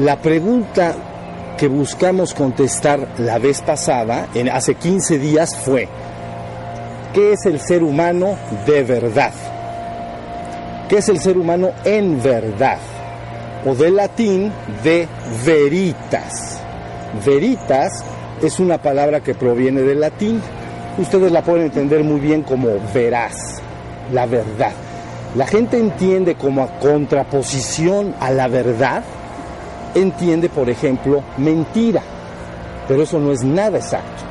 La 0.00 0.16
pregunta 0.16 0.94
que 1.58 1.68
buscamos 1.68 2.32
contestar 2.32 3.06
la 3.18 3.38
vez 3.38 3.60
pasada, 3.60 4.28
en, 4.34 4.48
hace 4.48 4.74
15 4.74 5.18
días, 5.18 5.54
fue, 5.54 5.88
¿qué 7.12 7.34
es 7.34 7.44
el 7.44 7.60
ser 7.60 7.82
humano 7.82 8.34
de 8.64 8.82
verdad? 8.82 9.34
¿Qué 10.88 10.96
es 10.96 11.08
el 11.10 11.18
ser 11.18 11.36
humano 11.36 11.72
en 11.84 12.22
verdad? 12.22 12.78
O 13.66 13.74
del 13.74 13.96
latín 13.96 14.50
de 14.82 15.06
veritas. 15.44 16.62
Veritas 17.26 18.02
es 18.40 18.58
una 18.58 18.78
palabra 18.78 19.20
que 19.20 19.34
proviene 19.34 19.82
del 19.82 20.00
latín. 20.00 20.40
Ustedes 20.96 21.30
la 21.30 21.42
pueden 21.42 21.66
entender 21.66 22.02
muy 22.04 22.20
bien 22.20 22.42
como 22.42 22.68
veraz, 22.94 23.60
la 24.14 24.24
verdad. 24.24 24.72
La 25.36 25.46
gente 25.46 25.78
entiende 25.78 26.36
como 26.36 26.62
a 26.62 26.78
contraposición 26.78 28.14
a 28.18 28.30
la 28.30 28.48
verdad, 28.48 29.04
entiende, 29.94 30.48
por 30.48 30.68
ejemplo, 30.68 31.22
mentira. 31.38 32.02
Pero 32.88 33.02
eso 33.02 33.18
no 33.18 33.32
es 33.32 33.42
nada 33.44 33.78
exacto. 33.78 34.24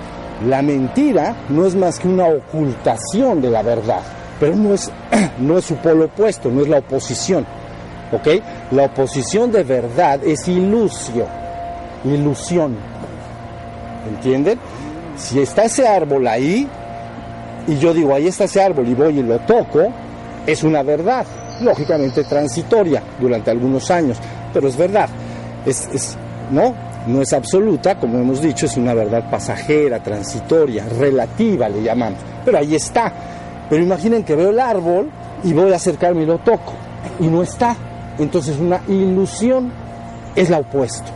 La 0.48 0.62
mentira 0.62 1.36
no 1.50 1.66
es 1.66 1.76
más 1.76 2.00
que 2.00 2.08
una 2.08 2.26
ocultación 2.26 3.42
de 3.42 3.50
la 3.50 3.62
verdad, 3.62 4.02
pero 4.40 4.56
no 4.56 4.74
es, 4.74 4.92
no 5.40 5.58
es 5.58 5.66
su 5.66 5.76
polo 5.76 6.06
opuesto, 6.06 6.50
no 6.50 6.62
es 6.62 6.68
la 6.68 6.80
oposición. 6.80 7.46
¿Ok? 8.12 8.28
La 8.72 8.84
oposición 8.84 9.52
de 9.52 9.64
verdad 9.64 10.24
es 10.24 10.48
ilusio, 10.48 11.26
ilusión. 12.04 12.76
¿Entienden? 14.08 14.60
Si 15.16 15.40
está 15.40 15.66
ese 15.66 15.88
árbol 15.88 16.28
ahí, 16.28 16.68
y 17.68 17.78
yo 17.78 17.94
digo, 17.94 18.16
ahí 18.16 18.28
está 18.28 18.46
ese 18.46 18.64
árbol 18.64 18.88
y 18.88 18.96
voy 18.96 19.20
y 19.20 19.24
lo 19.24 19.38
toco, 19.40 19.92
es 20.48 20.64
una 20.64 20.82
verdad, 20.82 21.26
lógicamente 21.62 22.24
transitoria 22.24 23.04
durante 23.20 23.52
algunos 23.52 23.92
años, 23.92 24.18
pero 24.54 24.68
es 24.68 24.78
verdad. 24.78 25.10
Es, 25.66 26.18
¿no? 26.52 26.74
no 27.08 27.22
es 27.22 27.34
absoluta, 27.34 27.96
como 27.96 28.20
hemos 28.20 28.42
dicho, 28.42 28.66
es 28.66 28.78
una 28.78 28.94
verdad 28.94 29.30
pasajera, 29.30 30.02
transitoria, 30.02 30.86
relativa 30.98 31.70
le 31.70 31.82
llamamos, 31.82 32.20
pero 32.46 32.58
ahí 32.58 32.76
está. 32.76 33.12
Pero 33.70 33.84
imaginen 33.84 34.24
que 34.24 34.36
veo 34.36 34.50
el 34.50 34.60
árbol 34.60 35.10
y 35.44 35.54
voy 35.54 35.72
a 35.72 35.78
acercarme 35.78 36.24
y 36.24 36.26
lo 36.26 36.40
toco, 36.40 36.74
y 37.20 37.28
no 37.28 37.44
está. 37.44 37.76
Entonces 38.18 38.58
una 38.60 38.82
ilusión 38.88 39.72
es 40.36 40.50
la 40.50 40.60
opuesto. 40.60 41.12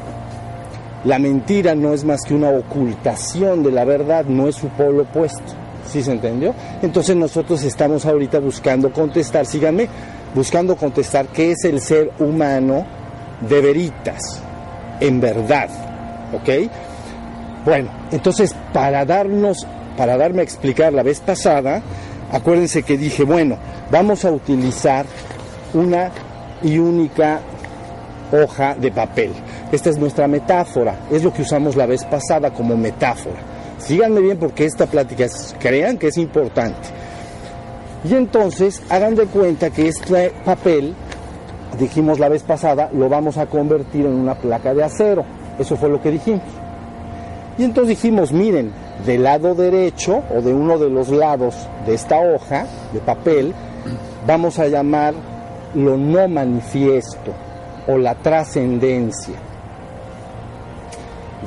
La 1.05 1.19
mentira 1.19 1.75
no 1.75 1.94
es 1.94 2.05
más 2.05 2.22
que 2.22 2.33
una 2.33 2.50
ocultación 2.50 3.63
de 3.63 3.72
la 3.72 3.83
verdad, 3.83 4.25
no 4.25 4.47
es 4.47 4.55
su 4.55 4.67
polo 4.69 5.03
opuesto. 5.03 5.41
¿Sí 5.85 6.02
se 6.02 6.13
entendió? 6.13 6.55
Entonces 6.81 7.16
nosotros 7.16 7.61
estamos 7.63 8.05
ahorita 8.05 8.39
buscando 8.39 8.91
contestar, 8.91 9.45
síganme, 9.45 9.89
buscando 10.33 10.78
contestar 10.78 11.28
qué 11.28 11.52
es 11.52 11.66
el 11.66 11.81
ser 11.81 12.11
humano 12.19 12.85
de 13.41 13.61
veritas, 13.61 14.41
en 14.99 15.19
verdad. 15.19 15.69
¿Ok? 16.33 16.69
Bueno, 17.65 17.89
entonces 18.11 18.55
para 18.73 19.05
darnos, 19.05 19.65
para 19.97 20.17
darme 20.17 20.41
a 20.41 20.43
explicar 20.43 20.91
la 20.93 21.03
vez 21.03 21.19
pasada, 21.19 21.81
acuérdense 22.31 22.83
que 22.83 22.97
dije, 22.97 23.23
bueno, 23.23 23.57
vamos 23.91 24.25
a 24.25 24.31
utilizar 24.31 25.05
una 25.73 26.11
y 26.61 26.77
única 26.77 27.39
hoja 28.31 28.75
de 28.75 28.91
papel. 28.91 29.31
Esta 29.71 29.89
es 29.89 29.97
nuestra 29.97 30.27
metáfora, 30.27 30.95
es 31.11 31.23
lo 31.23 31.33
que 31.33 31.43
usamos 31.43 31.75
la 31.75 31.85
vez 31.85 32.03
pasada 32.05 32.51
como 32.51 32.75
metáfora. 32.75 33.39
Síganme 33.77 34.21
bien 34.21 34.37
porque 34.37 34.65
esta 34.65 34.85
plática 34.85 35.25
crean 35.59 35.97
que 35.97 36.07
es 36.07 36.17
importante. 36.17 36.89
Y 38.03 38.15
entonces 38.15 38.81
hagan 38.89 39.15
de 39.15 39.25
cuenta 39.25 39.69
que 39.69 39.88
este 39.88 40.31
papel, 40.45 40.93
dijimos 41.79 42.19
la 42.19 42.29
vez 42.29 42.44
pasada, 42.44 42.89
lo 42.94 43.09
vamos 43.09 43.38
a 43.38 43.45
convertir 43.45 44.06
en 44.06 44.13
una 44.13 44.35
placa 44.35 44.73
de 44.73 44.84
acero. 44.84 45.23
Eso 45.59 45.75
fue 45.75 45.89
lo 45.89 46.01
que 46.01 46.11
dijimos. 46.11 46.41
Y 47.57 47.63
entonces 47.63 47.97
dijimos, 47.97 48.31
miren, 48.31 48.72
del 49.06 49.23
lado 49.23 49.53
derecho 49.53 50.23
o 50.35 50.41
de 50.41 50.53
uno 50.53 50.78
de 50.78 50.89
los 50.89 51.09
lados 51.09 51.56
de 51.85 51.94
esta 51.94 52.19
hoja 52.19 52.66
de 52.94 53.00
papel, 53.00 53.53
vamos 54.25 54.59
a 54.59 54.67
llamar 54.67 55.13
lo 55.75 55.97
no 55.97 56.28
manifiesto 56.28 57.34
o 57.88 57.97
la 57.97 58.16
trascendencia. 58.16 59.35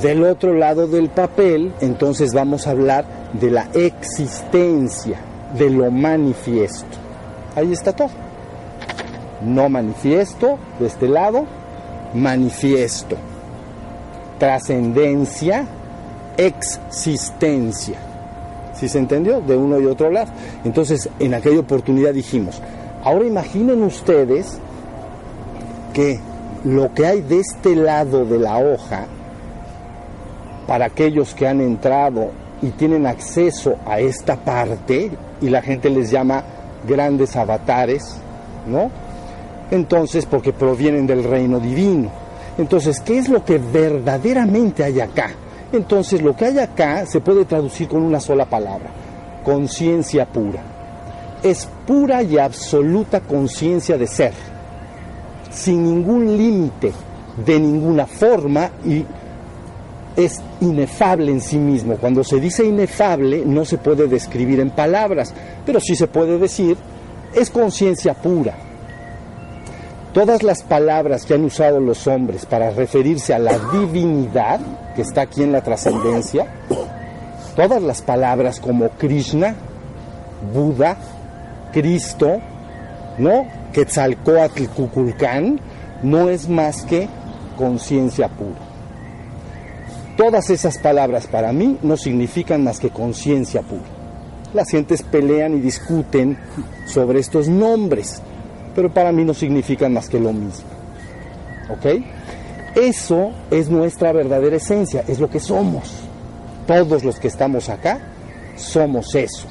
Del 0.00 0.24
otro 0.24 0.52
lado 0.52 0.86
del 0.86 1.08
papel, 1.08 1.72
entonces 1.80 2.34
vamos 2.34 2.66
a 2.66 2.72
hablar 2.72 3.04
de 3.32 3.50
la 3.50 3.68
existencia, 3.72 5.18
de 5.56 5.70
lo 5.70 5.90
manifiesto. 5.90 6.98
Ahí 7.54 7.72
está 7.72 7.92
todo. 7.92 8.25
No 9.46 9.68
manifiesto 9.68 10.58
de 10.80 10.86
este 10.86 11.08
lado, 11.08 11.44
manifiesto. 12.14 13.16
Trascendencia, 14.38 15.66
existencia. 16.36 17.98
¿Sí 18.74 18.88
se 18.88 18.98
entendió? 18.98 19.40
De 19.40 19.56
uno 19.56 19.80
y 19.80 19.86
otro 19.86 20.10
lado. 20.10 20.30
Entonces, 20.64 21.08
en 21.20 21.32
aquella 21.32 21.60
oportunidad 21.60 22.12
dijimos, 22.12 22.60
ahora 23.04 23.24
imaginen 23.24 23.82
ustedes 23.84 24.58
que 25.94 26.20
lo 26.64 26.92
que 26.92 27.06
hay 27.06 27.20
de 27.22 27.38
este 27.38 27.76
lado 27.76 28.26
de 28.26 28.38
la 28.38 28.58
hoja, 28.58 29.06
para 30.66 30.86
aquellos 30.86 31.34
que 31.34 31.46
han 31.46 31.60
entrado 31.60 32.32
y 32.60 32.70
tienen 32.70 33.06
acceso 33.06 33.76
a 33.86 34.00
esta 34.00 34.34
parte, 34.36 35.12
y 35.40 35.48
la 35.48 35.62
gente 35.62 35.88
les 35.88 36.10
llama 36.10 36.42
grandes 36.86 37.36
avatares, 37.36 38.16
¿no? 38.66 38.90
Entonces, 39.70 40.26
porque 40.26 40.52
provienen 40.52 41.06
del 41.06 41.24
reino 41.24 41.58
divino. 41.60 42.10
Entonces, 42.58 43.00
¿qué 43.00 43.18
es 43.18 43.28
lo 43.28 43.44
que 43.44 43.58
verdaderamente 43.58 44.84
hay 44.84 45.00
acá? 45.00 45.30
Entonces, 45.72 46.22
lo 46.22 46.34
que 46.36 46.46
hay 46.46 46.58
acá 46.58 47.04
se 47.06 47.20
puede 47.20 47.44
traducir 47.44 47.88
con 47.88 48.02
una 48.02 48.20
sola 48.20 48.46
palabra, 48.46 48.90
conciencia 49.44 50.26
pura. 50.26 50.62
Es 51.42 51.68
pura 51.86 52.22
y 52.22 52.38
absoluta 52.38 53.20
conciencia 53.20 53.98
de 53.98 54.06
ser 54.06 54.32
sin 55.50 55.84
ningún 55.84 56.36
límite, 56.36 56.92
de 57.44 57.58
ninguna 57.58 58.06
forma 58.06 58.70
y 58.84 59.04
es 60.16 60.40
inefable 60.60 61.32
en 61.32 61.40
sí 61.40 61.58
mismo. 61.58 61.96
Cuando 61.96 62.24
se 62.24 62.40
dice 62.40 62.64
inefable 62.64 63.44
no 63.44 63.64
se 63.64 63.78
puede 63.78 64.06
describir 64.06 64.60
en 64.60 64.70
palabras, 64.70 65.34
pero 65.64 65.80
sí 65.80 65.96
se 65.96 66.06
puede 66.06 66.38
decir 66.38 66.76
es 67.34 67.50
conciencia 67.50 68.14
pura. 68.14 68.54
Todas 70.16 70.42
las 70.42 70.62
palabras 70.62 71.26
que 71.26 71.34
han 71.34 71.44
usado 71.44 71.78
los 71.78 72.06
hombres 72.06 72.46
para 72.46 72.70
referirse 72.70 73.34
a 73.34 73.38
la 73.38 73.58
divinidad 73.70 74.60
que 74.94 75.02
está 75.02 75.20
aquí 75.20 75.42
en 75.42 75.52
la 75.52 75.60
trascendencia, 75.60 76.46
todas 77.54 77.82
las 77.82 78.00
palabras 78.00 78.58
como 78.58 78.88
Krishna, 78.88 79.54
Buda, 80.54 80.96
Cristo, 81.70 82.40
¿no? 83.18 83.46
Quetzalcoatl 83.74 84.68
Cuculcán 84.68 85.60
no 86.02 86.30
es 86.30 86.48
más 86.48 86.84
que 86.84 87.10
conciencia 87.58 88.28
pura. 88.28 88.56
Todas 90.16 90.48
esas 90.48 90.78
palabras 90.78 91.26
para 91.26 91.52
mí 91.52 91.76
no 91.82 91.98
significan 91.98 92.64
más 92.64 92.80
que 92.80 92.88
conciencia 92.88 93.60
pura. 93.60 93.84
Las 94.54 94.70
gentes 94.70 95.02
pelean 95.02 95.58
y 95.58 95.60
discuten 95.60 96.38
sobre 96.86 97.18
estos 97.18 97.48
nombres, 97.48 98.22
pero 98.76 98.90
para 98.92 99.10
mí 99.10 99.24
no 99.24 99.32
significan 99.32 99.94
más 99.94 100.08
que 100.08 100.20
lo 100.20 100.34
mismo. 100.34 100.68
¿Ok? 101.70 102.02
Eso 102.76 103.32
es 103.50 103.70
nuestra 103.70 104.12
verdadera 104.12 104.56
esencia, 104.56 105.02
es 105.08 105.18
lo 105.18 105.30
que 105.30 105.40
somos. 105.40 105.94
Todos 106.66 107.02
los 107.02 107.18
que 107.18 107.28
estamos 107.28 107.70
acá 107.70 107.98
somos 108.54 109.14
eso. 109.14 109.46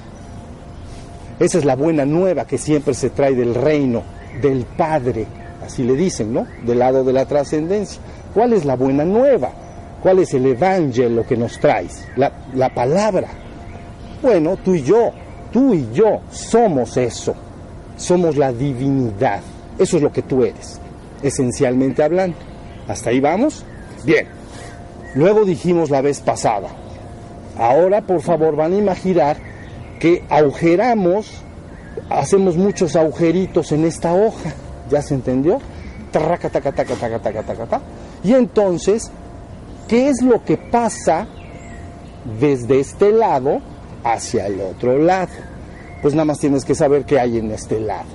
Esa 1.39 1.57
es 1.57 1.65
la 1.65 1.75
buena 1.75 2.05
nueva 2.05 2.45
que 2.45 2.59
siempre 2.59 2.93
se 2.93 3.09
trae 3.09 3.33
del 3.33 3.55
reino, 3.55 4.03
del 4.41 4.63
Padre, 4.77 5.25
así 5.65 5.83
le 5.83 5.95
dicen, 5.95 6.31
¿no? 6.31 6.45
Del 6.63 6.79
lado 6.79 7.03
de 7.03 7.11
la 7.11 7.25
trascendencia. 7.25 7.99
¿Cuál 8.31 8.53
es 8.53 8.63
la 8.63 8.75
buena 8.75 9.03
nueva? 9.05 9.49
¿Cuál 10.03 10.19
es 10.19 10.35
el 10.35 10.45
evangelio 10.45 11.25
que 11.25 11.35
nos 11.35 11.59
traes? 11.59 12.07
La, 12.15 12.31
la 12.53 12.71
palabra. 12.71 13.29
Bueno, 14.21 14.55
tú 14.63 14.75
y 14.75 14.83
yo, 14.83 15.11
tú 15.51 15.73
y 15.73 15.89
yo 15.91 16.21
somos 16.29 16.95
eso. 16.97 17.35
Somos 17.97 18.37
la 18.37 18.51
divinidad. 18.51 19.41
Eso 19.77 19.97
es 19.97 20.03
lo 20.03 20.11
que 20.11 20.21
tú 20.21 20.43
eres, 20.43 20.79
esencialmente 21.21 22.03
hablando. 22.03 22.37
¿Hasta 22.87 23.09
ahí 23.09 23.19
vamos? 23.19 23.65
Bien. 24.03 24.27
Luego 25.15 25.45
dijimos 25.45 25.89
la 25.89 26.01
vez 26.01 26.19
pasada. 26.19 26.69
Ahora, 27.57 28.01
por 28.01 28.21
favor, 28.21 28.55
van 28.55 28.73
a 28.73 28.77
imaginar 28.77 29.37
que 29.99 30.23
agujeramos, 30.29 31.31
hacemos 32.09 32.57
muchos 32.57 32.95
agujeritos 32.95 33.71
en 33.71 33.85
esta 33.85 34.13
hoja, 34.13 34.53
¿ya 34.89 35.01
se 35.01 35.13
entendió? 35.13 35.59
Traca, 36.11 36.49
taca, 36.49 36.71
taca, 36.71 36.95
taca, 36.95 37.19
taca, 37.19 37.43
taca, 37.43 37.65
taca. 37.65 37.81
Y 38.23 38.33
entonces, 38.33 39.09
¿qué 39.87 40.09
es 40.09 40.21
lo 40.21 40.43
que 40.43 40.57
pasa 40.57 41.27
desde 42.39 42.79
este 42.79 43.11
lado 43.11 43.61
hacia 44.03 44.47
el 44.47 44.59
otro 44.61 44.97
lado? 44.97 45.31
Pues 46.05 46.13
nada 46.13 46.25
más 46.25 46.37
tienes 46.37 46.65
que 46.65 46.75
saber 46.75 47.03
qué 47.03 47.19
hay 47.19 47.39
en 47.39 47.49
este 47.49 47.79
lado. 47.79 48.05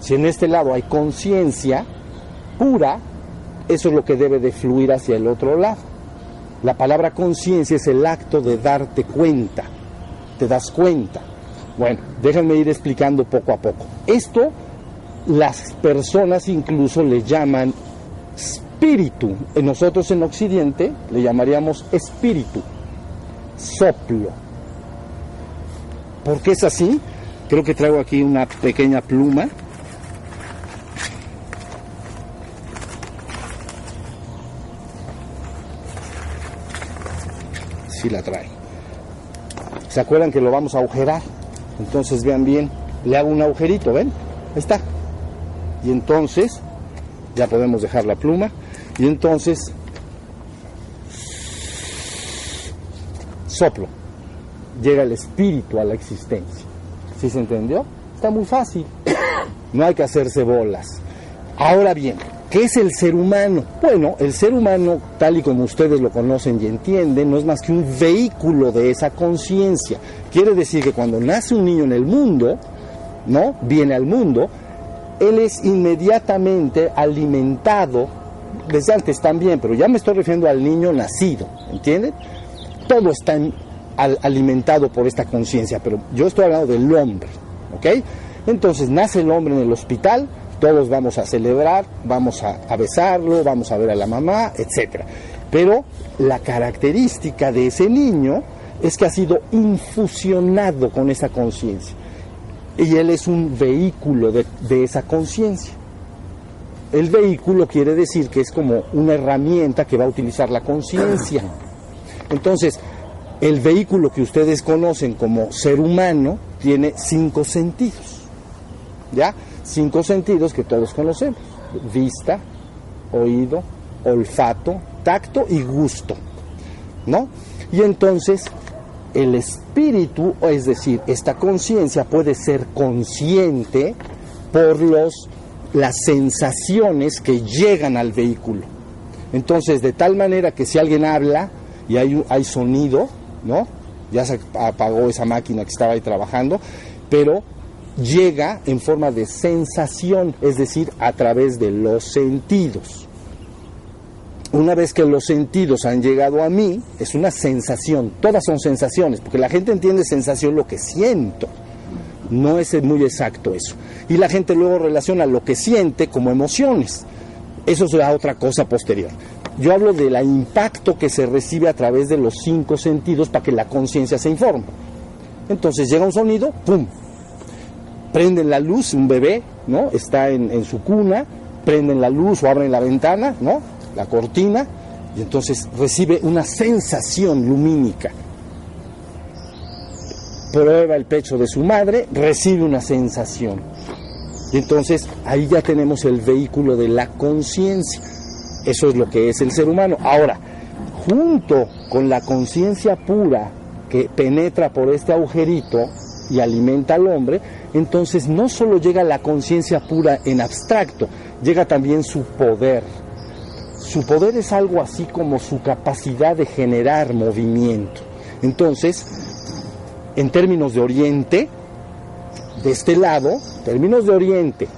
Si 0.00 0.14
en 0.14 0.24
este 0.24 0.48
lado 0.48 0.72
hay 0.72 0.80
conciencia 0.80 1.84
pura, 2.58 2.96
eso 3.68 3.88
es 3.90 3.94
lo 3.94 4.02
que 4.02 4.16
debe 4.16 4.38
de 4.38 4.50
fluir 4.50 4.90
hacia 4.90 5.16
el 5.16 5.26
otro 5.26 5.58
lado. 5.58 5.76
La 6.62 6.72
palabra 6.72 7.10
conciencia 7.10 7.76
es 7.76 7.86
el 7.86 8.06
acto 8.06 8.40
de 8.40 8.56
darte 8.56 9.04
cuenta, 9.04 9.64
te 10.38 10.48
das 10.48 10.70
cuenta. 10.70 11.20
Bueno, 11.76 12.00
déjenme 12.22 12.54
ir 12.54 12.70
explicando 12.70 13.24
poco 13.24 13.52
a 13.52 13.58
poco. 13.58 13.84
Esto 14.06 14.50
las 15.26 15.74
personas 15.82 16.48
incluso 16.48 17.02
le 17.02 17.24
llaman 17.24 17.74
espíritu. 18.34 19.36
Nosotros 19.62 20.10
en 20.10 20.22
Occidente 20.22 20.94
le 21.10 21.20
llamaríamos 21.20 21.84
espíritu, 21.92 22.62
soplo. 23.58 24.30
¿Por 26.24 26.40
qué 26.40 26.52
es 26.52 26.64
así? 26.64 26.98
Creo 27.48 27.62
que 27.62 27.74
traigo 27.74 28.00
aquí 28.00 28.22
una 28.22 28.46
pequeña 28.46 29.00
pluma. 29.00 29.48
Sí 37.88 38.08
la 38.10 38.22
trae. 38.22 38.48
¿Se 39.88 40.00
acuerdan 40.00 40.32
que 40.32 40.40
lo 40.40 40.50
vamos 40.50 40.74
a 40.74 40.78
agujerar? 40.78 41.22
Entonces 41.78 42.24
vean 42.24 42.44
bien, 42.44 42.70
le 43.04 43.16
hago 43.16 43.28
un 43.28 43.42
agujerito, 43.42 43.92
¿ven? 43.92 44.12
Ahí 44.54 44.58
está. 44.58 44.80
Y 45.84 45.90
entonces, 45.90 46.60
ya 47.36 47.46
podemos 47.46 47.82
dejar 47.82 48.04
la 48.04 48.16
pluma. 48.16 48.50
Y 48.98 49.06
entonces, 49.06 49.72
soplo. 53.46 53.86
Llega 54.82 55.02
el 55.02 55.12
espíritu 55.12 55.78
a 55.78 55.84
la 55.84 55.94
existencia. 55.94 56.73
¿Sí 57.24 57.30
se 57.30 57.38
entendió? 57.38 57.86
Está 58.14 58.30
muy 58.30 58.44
fácil. 58.44 58.84
No 59.72 59.84
hay 59.84 59.94
que 59.94 60.04
hacerse 60.04 60.44
bolas. 60.44 60.86
Ahora 61.56 61.94
bien, 61.94 62.14
¿qué 62.48 62.62
es 62.64 62.76
el 62.76 62.94
ser 62.94 63.12
humano? 63.12 63.64
Bueno, 63.82 64.14
el 64.20 64.32
ser 64.32 64.54
humano, 64.54 65.00
tal 65.18 65.38
y 65.38 65.42
como 65.42 65.64
ustedes 65.64 66.00
lo 66.00 66.10
conocen 66.10 66.60
y 66.62 66.66
entienden, 66.66 67.28
no 67.28 67.38
es 67.38 67.44
más 67.44 67.60
que 67.60 67.72
un 67.72 67.84
vehículo 67.98 68.70
de 68.70 68.90
esa 68.90 69.10
conciencia. 69.10 69.98
Quiere 70.30 70.54
decir 70.54 70.84
que 70.84 70.92
cuando 70.92 71.18
nace 71.18 71.56
un 71.56 71.64
niño 71.64 71.82
en 71.82 71.92
el 71.92 72.04
mundo, 72.04 72.56
¿no? 73.26 73.56
Viene 73.62 73.94
al 73.94 74.06
mundo, 74.06 74.48
él 75.18 75.40
es 75.40 75.64
inmediatamente 75.64 76.92
alimentado, 76.94 78.06
desde 78.68 78.92
antes 78.92 79.20
también, 79.20 79.58
pero 79.58 79.74
ya 79.74 79.88
me 79.88 79.96
estoy 79.96 80.14
refiriendo 80.14 80.48
al 80.48 80.62
niño 80.62 80.92
nacido, 80.92 81.48
¿entienden? 81.72 82.14
Todo 82.86 83.10
está 83.10 83.34
alimentado 83.96 84.88
por 84.88 85.06
esta 85.06 85.24
conciencia, 85.24 85.80
pero 85.82 85.98
yo 86.14 86.26
estoy 86.26 86.46
hablando 86.46 86.72
del 86.72 86.94
hombre, 86.94 87.28
¿ok? 87.76 87.86
Entonces 88.46 88.90
nace 88.90 89.20
el 89.20 89.30
hombre 89.30 89.54
en 89.54 89.60
el 89.60 89.72
hospital, 89.72 90.28
todos 90.60 90.88
vamos 90.88 91.18
a 91.18 91.26
celebrar, 91.26 91.84
vamos 92.04 92.42
a, 92.42 92.76
besarlo, 92.76 93.42
vamos 93.42 93.70
a 93.72 93.78
ver 93.78 93.90
a 93.90 93.94
la 93.94 94.06
mamá, 94.06 94.52
etc. 94.56 95.02
Pero 95.50 95.84
la 96.18 96.38
característica 96.38 97.52
de 97.52 97.68
ese 97.68 97.88
niño 97.88 98.42
es 98.82 98.96
que 98.96 99.06
ha 99.06 99.10
sido 99.10 99.40
infusionado 99.52 100.90
con 100.90 101.10
esa 101.10 101.28
conciencia. 101.28 101.94
Y 102.76 102.96
él 102.96 103.10
es 103.10 103.28
un 103.28 103.56
vehículo 103.58 104.32
de, 104.32 104.44
de 104.68 104.84
esa 104.84 105.02
conciencia. 105.02 105.72
El 106.92 107.10
vehículo 107.10 107.66
quiere 107.66 107.94
decir 107.94 108.28
que 108.28 108.40
es 108.40 108.50
como 108.50 108.84
una 108.92 109.14
herramienta 109.14 109.84
que 109.84 109.96
va 109.96 110.04
a 110.04 110.08
utilizar 110.08 110.50
la 110.50 110.60
conciencia. 110.60 111.42
Entonces, 112.30 112.78
el 113.44 113.60
vehículo 113.60 114.10
que 114.10 114.22
ustedes 114.22 114.62
conocen 114.62 115.12
como 115.12 115.52
ser 115.52 115.78
humano 115.78 116.38
tiene 116.62 116.94
cinco 116.96 117.44
sentidos. 117.44 118.22
¿Ya? 119.12 119.34
Cinco 119.62 120.02
sentidos 120.02 120.54
que 120.54 120.64
todos 120.64 120.94
conocemos. 120.94 121.38
Vista, 121.92 122.38
oído, 123.12 123.62
olfato, 124.02 124.80
tacto 125.02 125.44
y 125.46 125.60
gusto. 125.60 126.16
¿No? 127.04 127.28
Y 127.70 127.82
entonces 127.82 128.46
el 129.12 129.34
espíritu, 129.34 130.34
es 130.40 130.64
decir, 130.64 131.02
esta 131.06 131.34
conciencia 131.34 132.04
puede 132.04 132.34
ser 132.34 132.64
consciente 132.72 133.94
por 134.52 134.80
los, 134.80 135.28
las 135.74 135.96
sensaciones 136.02 137.20
que 137.20 137.42
llegan 137.42 137.98
al 137.98 138.12
vehículo. 138.12 138.62
Entonces, 139.34 139.82
de 139.82 139.92
tal 139.92 140.16
manera 140.16 140.52
que 140.52 140.64
si 140.64 140.78
alguien 140.78 141.04
habla 141.04 141.50
y 141.90 141.98
hay, 141.98 142.24
hay 142.30 142.44
sonido, 142.44 143.10
¿no? 143.44 143.66
Ya 144.12 144.24
se 144.24 144.38
apagó 144.54 145.08
esa 145.08 145.24
máquina 145.24 145.64
que 145.64 145.70
estaba 145.70 145.92
ahí 145.92 146.00
trabajando, 146.00 146.60
pero 147.10 147.42
llega 148.02 148.60
en 148.66 148.80
forma 148.80 149.10
de 149.10 149.26
sensación, 149.26 150.34
es 150.40 150.56
decir, 150.56 150.90
a 150.98 151.12
través 151.12 151.58
de 151.58 151.70
los 151.70 152.04
sentidos. 152.04 153.06
Una 154.52 154.74
vez 154.74 154.94
que 154.94 155.04
los 155.04 155.24
sentidos 155.24 155.84
han 155.84 156.00
llegado 156.00 156.42
a 156.42 156.48
mí, 156.48 156.80
es 157.00 157.14
una 157.14 157.30
sensación, 157.30 158.12
todas 158.20 158.44
son 158.44 158.60
sensaciones, 158.60 159.20
porque 159.20 159.38
la 159.38 159.48
gente 159.48 159.72
entiende 159.72 160.04
sensación 160.04 160.54
lo 160.54 160.66
que 160.66 160.78
siento, 160.78 161.48
no 162.30 162.58
es 162.58 162.80
muy 162.82 163.02
exacto 163.02 163.52
eso. 163.52 163.74
Y 164.08 164.16
la 164.16 164.28
gente 164.28 164.54
luego 164.54 164.78
relaciona 164.78 165.26
lo 165.26 165.42
que 165.42 165.56
siente 165.56 166.06
como 166.06 166.30
emociones, 166.30 167.04
eso 167.66 167.88
será 167.88 168.12
otra 168.12 168.36
cosa 168.36 168.68
posterior. 168.68 169.10
Yo 169.58 169.72
hablo 169.72 169.92
del 169.92 170.20
impacto 170.22 170.98
que 170.98 171.08
se 171.08 171.26
recibe 171.26 171.68
a 171.68 171.74
través 171.74 172.08
de 172.08 172.16
los 172.16 172.34
cinco 172.42 172.76
sentidos 172.76 173.28
para 173.28 173.42
que 173.42 173.52
la 173.52 173.66
conciencia 173.66 174.18
se 174.18 174.30
informe. 174.30 174.64
Entonces 175.48 175.88
llega 175.88 176.04
un 176.04 176.12
sonido, 176.12 176.52
¡pum! 176.64 176.86
Prenden 178.12 178.50
la 178.50 178.60
luz, 178.60 178.94
un 178.94 179.06
bebé, 179.06 179.42
¿no? 179.66 179.90
Está 179.92 180.30
en, 180.30 180.64
su 180.64 180.80
cuna, 180.80 181.24
prenden 181.64 182.00
la 182.00 182.10
luz 182.10 182.42
o 182.42 182.48
abren 182.48 182.72
la 182.72 182.80
ventana, 182.80 183.34
¿no? 183.40 183.60
La 183.94 184.06
cortina, 184.06 184.66
y 185.16 185.22
entonces 185.22 185.68
recibe 185.78 186.20
una 186.22 186.44
sensación 186.44 187.46
lumínica. 187.48 188.10
Prueba 190.52 190.96
el 190.96 191.04
pecho 191.04 191.36
de 191.36 191.46
su 191.46 191.62
madre, 191.64 192.08
recibe 192.12 192.62
una 192.62 192.80
sensación. 192.80 193.60
Y 194.52 194.58
entonces 194.58 195.08
ahí 195.24 195.48
ya 195.48 195.62
tenemos 195.62 196.04
el 196.04 196.20
vehículo 196.20 196.76
de 196.76 196.88
la 196.88 197.08
conciencia. 197.08 198.00
Eso 198.64 198.88
es 198.88 198.96
lo 198.96 199.08
que 199.10 199.28
es 199.28 199.40
el 199.40 199.52
ser 199.52 199.68
humano. 199.68 199.96
Ahora, 200.00 200.38
junto 201.06 201.68
con 201.90 202.08
la 202.08 202.20
conciencia 202.22 202.96
pura 202.96 203.50
que 203.88 204.08
penetra 204.08 204.70
por 204.70 204.88
este 204.92 205.12
agujerito 205.12 205.86
y 206.30 206.40
alimenta 206.40 206.94
al 206.94 207.06
hombre, 207.06 207.40
entonces 207.74 208.28
no 208.28 208.48
solo 208.48 208.78
llega 208.78 209.04
la 209.04 209.18
conciencia 209.18 209.80
pura 209.80 210.20
en 210.24 210.40
abstracto, 210.40 211.08
llega 211.42 211.66
también 211.66 212.02
su 212.02 212.22
poder. 212.22 212.82
Su 213.78 214.06
poder 214.06 214.36
es 214.36 214.52
algo 214.52 214.80
así 214.80 215.04
como 215.04 215.38
su 215.38 215.60
capacidad 215.60 216.34
de 216.34 216.46
generar 216.46 217.12
movimiento. 217.12 218.00
Entonces, 218.42 219.06
en 220.16 220.30
términos 220.30 220.74
de 220.74 220.80
oriente, 220.80 221.48
de 222.62 222.70
este 222.70 222.96
lado, 222.96 223.38
términos 223.64 224.06
de 224.06 224.12
oriente, 224.12 224.68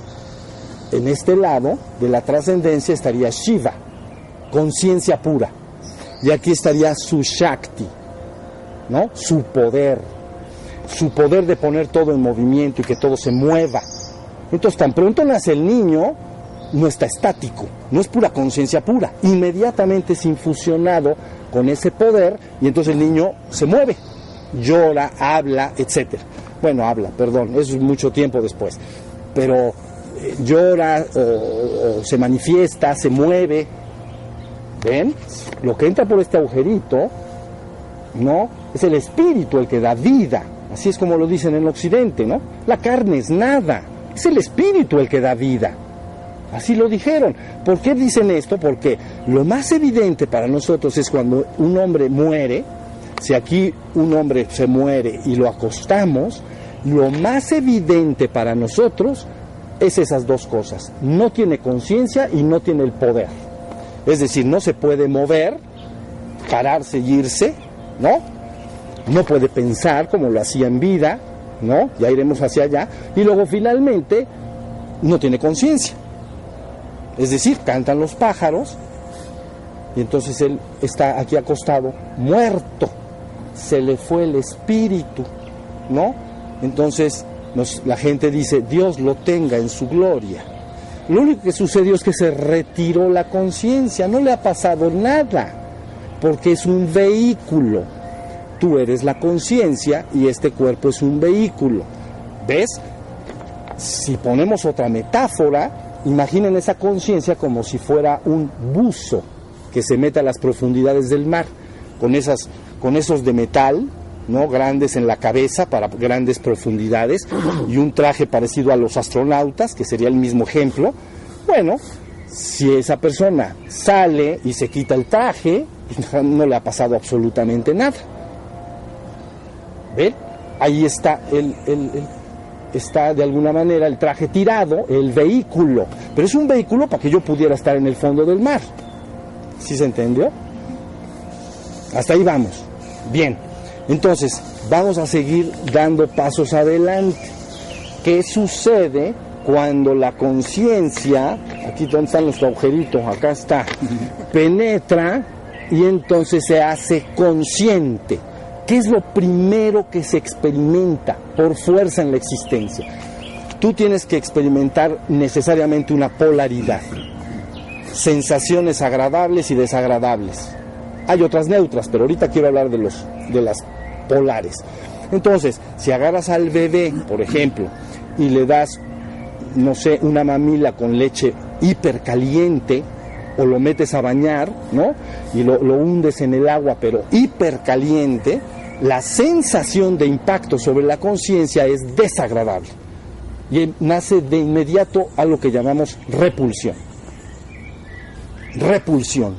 en 0.92 1.08
este 1.08 1.36
lado 1.36 1.78
de 2.00 2.08
la 2.08 2.20
trascendencia 2.20 2.94
estaría 2.94 3.30
Shiva, 3.30 3.72
conciencia 4.50 5.20
pura. 5.20 5.50
Y 6.22 6.30
aquí 6.30 6.52
estaría 6.52 6.94
su 6.94 7.22
Shakti, 7.22 7.86
¿no? 8.88 9.10
Su 9.12 9.42
poder. 9.42 10.00
Su 10.86 11.10
poder 11.10 11.46
de 11.46 11.56
poner 11.56 11.88
todo 11.88 12.12
en 12.12 12.22
movimiento 12.22 12.80
y 12.80 12.84
que 12.84 12.96
todo 12.96 13.16
se 13.16 13.30
mueva. 13.30 13.82
Entonces, 14.52 14.78
tan 14.78 14.92
pronto 14.92 15.24
nace 15.24 15.52
el 15.52 15.66
niño, 15.66 16.14
no 16.72 16.86
está 16.86 17.06
estático, 17.06 17.66
no 17.90 18.00
es 18.00 18.08
pura 18.08 18.30
conciencia 18.30 18.84
pura. 18.84 19.12
Inmediatamente 19.22 20.12
es 20.12 20.24
infusionado 20.24 21.16
con 21.52 21.68
ese 21.68 21.90
poder 21.90 22.38
y 22.60 22.68
entonces 22.68 22.94
el 22.94 23.00
niño 23.00 23.32
se 23.50 23.66
mueve, 23.66 23.96
llora, 24.60 25.12
habla, 25.18 25.72
etc. 25.76 26.14
Bueno, 26.62 26.84
habla, 26.86 27.10
perdón, 27.10 27.54
es 27.56 27.74
mucho 27.76 28.10
tiempo 28.12 28.40
después. 28.40 28.78
Pero 29.34 29.74
llora 30.42 31.04
o, 31.14 31.20
o, 32.00 32.04
se 32.04 32.18
manifiesta, 32.18 32.94
se 32.94 33.08
mueve. 33.08 33.66
¿Ven? 34.84 35.14
Lo 35.62 35.76
que 35.76 35.86
entra 35.86 36.04
por 36.04 36.20
este 36.20 36.36
agujerito, 36.36 37.10
¿no? 38.14 38.48
Es 38.74 38.84
el 38.84 38.94
espíritu 38.94 39.58
el 39.58 39.66
que 39.66 39.80
da 39.80 39.94
vida. 39.94 40.44
Así 40.72 40.88
es 40.88 40.98
como 40.98 41.16
lo 41.16 41.26
dicen 41.26 41.54
en 41.54 41.66
Occidente, 41.66 42.26
¿no? 42.26 42.40
La 42.66 42.76
carne 42.76 43.18
es 43.18 43.30
nada. 43.30 43.82
Es 44.14 44.26
el 44.26 44.38
espíritu 44.38 44.98
el 44.98 45.08
que 45.08 45.20
da 45.20 45.34
vida. 45.34 45.74
Así 46.52 46.74
lo 46.74 46.88
dijeron. 46.88 47.34
¿Por 47.64 47.80
qué 47.80 47.94
dicen 47.94 48.30
esto? 48.30 48.58
Porque 48.58 48.98
lo 49.26 49.44
más 49.44 49.72
evidente 49.72 50.26
para 50.26 50.46
nosotros 50.46 50.96
es 50.98 51.10
cuando 51.10 51.46
un 51.58 51.76
hombre 51.76 52.08
muere, 52.08 52.64
si 53.20 53.34
aquí 53.34 53.72
un 53.94 54.12
hombre 54.14 54.46
se 54.48 54.66
muere 54.66 55.20
y 55.24 55.34
lo 55.34 55.48
acostamos, 55.48 56.42
lo 56.84 57.10
más 57.10 57.52
evidente 57.52 58.28
para 58.28 58.54
nosotros 58.54 59.26
es 59.80 59.98
esas 59.98 60.26
dos 60.26 60.46
cosas. 60.46 60.92
No 61.02 61.30
tiene 61.30 61.58
conciencia 61.58 62.28
y 62.32 62.42
no 62.42 62.60
tiene 62.60 62.84
el 62.84 62.92
poder. 62.92 63.28
Es 64.06 64.20
decir, 64.20 64.46
no 64.46 64.60
se 64.60 64.74
puede 64.74 65.08
mover, 65.08 65.58
pararse 66.50 66.98
y 66.98 67.14
irse, 67.14 67.54
¿no? 67.98 68.20
No 69.08 69.24
puede 69.24 69.48
pensar 69.48 70.08
como 70.08 70.28
lo 70.28 70.40
hacía 70.40 70.66
en 70.66 70.80
vida, 70.80 71.18
¿no? 71.60 71.90
Ya 71.98 72.10
iremos 72.10 72.40
hacia 72.40 72.64
allá. 72.64 72.88
Y 73.14 73.24
luego 73.24 73.46
finalmente 73.46 74.26
no 75.02 75.18
tiene 75.18 75.38
conciencia. 75.38 75.94
Es 77.18 77.30
decir, 77.30 77.58
cantan 77.64 77.98
los 77.98 78.14
pájaros 78.14 78.76
y 79.96 80.02
entonces 80.02 80.40
él 80.42 80.58
está 80.82 81.18
aquí 81.18 81.36
acostado, 81.36 81.92
muerto. 82.18 82.90
Se 83.54 83.80
le 83.80 83.96
fue 83.96 84.24
el 84.24 84.36
espíritu, 84.36 85.24
¿no? 85.88 86.14
Entonces 86.60 87.24
la 87.84 87.96
gente 87.96 88.30
dice, 88.30 88.62
Dios 88.62 89.00
lo 89.00 89.14
tenga 89.14 89.56
en 89.56 89.68
su 89.68 89.88
gloria. 89.88 90.44
Lo 91.08 91.22
único 91.22 91.42
que 91.42 91.52
sucedió 91.52 91.94
es 91.94 92.02
que 92.02 92.12
se 92.12 92.30
retiró 92.30 93.08
la 93.08 93.28
conciencia, 93.30 94.08
no 94.08 94.20
le 94.20 94.32
ha 94.32 94.42
pasado 94.42 94.90
nada, 94.90 95.52
porque 96.20 96.52
es 96.52 96.66
un 96.66 96.92
vehículo. 96.92 97.82
Tú 98.58 98.78
eres 98.78 99.04
la 99.04 99.18
conciencia 99.18 100.06
y 100.12 100.26
este 100.28 100.50
cuerpo 100.50 100.88
es 100.88 101.02
un 101.02 101.20
vehículo. 101.20 101.84
¿Ves? 102.46 102.80
Si 103.76 104.16
ponemos 104.16 104.64
otra 104.64 104.88
metáfora, 104.88 106.00
imaginen 106.06 106.56
esa 106.56 106.74
conciencia 106.74 107.36
como 107.36 107.62
si 107.62 107.78
fuera 107.78 108.20
un 108.24 108.50
buzo 108.72 109.22
que 109.72 109.82
se 109.82 109.96
mete 109.96 110.20
a 110.20 110.22
las 110.22 110.38
profundidades 110.38 111.10
del 111.10 111.26
mar, 111.26 111.44
con, 112.00 112.14
esas, 112.14 112.48
con 112.80 112.96
esos 112.96 113.24
de 113.24 113.32
metal, 113.32 113.86
¿no? 114.28 114.48
grandes 114.48 114.96
en 114.96 115.06
la 115.06 115.16
cabeza 115.16 115.68
para 115.68 115.88
grandes 115.88 116.38
profundidades 116.38 117.26
y 117.68 117.76
un 117.76 117.92
traje 117.92 118.26
parecido 118.26 118.72
a 118.72 118.76
los 118.76 118.96
astronautas, 118.96 119.74
que 119.74 119.84
sería 119.84 120.08
el 120.08 120.14
mismo 120.14 120.44
ejemplo. 120.44 120.94
Bueno, 121.46 121.76
si 122.26 122.72
esa 122.72 122.96
persona 122.96 123.54
sale 123.68 124.40
y 124.44 124.52
se 124.52 124.68
quita 124.68 124.94
el 124.94 125.06
traje, 125.06 125.64
no 126.22 126.46
le 126.46 126.56
ha 126.56 126.62
pasado 126.62 126.96
absolutamente 126.96 127.74
nada. 127.74 127.96
¿Ven? 129.96 130.14
Ahí 130.58 130.84
está 130.84 131.20
el, 131.32 131.54
está 132.72 133.14
de 133.14 133.22
alguna 133.22 133.52
manera 133.52 133.86
el 133.86 133.98
traje 133.98 134.28
tirado, 134.28 134.86
el 134.88 135.12
vehículo, 135.12 135.86
pero 136.14 136.26
es 136.26 136.34
un 136.34 136.48
vehículo 136.48 136.86
para 136.86 137.02
que 137.02 137.10
yo 137.10 137.20
pudiera 137.20 137.54
estar 137.54 137.76
en 137.76 137.86
el 137.86 137.96
fondo 137.96 138.24
del 138.24 138.40
mar. 138.40 138.60
¿Sí 139.58 139.76
se 139.76 139.84
entendió? 139.84 140.30
Hasta 141.94 142.14
ahí 142.14 142.22
vamos. 142.22 142.64
Bien, 143.12 143.36
entonces 143.88 144.40
vamos 144.68 144.98
a 144.98 145.06
seguir 145.06 145.52
dando 145.72 146.06
pasos 146.08 146.52
adelante. 146.52 147.18
¿Qué 148.04 148.22
sucede 148.22 149.14
cuando 149.44 149.94
la 149.94 150.12
conciencia, 150.12 151.38
aquí 151.66 151.86
donde 151.86 152.06
está 152.06 152.20
nuestro 152.20 152.48
agujerito, 152.48 153.06
acá 153.06 153.30
está, 153.30 153.64
penetra 154.32 155.24
y 155.70 155.84
entonces 155.84 156.44
se 156.46 156.62
hace 156.62 157.04
consciente? 157.14 158.18
¿Qué 158.66 158.76
es 158.76 158.88
lo 158.88 159.00
primero 159.00 159.88
que 159.90 160.02
se 160.02 160.16
experimenta 160.16 161.16
por 161.36 161.56
fuerza 161.56 162.02
en 162.02 162.10
la 162.10 162.16
existencia? 162.16 162.86
Tú 163.60 163.72
tienes 163.72 164.04
que 164.06 164.16
experimentar 164.16 164.98
necesariamente 165.08 165.94
una 165.94 166.08
polaridad 166.08 166.80
sensaciones 167.96 168.82
agradables 168.82 169.50
y 169.50 169.54
desagradables. 169.54 170.50
Hay 171.06 171.22
otras 171.22 171.48
neutras, 171.48 171.88
pero 171.88 172.04
ahorita 172.04 172.30
quiero 172.30 172.48
hablar 172.48 172.70
de, 172.70 172.78
los, 172.78 173.04
de 173.30 173.40
las 173.40 173.64
polares. 174.08 174.56
Entonces, 175.12 175.60
si 175.76 175.92
agarras 175.92 176.28
al 176.28 176.50
bebé, 176.50 176.92
por 177.06 177.20
ejemplo, 177.20 177.68
y 178.18 178.28
le 178.28 178.46
das, 178.46 178.80
no 179.54 179.74
sé, 179.74 179.98
una 180.02 180.24
mamila 180.24 180.72
con 180.72 180.98
leche 180.98 181.32
hipercaliente, 181.60 182.82
o 183.38 183.44
lo 183.44 183.60
metes 183.60 183.92
a 183.94 184.00
bañar, 184.00 184.50
¿no? 184.72 184.94
Y 185.34 185.42
lo, 185.42 185.62
lo 185.62 185.74
hundes 185.74 186.20
en 186.22 186.34
el 186.34 186.48
agua, 186.48 186.78
pero 186.80 187.04
hipercaliente, 187.10 188.40
la 188.80 189.02
sensación 189.02 189.98
de 189.98 190.06
impacto 190.06 190.58
sobre 190.58 190.86
la 190.86 190.96
conciencia 190.96 191.66
es 191.66 191.94
desagradable. 191.94 192.68
Y 193.50 193.74
nace 193.80 194.22
de 194.22 194.38
inmediato 194.38 195.08
a 195.16 195.24
lo 195.24 195.38
que 195.38 195.52
llamamos 195.52 195.98
repulsión 196.08 196.74
repulsión. 198.56 199.36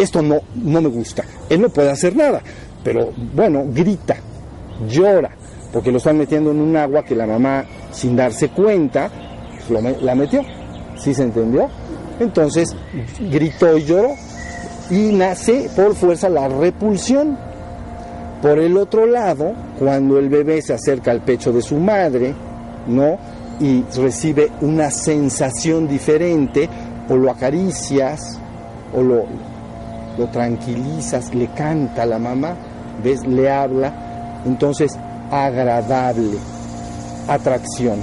Esto 0.00 0.22
no, 0.22 0.40
no 0.54 0.80
me 0.80 0.88
gusta. 0.88 1.24
Él 1.50 1.60
no 1.60 1.68
puede 1.68 1.90
hacer 1.90 2.16
nada, 2.16 2.40
pero 2.82 3.12
bueno, 3.34 3.64
grita, 3.68 4.16
llora, 4.88 5.30
porque 5.72 5.92
lo 5.92 5.98
están 5.98 6.16
metiendo 6.16 6.50
en 6.52 6.60
un 6.60 6.74
agua 6.74 7.04
que 7.04 7.14
la 7.14 7.26
mamá, 7.26 7.66
sin 7.92 8.16
darse 8.16 8.48
cuenta, 8.48 9.10
la 10.00 10.14
metió. 10.14 10.42
¿Sí 10.96 11.12
se 11.12 11.24
entendió? 11.24 11.68
Entonces 12.18 12.74
gritó 13.30 13.76
y 13.76 13.84
lloró 13.84 14.14
y 14.90 15.12
nace 15.12 15.68
por 15.76 15.94
fuerza 15.94 16.30
la 16.30 16.48
repulsión. 16.48 17.36
Por 18.40 18.58
el 18.58 18.78
otro 18.78 19.04
lado, 19.04 19.52
cuando 19.78 20.18
el 20.18 20.30
bebé 20.30 20.62
se 20.62 20.72
acerca 20.72 21.10
al 21.10 21.20
pecho 21.20 21.52
de 21.52 21.60
su 21.60 21.76
madre, 21.76 22.34
¿no? 22.86 23.18
Y 23.60 23.82
recibe 23.98 24.50
una 24.62 24.90
sensación 24.90 25.86
diferente, 25.86 26.68
o 27.10 27.16
lo 27.16 27.30
acaricias, 27.30 28.38
o 28.94 29.02
lo, 29.02 29.26
lo 30.20 30.28
tranquilizas, 30.28 31.34
le 31.34 31.46
canta 31.48 32.02
a 32.02 32.06
la 32.06 32.18
mamá, 32.18 32.54
¿ves? 33.02 33.26
Le 33.26 33.50
habla, 33.50 34.42
entonces 34.44 34.92
agradable, 35.30 36.36
atracción. 37.26 37.98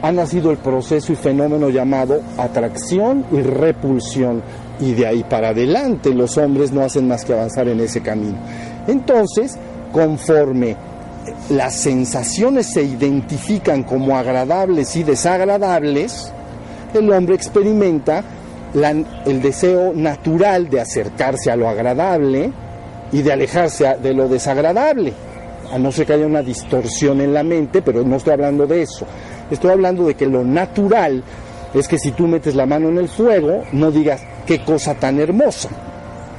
Ha 0.00 0.10
nacido 0.12 0.50
el 0.50 0.56
proceso 0.56 1.12
y 1.12 1.16
fenómeno 1.16 1.68
llamado 1.68 2.22
atracción 2.38 3.26
y 3.30 3.42
repulsión, 3.42 4.42
y 4.80 4.94
de 4.94 5.06
ahí 5.06 5.24
para 5.28 5.48
adelante 5.48 6.14
los 6.14 6.38
hombres 6.38 6.72
no 6.72 6.82
hacen 6.82 7.06
más 7.06 7.24
que 7.24 7.34
avanzar 7.34 7.68
en 7.68 7.80
ese 7.80 8.00
camino. 8.00 8.38
Entonces, 8.86 9.58
conforme 9.92 10.74
las 11.50 11.74
sensaciones 11.74 12.72
se 12.72 12.82
identifican 12.82 13.82
como 13.82 14.16
agradables 14.16 14.96
y 14.96 15.02
desagradables, 15.02 16.32
el 16.94 17.12
hombre 17.12 17.34
experimenta 17.34 18.22
el 18.74 19.42
deseo 19.42 19.92
natural 19.94 20.68
de 20.68 20.80
acercarse 20.80 21.50
a 21.50 21.56
lo 21.56 21.68
agradable 21.68 22.52
y 23.12 23.22
de 23.22 23.32
alejarse 23.32 23.96
de 24.02 24.14
lo 24.14 24.28
desagradable, 24.28 25.12
a 25.72 25.78
no 25.78 25.90
ser 25.90 26.06
que 26.06 26.12
haya 26.14 26.26
una 26.26 26.42
distorsión 26.42 27.20
en 27.20 27.32
la 27.32 27.42
mente, 27.42 27.82
pero 27.82 28.02
no 28.04 28.16
estoy 28.16 28.34
hablando 28.34 28.66
de 28.66 28.82
eso. 28.82 29.06
Estoy 29.50 29.70
hablando 29.70 30.06
de 30.06 30.14
que 30.14 30.26
lo 30.26 30.44
natural 30.44 31.22
es 31.74 31.88
que 31.88 31.98
si 31.98 32.12
tú 32.12 32.26
metes 32.26 32.54
la 32.54 32.66
mano 32.66 32.88
en 32.88 32.98
el 32.98 33.08
fuego, 33.08 33.64
no 33.72 33.90
digas 33.90 34.22
qué 34.46 34.62
cosa 34.62 34.94
tan 34.94 35.18
hermosa. 35.20 35.68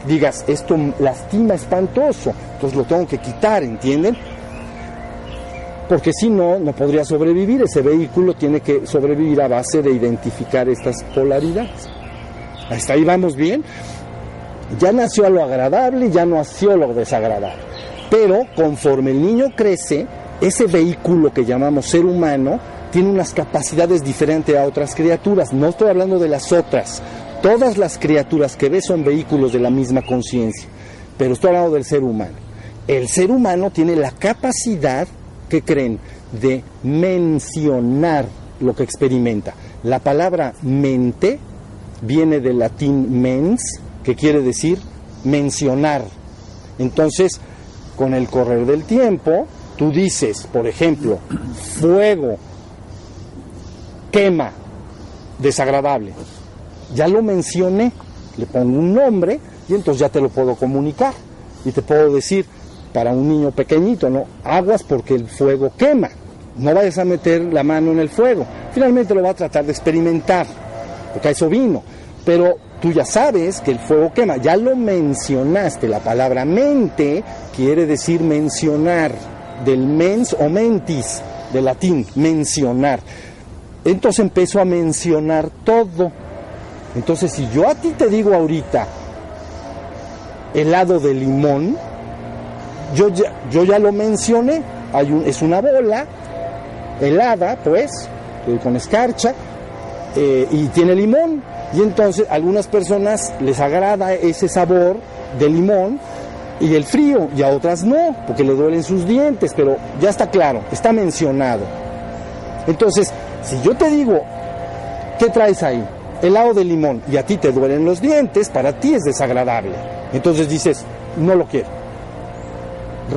Digas, 0.07 0.45
esto 0.48 0.77
lastima 1.00 1.55
espantoso, 1.55 2.33
entonces 2.53 2.77
lo 2.77 2.86
tengo 2.86 3.07
que 3.07 3.17
quitar, 3.17 3.63
¿entienden? 3.63 4.15
Porque 5.89 6.13
si 6.13 6.29
no, 6.29 6.59
no 6.59 6.71
podría 6.71 7.03
sobrevivir. 7.03 7.63
Ese 7.63 7.81
vehículo 7.81 8.36
tiene 8.36 8.62
que 8.62 8.86
sobrevivir 8.86 9.41
a 9.41 9.48
base 9.48 9.81
de 9.81 9.91
identificar 9.91 10.69
estas 10.69 11.03
polaridades. 11.15 11.89
Hasta 12.69 12.93
ahí 12.93 13.03
vamos 13.03 13.35
bien. 13.35 13.63
Ya 14.79 14.91
nació 14.91 15.25
a 15.25 15.29
lo 15.29 15.43
agradable, 15.43 16.11
ya 16.11 16.25
nació 16.25 16.71
a 16.71 16.77
lo 16.77 16.93
desagradable. 16.93 17.63
Pero 18.09 18.45
conforme 18.55 19.11
el 19.11 19.21
niño 19.21 19.47
crece, 19.55 20.05
ese 20.41 20.65
vehículo 20.67 21.33
que 21.33 21.45
llamamos 21.45 21.88
ser 21.88 22.05
humano 22.05 22.59
tiene 22.91 23.09
unas 23.09 23.33
capacidades 23.33 24.03
diferentes 24.03 24.55
a 24.55 24.65
otras 24.65 24.95
criaturas. 24.95 25.53
No 25.53 25.67
estoy 25.67 25.89
hablando 25.89 26.19
de 26.19 26.29
las 26.29 26.51
otras. 26.51 27.01
Todas 27.41 27.77
las 27.77 27.97
criaturas 27.97 28.55
que 28.55 28.69
ves 28.69 28.85
son 28.85 29.03
vehículos 29.03 29.53
de 29.53 29.59
la 29.59 29.69
misma 29.69 30.01
conciencia. 30.01 30.67
Pero 31.17 31.33
estoy 31.33 31.49
hablando 31.49 31.71
del 31.71 31.85
ser 31.85 32.03
humano. 32.03 32.33
El 32.88 33.07
ser 33.07 33.31
humano 33.31 33.69
tiene 33.69 33.95
la 33.95 34.11
capacidad, 34.11 35.07
que 35.47 35.61
creen, 35.61 35.99
de 36.31 36.63
mencionar 36.83 38.25
lo 38.59 38.75
que 38.75 38.83
experimenta. 38.83 39.53
La 39.83 39.99
palabra 39.99 40.53
mente 40.61 41.39
viene 42.01 42.39
del 42.39 42.59
latín 42.59 43.21
mens, 43.21 43.79
que 44.03 44.15
quiere 44.15 44.41
decir 44.41 44.79
mencionar. 45.23 46.03
Entonces, 46.77 47.39
con 47.95 48.13
el 48.13 48.27
correr 48.27 48.65
del 48.65 48.83
tiempo, 48.83 49.47
tú 49.77 49.91
dices, 49.91 50.47
por 50.51 50.67
ejemplo, 50.67 51.19
fuego, 51.79 52.37
quema, 54.11 54.51
desagradable. 55.37 56.13
Ya 56.95 57.07
lo 57.07 57.21
mencioné, 57.21 57.91
le 58.37 58.45
pongo 58.45 58.79
un 58.79 58.93
nombre 58.93 59.39
y 59.67 59.73
entonces 59.73 59.99
ya 59.99 60.09
te 60.09 60.21
lo 60.21 60.29
puedo 60.29 60.55
comunicar. 60.55 61.13
Y 61.65 61.71
te 61.71 61.81
puedo 61.81 62.13
decir, 62.13 62.45
para 62.93 63.11
un 63.11 63.27
niño 63.27 63.51
pequeñito, 63.51 64.09
¿no? 64.09 64.25
Aguas 64.43 64.83
porque 64.83 65.15
el 65.15 65.27
fuego 65.27 65.71
quema. 65.77 66.09
No 66.57 66.73
vayas 66.73 66.97
a 66.97 67.05
meter 67.05 67.41
la 67.41 67.63
mano 67.63 67.91
en 67.91 67.99
el 67.99 68.09
fuego. 68.09 68.45
Finalmente 68.73 69.13
lo 69.13 69.21
va 69.21 69.31
a 69.31 69.35
tratar 69.35 69.65
de 69.65 69.71
experimentar 69.71 70.47
porque 71.13 71.29
eso 71.29 71.49
vino. 71.49 71.83
Pero 72.25 72.57
tú 72.81 72.91
ya 72.91 73.05
sabes 73.05 73.61
que 73.61 73.71
el 73.71 73.79
fuego 73.79 74.13
quema, 74.13 74.37
ya 74.37 74.55
lo 74.55 74.75
mencionaste, 74.75 75.87
la 75.87 75.99
palabra 75.99 76.45
mente 76.45 77.23
quiere 77.55 77.85
decir 77.85 78.21
mencionar, 78.21 79.11
del 79.65 79.85
mens 79.85 80.35
o 80.39 80.49
mentis, 80.49 81.21
de 81.51 81.61
latín, 81.61 82.05
mencionar. 82.15 82.99
Entonces 83.85 84.19
empezó 84.19 84.59
a 84.59 84.65
mencionar 84.65 85.49
todo. 85.63 86.11
Entonces 86.95 87.31
si 87.31 87.47
yo 87.49 87.67
a 87.67 87.75
ti 87.75 87.91
te 87.97 88.07
digo 88.07 88.33
ahorita 88.33 88.87
helado 90.53 90.99
de 90.99 91.13
limón, 91.13 91.77
yo 92.95 93.09
ya, 93.09 93.31
yo 93.51 93.63
ya 93.63 93.79
lo 93.79 93.91
mencioné, 93.91 94.61
es 95.25 95.41
una 95.41 95.61
bola 95.61 96.05
helada, 96.99 97.57
pues, 97.63 98.09
con 98.63 98.75
escarcha, 98.75 99.33
eh, 100.15 100.47
y 100.51 100.67
tiene 100.67 100.95
limón. 100.95 101.43
Y 101.73 101.81
entonces 101.81 102.27
a 102.29 102.35
algunas 102.35 102.67
personas 102.67 103.31
les 103.39 103.59
agrada 103.59 104.13
ese 104.13 104.47
sabor 104.47 104.97
de 105.37 105.49
limón 105.49 105.99
y 106.59 106.75
el 106.75 106.83
frío, 106.83 107.29
y 107.35 107.41
a 107.41 107.49
otras 107.49 107.83
no, 107.83 108.15
porque 108.27 108.43
le 108.43 108.53
duelen 108.53 108.83
sus 108.83 109.05
dientes, 109.05 109.53
pero 109.55 109.77
ya 110.01 110.09
está 110.09 110.29
claro, 110.29 110.61
está 110.71 110.91
mencionado. 110.91 111.61
Entonces, 112.67 113.11
si 113.43 113.61
yo 113.61 113.75
te 113.75 113.89
digo, 113.89 114.21
¿qué 115.17 115.29
traes 115.29 115.63
ahí? 115.63 115.83
Helado 116.21 116.53
de 116.53 116.65
limón, 116.65 117.01
y 117.09 117.15
a 117.15 117.25
ti 117.25 117.37
te 117.37 117.51
duelen 117.51 117.85
los 117.85 118.01
dientes, 118.01 118.49
para 118.49 118.73
ti 118.73 118.93
es 118.93 119.03
desagradable. 119.03 119.71
Entonces 120.11 120.49
dices, 120.49 120.83
no 121.17 121.35
lo 121.35 121.45
quiero. 121.45 121.69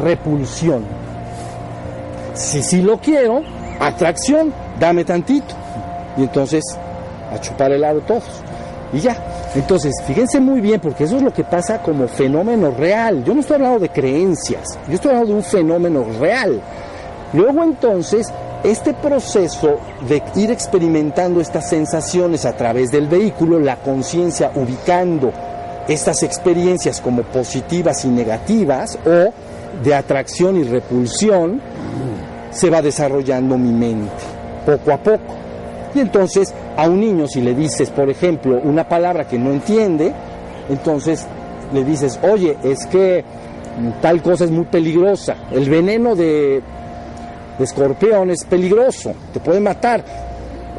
Repulsión. 0.04 0.84
Si 2.34 2.62
sí 2.62 2.80
lo 2.80 2.98
quiero, 2.98 3.42
atracción, 3.80 4.54
dame 4.78 5.04
tantito. 5.04 5.54
Y 6.16 6.22
entonces, 6.22 6.62
a 7.32 7.40
chupar 7.40 7.72
helado 7.72 8.00
todos. 8.00 8.24
Y 8.92 9.00
ya. 9.00 9.16
Entonces, 9.54 9.94
fíjense 10.06 10.40
muy 10.40 10.60
bien, 10.60 10.80
porque 10.80 11.04
eso 11.04 11.16
es 11.16 11.22
lo 11.22 11.32
que 11.32 11.44
pasa 11.44 11.82
como 11.82 12.08
fenómeno 12.08 12.70
real. 12.70 13.24
Yo 13.24 13.34
no 13.34 13.40
estoy 13.40 13.56
hablando 13.56 13.80
de 13.80 13.88
creencias, 13.88 14.78
yo 14.88 14.94
estoy 14.94 15.10
hablando 15.10 15.32
de 15.32 15.38
un 15.38 15.44
fenómeno 15.44 16.06
real. 16.18 16.60
Luego 17.32 17.62
entonces, 17.62 18.30
este 18.64 18.94
proceso 18.94 19.78
de 20.08 20.22
ir 20.36 20.50
experimentando 20.50 21.40
estas 21.40 21.68
sensaciones 21.68 22.44
a 22.44 22.52
través 22.52 22.90
del 22.90 23.08
vehículo, 23.08 23.58
la 23.58 23.76
conciencia 23.76 24.52
ubicando 24.54 25.32
estas 25.88 26.22
experiencias 26.22 27.00
como 27.00 27.22
positivas 27.22 28.04
y 28.04 28.08
negativas 28.08 28.98
o 29.04 29.32
de 29.82 29.94
atracción 29.94 30.56
y 30.56 30.62
repulsión, 30.64 31.60
se 32.50 32.70
va 32.70 32.82
desarrollando 32.82 33.58
mi 33.58 33.72
mente, 33.72 34.12
poco 34.64 34.92
a 34.92 34.98
poco. 34.98 35.34
Y 35.94 36.00
entonces 36.00 36.54
a 36.76 36.88
un 36.88 37.00
niño 37.00 37.26
si 37.26 37.40
le 37.40 37.54
dices, 37.54 37.90
por 37.90 38.08
ejemplo, 38.08 38.60
una 38.62 38.88
palabra 38.88 39.26
que 39.26 39.38
no 39.38 39.52
entiende, 39.52 40.12
entonces 40.68 41.26
le 41.72 41.84
dices, 41.84 42.18
oye, 42.22 42.56
es 42.62 42.86
que 42.86 43.24
tal 44.00 44.22
cosa 44.22 44.44
es 44.44 44.50
muy 44.50 44.64
peligrosa, 44.66 45.36
el 45.50 45.68
veneno 45.68 46.14
de, 46.14 46.62
escorpión 47.58 48.30
es 48.30 48.44
peligroso, 48.44 49.14
te 49.32 49.40
puede 49.40 49.60
matar. 49.60 50.04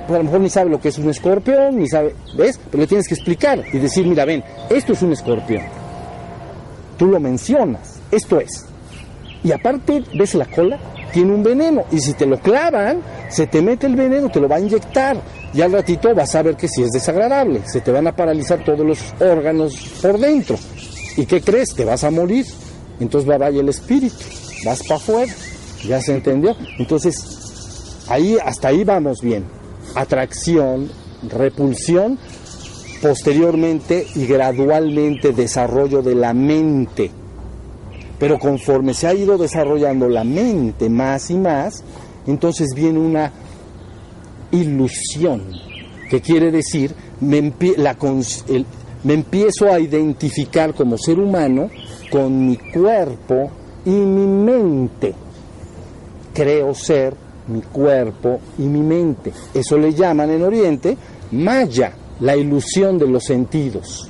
Pues 0.05 0.15
a 0.15 0.17
lo 0.17 0.25
mejor 0.25 0.41
ni 0.41 0.49
sabe 0.49 0.69
lo 0.69 0.81
que 0.81 0.89
es 0.89 0.97
un 0.97 1.09
escorpión, 1.09 1.77
ni 1.77 1.87
sabe, 1.87 2.13
¿ves? 2.35 2.59
Pero 2.69 2.81
le 2.81 2.87
tienes 2.87 3.07
que 3.07 3.13
explicar 3.13 3.63
y 3.71 3.77
decir, 3.77 4.05
mira, 4.05 4.25
ven, 4.25 4.43
esto 4.69 4.91
es 4.91 5.01
un 5.01 5.13
escorpión. 5.13 5.63
Tú 6.97 7.07
lo 7.07 7.21
mencionas, 7.21 8.01
esto 8.11 8.39
es. 8.39 8.65
Y 9.43 9.51
aparte, 9.53 10.03
¿ves 10.13 10.35
la 10.35 10.45
cola? 10.45 10.77
Tiene 11.13 11.33
un 11.33 11.43
veneno. 11.43 11.83
Y 11.91 11.99
si 11.99 12.13
te 12.13 12.25
lo 12.25 12.37
clavan, 12.37 12.99
se 13.33 13.47
te 13.47 13.61
mete 13.61 13.87
el 13.87 13.95
veneno, 13.95 14.29
te 14.29 14.39
lo 14.39 14.47
va 14.47 14.57
a 14.57 14.59
inyectar. 14.59 15.17
Y 15.53 15.61
al 15.61 15.71
ratito 15.71 16.13
vas 16.13 16.35
a 16.35 16.43
ver 16.43 16.55
que 16.55 16.67
sí 16.67 16.83
es 16.83 16.91
desagradable. 16.91 17.61
Se 17.65 17.81
te 17.81 17.91
van 17.91 18.05
a 18.05 18.15
paralizar 18.15 18.63
todos 18.63 18.85
los 18.85 18.99
órganos 19.19 19.75
por 20.01 20.19
dentro. 20.19 20.55
¿Y 21.17 21.25
qué 21.25 21.41
crees? 21.41 21.73
Te 21.73 21.83
vas 21.83 22.03
a 22.03 22.11
morir. 22.11 22.45
Entonces 22.99 23.29
va 23.29 23.39
vaya 23.39 23.59
el 23.59 23.69
espíritu. 23.69 24.15
Vas 24.65 24.83
para 24.83 24.95
afuera. 24.97 25.33
¿Ya 25.87 25.99
se 25.99 26.13
entendió? 26.13 26.55
Entonces, 26.77 28.05
ahí, 28.07 28.37
hasta 28.43 28.67
ahí 28.67 28.83
vamos 28.83 29.21
bien. 29.21 29.45
Atracción, 29.95 30.89
repulsión, 31.27 32.19
posteriormente 33.01 34.05
y 34.15 34.27
gradualmente 34.27 35.33
desarrollo 35.33 36.03
de 36.03 36.15
la 36.15 36.33
mente. 36.33 37.09
Pero 38.19 38.37
conforme 38.37 38.93
se 38.93 39.07
ha 39.07 39.13
ido 39.13 39.37
desarrollando 39.37 40.07
la 40.07 40.23
mente 40.23 40.89
más 40.89 41.29
y 41.31 41.35
más, 41.35 41.83
entonces 42.27 42.69
viene 42.75 42.99
una 42.99 43.31
ilusión, 44.51 45.41
que 46.09 46.21
quiere 46.21 46.51
decir, 46.51 46.93
me, 47.21 47.41
me 49.03 49.13
empiezo 49.13 49.71
a 49.71 49.79
identificar 49.79 50.73
como 50.73 50.97
ser 50.97 51.19
humano 51.19 51.69
con 52.11 52.45
mi 52.45 52.57
cuerpo 52.57 53.49
y 53.85 53.89
mi 53.89 54.27
mente. 54.27 55.13
Creo 56.33 56.73
ser 56.73 57.15
mi 57.47 57.61
cuerpo 57.61 58.39
y 58.57 58.63
mi 58.63 58.81
mente. 58.81 59.31
Eso 59.53 59.77
le 59.77 59.93
llaman 59.93 60.29
en 60.31 60.43
Oriente 60.43 60.97
Maya, 61.31 61.93
la 62.19 62.35
ilusión 62.35 62.97
de 62.97 63.07
los 63.07 63.23
sentidos. 63.23 64.09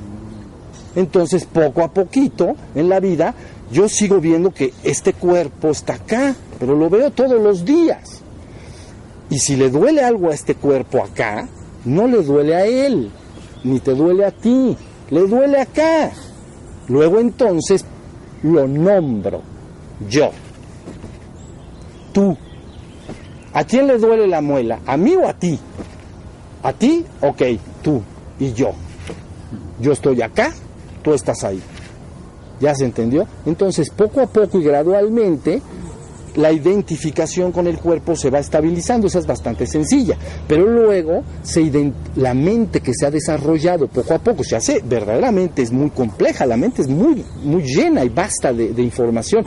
Entonces, 0.96 1.46
poco 1.46 1.82
a 1.82 1.92
poquito 1.92 2.56
en 2.76 2.90
la 2.90 3.00
vida, 3.00 3.34
yo 3.74 3.90
sigo 3.90 4.20
viendo 4.22 4.54
que 4.54 4.72
este 4.84 5.14
cuerpo 5.14 5.70
está 5.72 5.96
acá, 5.96 6.36
pero 6.60 6.76
lo 6.76 6.90
veo 6.90 7.10
todos 7.10 7.42
los 7.42 7.66
días. 7.66 8.22
Y 9.32 9.40
si 9.40 9.56
le 9.56 9.72
duele 9.72 10.04
algo 10.04 10.30
a 10.30 10.34
este 10.34 10.54
cuerpo 10.54 11.04
acá, 11.04 11.50
no 11.84 12.08
le 12.08 12.22
duele 12.22 12.56
a 12.56 12.66
él, 12.66 13.10
ni 13.64 13.80
te 13.80 13.96
duele 13.96 14.26
a 14.26 14.32
ti, 14.32 14.78
le 15.10 15.22
duele 15.22 15.60
acá. 15.60 16.12
Luego 16.88 17.20
entonces 17.20 17.84
lo 18.44 18.68
nombro 18.68 19.42
yo. 20.08 20.30
Tú. 22.14 22.38
¿A 23.54 23.64
quién 23.64 23.88
le 23.88 23.98
duele 23.98 24.28
la 24.28 24.42
muela? 24.42 24.80
¿A 24.86 24.98
mí 24.98 25.16
o 25.16 25.28
a 25.28 25.34
ti? 25.34 25.60
¿A 26.62 26.74
ti? 26.74 27.06
Ok, 27.22 27.42
tú 27.82 28.04
y 28.40 28.54
yo. 28.54 28.72
Yo 29.80 29.92
estoy 29.92 30.22
acá, 30.22 30.54
tú 31.02 31.14
estás 31.14 31.44
ahí. 31.44 31.62
¿Ya 32.64 32.74
se 32.74 32.86
entendió? 32.86 33.28
Entonces, 33.46 33.90
poco 33.90 34.22
a 34.22 34.26
poco 34.26 34.58
y 34.58 34.64
gradualmente, 34.64 35.62
la 36.38 36.50
identificación 36.50 37.52
con 37.52 37.68
el 37.68 37.78
cuerpo 37.78 38.16
se 38.16 38.30
va 38.30 38.40
estabilizando, 38.40 39.08
esa 39.08 39.20
es 39.20 39.28
bastante 39.28 39.68
sencilla, 39.68 40.18
pero 40.48 40.66
luego 40.66 41.26
se 41.42 41.92
la 42.16 42.34
mente 42.34 42.80
que 42.80 42.94
se 42.94 43.06
ha 43.06 43.12
desarrollado 43.12 43.90
poco 43.90 44.14
a 44.14 44.20
poco 44.20 44.46
se 44.46 44.56
hace 44.56 44.82
verdaderamente 44.82 45.62
es 45.62 45.74
muy 45.74 45.90
compleja, 45.90 46.46
la 46.46 46.56
mente 46.56 46.84
es 46.84 46.88
muy, 46.88 47.26
muy 47.44 47.64
llena 47.64 48.06
y 48.06 48.10
basta 48.10 48.54
de, 48.54 48.74
de 48.74 48.82
información. 48.82 49.44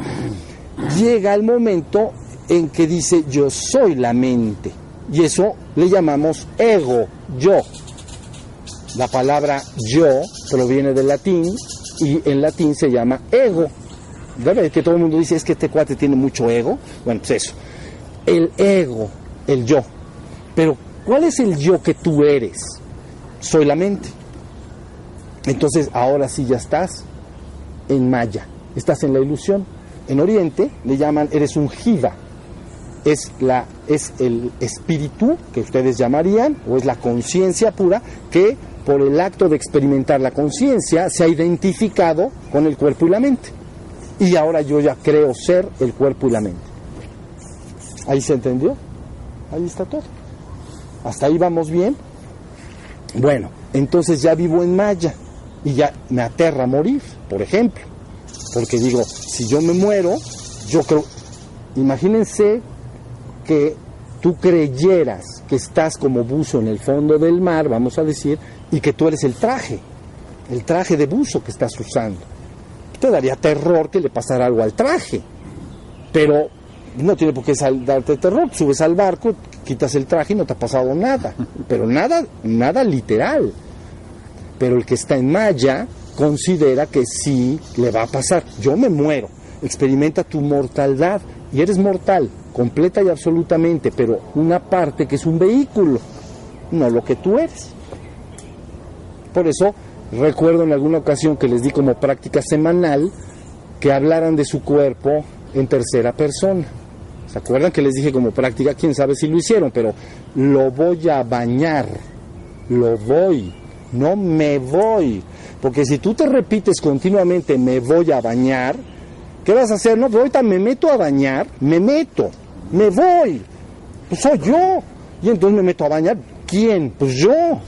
Llega 0.98 1.32
el 1.32 1.42
momento 1.42 2.12
en 2.50 2.68
que 2.68 2.86
dice 2.86 3.24
yo 3.30 3.48
soy 3.48 3.94
la 3.94 4.12
mente 4.12 4.70
y 5.10 5.22
eso 5.22 5.54
le 5.74 5.88
llamamos 5.88 6.46
ego, 6.58 7.06
yo. 7.38 7.62
La 8.96 9.08
palabra 9.08 9.62
yo 9.90 10.20
proviene 10.50 10.92
del 10.92 11.08
latín 11.08 11.56
y 12.00 12.22
en 12.24 12.40
latín 12.40 12.74
se 12.74 12.90
llama 12.90 13.20
ego. 13.30 13.68
¿Verdad? 14.38 14.70
Que 14.70 14.82
todo 14.82 14.96
el 14.96 15.00
mundo 15.00 15.18
dice 15.18 15.36
es 15.36 15.44
que 15.44 15.52
este 15.52 15.68
cuate 15.68 15.96
tiene 15.96 16.14
mucho 16.14 16.50
ego. 16.50 16.78
Bueno, 17.04 17.20
pues 17.20 17.42
eso. 17.42 17.54
El 18.26 18.50
ego, 18.58 19.08
el 19.46 19.64
yo. 19.64 19.82
Pero, 20.54 20.76
¿cuál 21.04 21.24
es 21.24 21.38
el 21.38 21.56
yo 21.56 21.82
que 21.82 21.94
tú 21.94 22.22
eres? 22.24 22.58
Soy 23.40 23.64
la 23.64 23.74
mente. 23.74 24.08
Entonces, 25.46 25.90
ahora 25.92 26.28
sí 26.28 26.44
ya 26.44 26.56
estás 26.56 27.04
en 27.88 28.10
Maya, 28.10 28.46
estás 28.74 29.02
en 29.04 29.12
la 29.12 29.20
ilusión. 29.20 29.64
En 30.08 30.20
Oriente 30.20 30.70
le 30.84 30.96
llaman, 30.96 31.28
eres 31.32 31.56
un 31.56 31.68
jiva. 31.68 32.14
Es, 33.04 33.30
la, 33.38 33.66
es 33.86 34.12
el 34.18 34.50
espíritu 34.58 35.36
que 35.52 35.60
ustedes 35.60 35.96
llamarían, 35.96 36.56
o 36.68 36.76
es 36.76 36.84
la 36.84 36.96
conciencia 36.96 37.70
pura, 37.70 38.02
que 38.32 38.56
por 38.86 39.02
el 39.02 39.20
acto 39.20 39.48
de 39.48 39.56
experimentar 39.56 40.20
la 40.20 40.30
conciencia 40.30 41.10
se 41.10 41.24
ha 41.24 41.28
identificado 41.28 42.30
con 42.50 42.66
el 42.66 42.76
cuerpo 42.78 43.06
y 43.06 43.10
la 43.10 43.20
mente 43.20 43.50
y 44.18 44.36
ahora 44.36 44.62
yo 44.62 44.80
ya 44.80 44.94
creo 44.94 45.34
ser 45.34 45.68
el 45.80 45.92
cuerpo 45.92 46.28
y 46.28 46.30
la 46.30 46.40
mente. 46.40 46.60
¿Ahí 48.06 48.20
se 48.20 48.34
entendió? 48.34 48.76
Ahí 49.52 49.64
está 49.66 49.84
todo. 49.84 50.02
¿Hasta 51.04 51.26
ahí 51.26 51.38
vamos 51.38 51.70
bien? 51.70 51.96
Bueno, 53.14 53.50
entonces 53.72 54.22
ya 54.22 54.34
vivo 54.34 54.62
en 54.62 54.74
Maya 54.74 55.14
y 55.64 55.74
ya 55.74 55.92
me 56.10 56.22
aterra 56.22 56.66
morir, 56.66 57.02
por 57.28 57.42
ejemplo. 57.42 57.82
Porque 58.54 58.78
digo, 58.78 59.02
si 59.04 59.46
yo 59.46 59.60
me 59.60 59.72
muero, 59.72 60.14
yo 60.68 60.82
creo, 60.82 61.04
imagínense 61.74 62.62
que 63.44 63.76
tú 64.20 64.36
creyeras 64.36 65.42
que 65.48 65.56
estás 65.56 65.96
como 65.96 66.24
buzo 66.24 66.60
en 66.60 66.68
el 66.68 66.78
fondo 66.78 67.18
del 67.18 67.40
mar, 67.40 67.68
vamos 67.68 67.98
a 67.98 68.04
decir, 68.04 68.38
y 68.70 68.80
que 68.80 68.92
tú 68.92 69.08
eres 69.08 69.24
el 69.24 69.34
traje, 69.34 69.78
el 70.50 70.64
traje 70.64 70.96
de 70.96 71.06
buzo 71.06 71.42
que 71.42 71.50
estás 71.50 71.78
usando 71.78 72.36
te 72.98 73.10
daría 73.10 73.36
terror 73.36 73.90
que 73.90 74.00
le 74.00 74.10
pasara 74.10 74.46
algo 74.46 74.62
al 74.62 74.72
traje. 74.72 75.20
Pero 76.12 76.48
no 76.98 77.16
tiene 77.16 77.32
por 77.32 77.44
qué 77.44 77.52
darte 77.84 78.16
terror. 78.16 78.48
Subes 78.52 78.80
al 78.80 78.94
barco, 78.94 79.34
quitas 79.64 79.94
el 79.94 80.06
traje 80.06 80.32
y 80.32 80.36
no 80.36 80.44
te 80.44 80.54
ha 80.54 80.58
pasado 80.58 80.94
nada. 80.94 81.34
Pero 81.68 81.86
nada, 81.86 82.24
nada 82.42 82.82
literal. 82.84 83.52
Pero 84.58 84.76
el 84.76 84.86
que 84.86 84.94
está 84.94 85.16
en 85.16 85.30
Maya 85.30 85.86
considera 86.16 86.86
que 86.86 87.04
sí 87.04 87.60
le 87.76 87.90
va 87.90 88.04
a 88.04 88.06
pasar. 88.06 88.42
Yo 88.60 88.76
me 88.76 88.88
muero. 88.88 89.28
Experimenta 89.62 90.24
tu 90.24 90.40
mortalidad. 90.40 91.20
Y 91.52 91.60
eres 91.60 91.78
mortal, 91.78 92.28
completa 92.52 93.02
y 93.02 93.08
absolutamente, 93.08 93.92
pero 93.92 94.20
una 94.34 94.58
parte 94.58 95.06
que 95.06 95.14
es 95.14 95.24
un 95.24 95.38
vehículo, 95.38 96.00
no 96.72 96.90
lo 96.90 97.04
que 97.04 97.14
tú 97.14 97.38
eres. 97.38 97.68
Por 99.36 99.46
eso 99.46 99.74
Recuerdo 100.12 100.62
en 100.62 100.72
alguna 100.72 100.98
ocasión 100.98 101.36
que 101.36 101.48
les 101.48 101.62
di 101.62 101.70
como 101.70 101.94
práctica 101.94 102.40
semanal 102.40 103.10
que 103.80 103.92
hablaran 103.92 104.36
de 104.36 104.44
su 104.44 104.62
cuerpo 104.62 105.24
en 105.52 105.66
tercera 105.66 106.12
persona. 106.12 106.64
¿Se 107.26 107.38
acuerdan 107.38 107.72
que 107.72 107.82
les 107.82 107.94
dije 107.94 108.12
como 108.12 108.30
práctica? 108.30 108.74
Quién 108.74 108.94
sabe 108.94 109.16
si 109.16 109.26
lo 109.26 109.36
hicieron, 109.36 109.72
pero 109.72 109.92
lo 110.36 110.70
voy 110.70 111.08
a 111.08 111.24
bañar 111.24 111.86
lo 112.68 112.96
voy, 112.98 113.52
no 113.92 114.16
me 114.16 114.58
voy. 114.58 115.22
Porque 115.60 115.84
si 115.84 115.98
tú 115.98 116.14
te 116.14 116.26
repites 116.26 116.80
continuamente 116.80 117.58
me 117.58 117.80
voy 117.80 118.12
a 118.12 118.20
bañar, 118.20 118.76
¿qué 119.44 119.52
vas 119.52 119.70
a 119.70 119.74
hacer? 119.74 119.98
No, 119.98 120.06
pues 120.06 120.18
ahorita 120.18 120.42
me 120.42 120.58
meto 120.58 120.90
a 120.90 120.96
bañar, 120.96 121.46
me 121.60 121.80
meto, 121.80 122.30
me 122.72 122.90
voy. 122.90 123.42
Pues 124.08 124.20
soy 124.20 124.38
yo. 124.38 124.82
Y 125.22 125.30
entonces 125.30 125.56
me 125.56 125.62
meto 125.62 125.84
a 125.84 125.88
bañar. 125.88 126.16
¿Quién? 126.46 126.92
Pues 126.96 127.14
yo. 127.14 127.60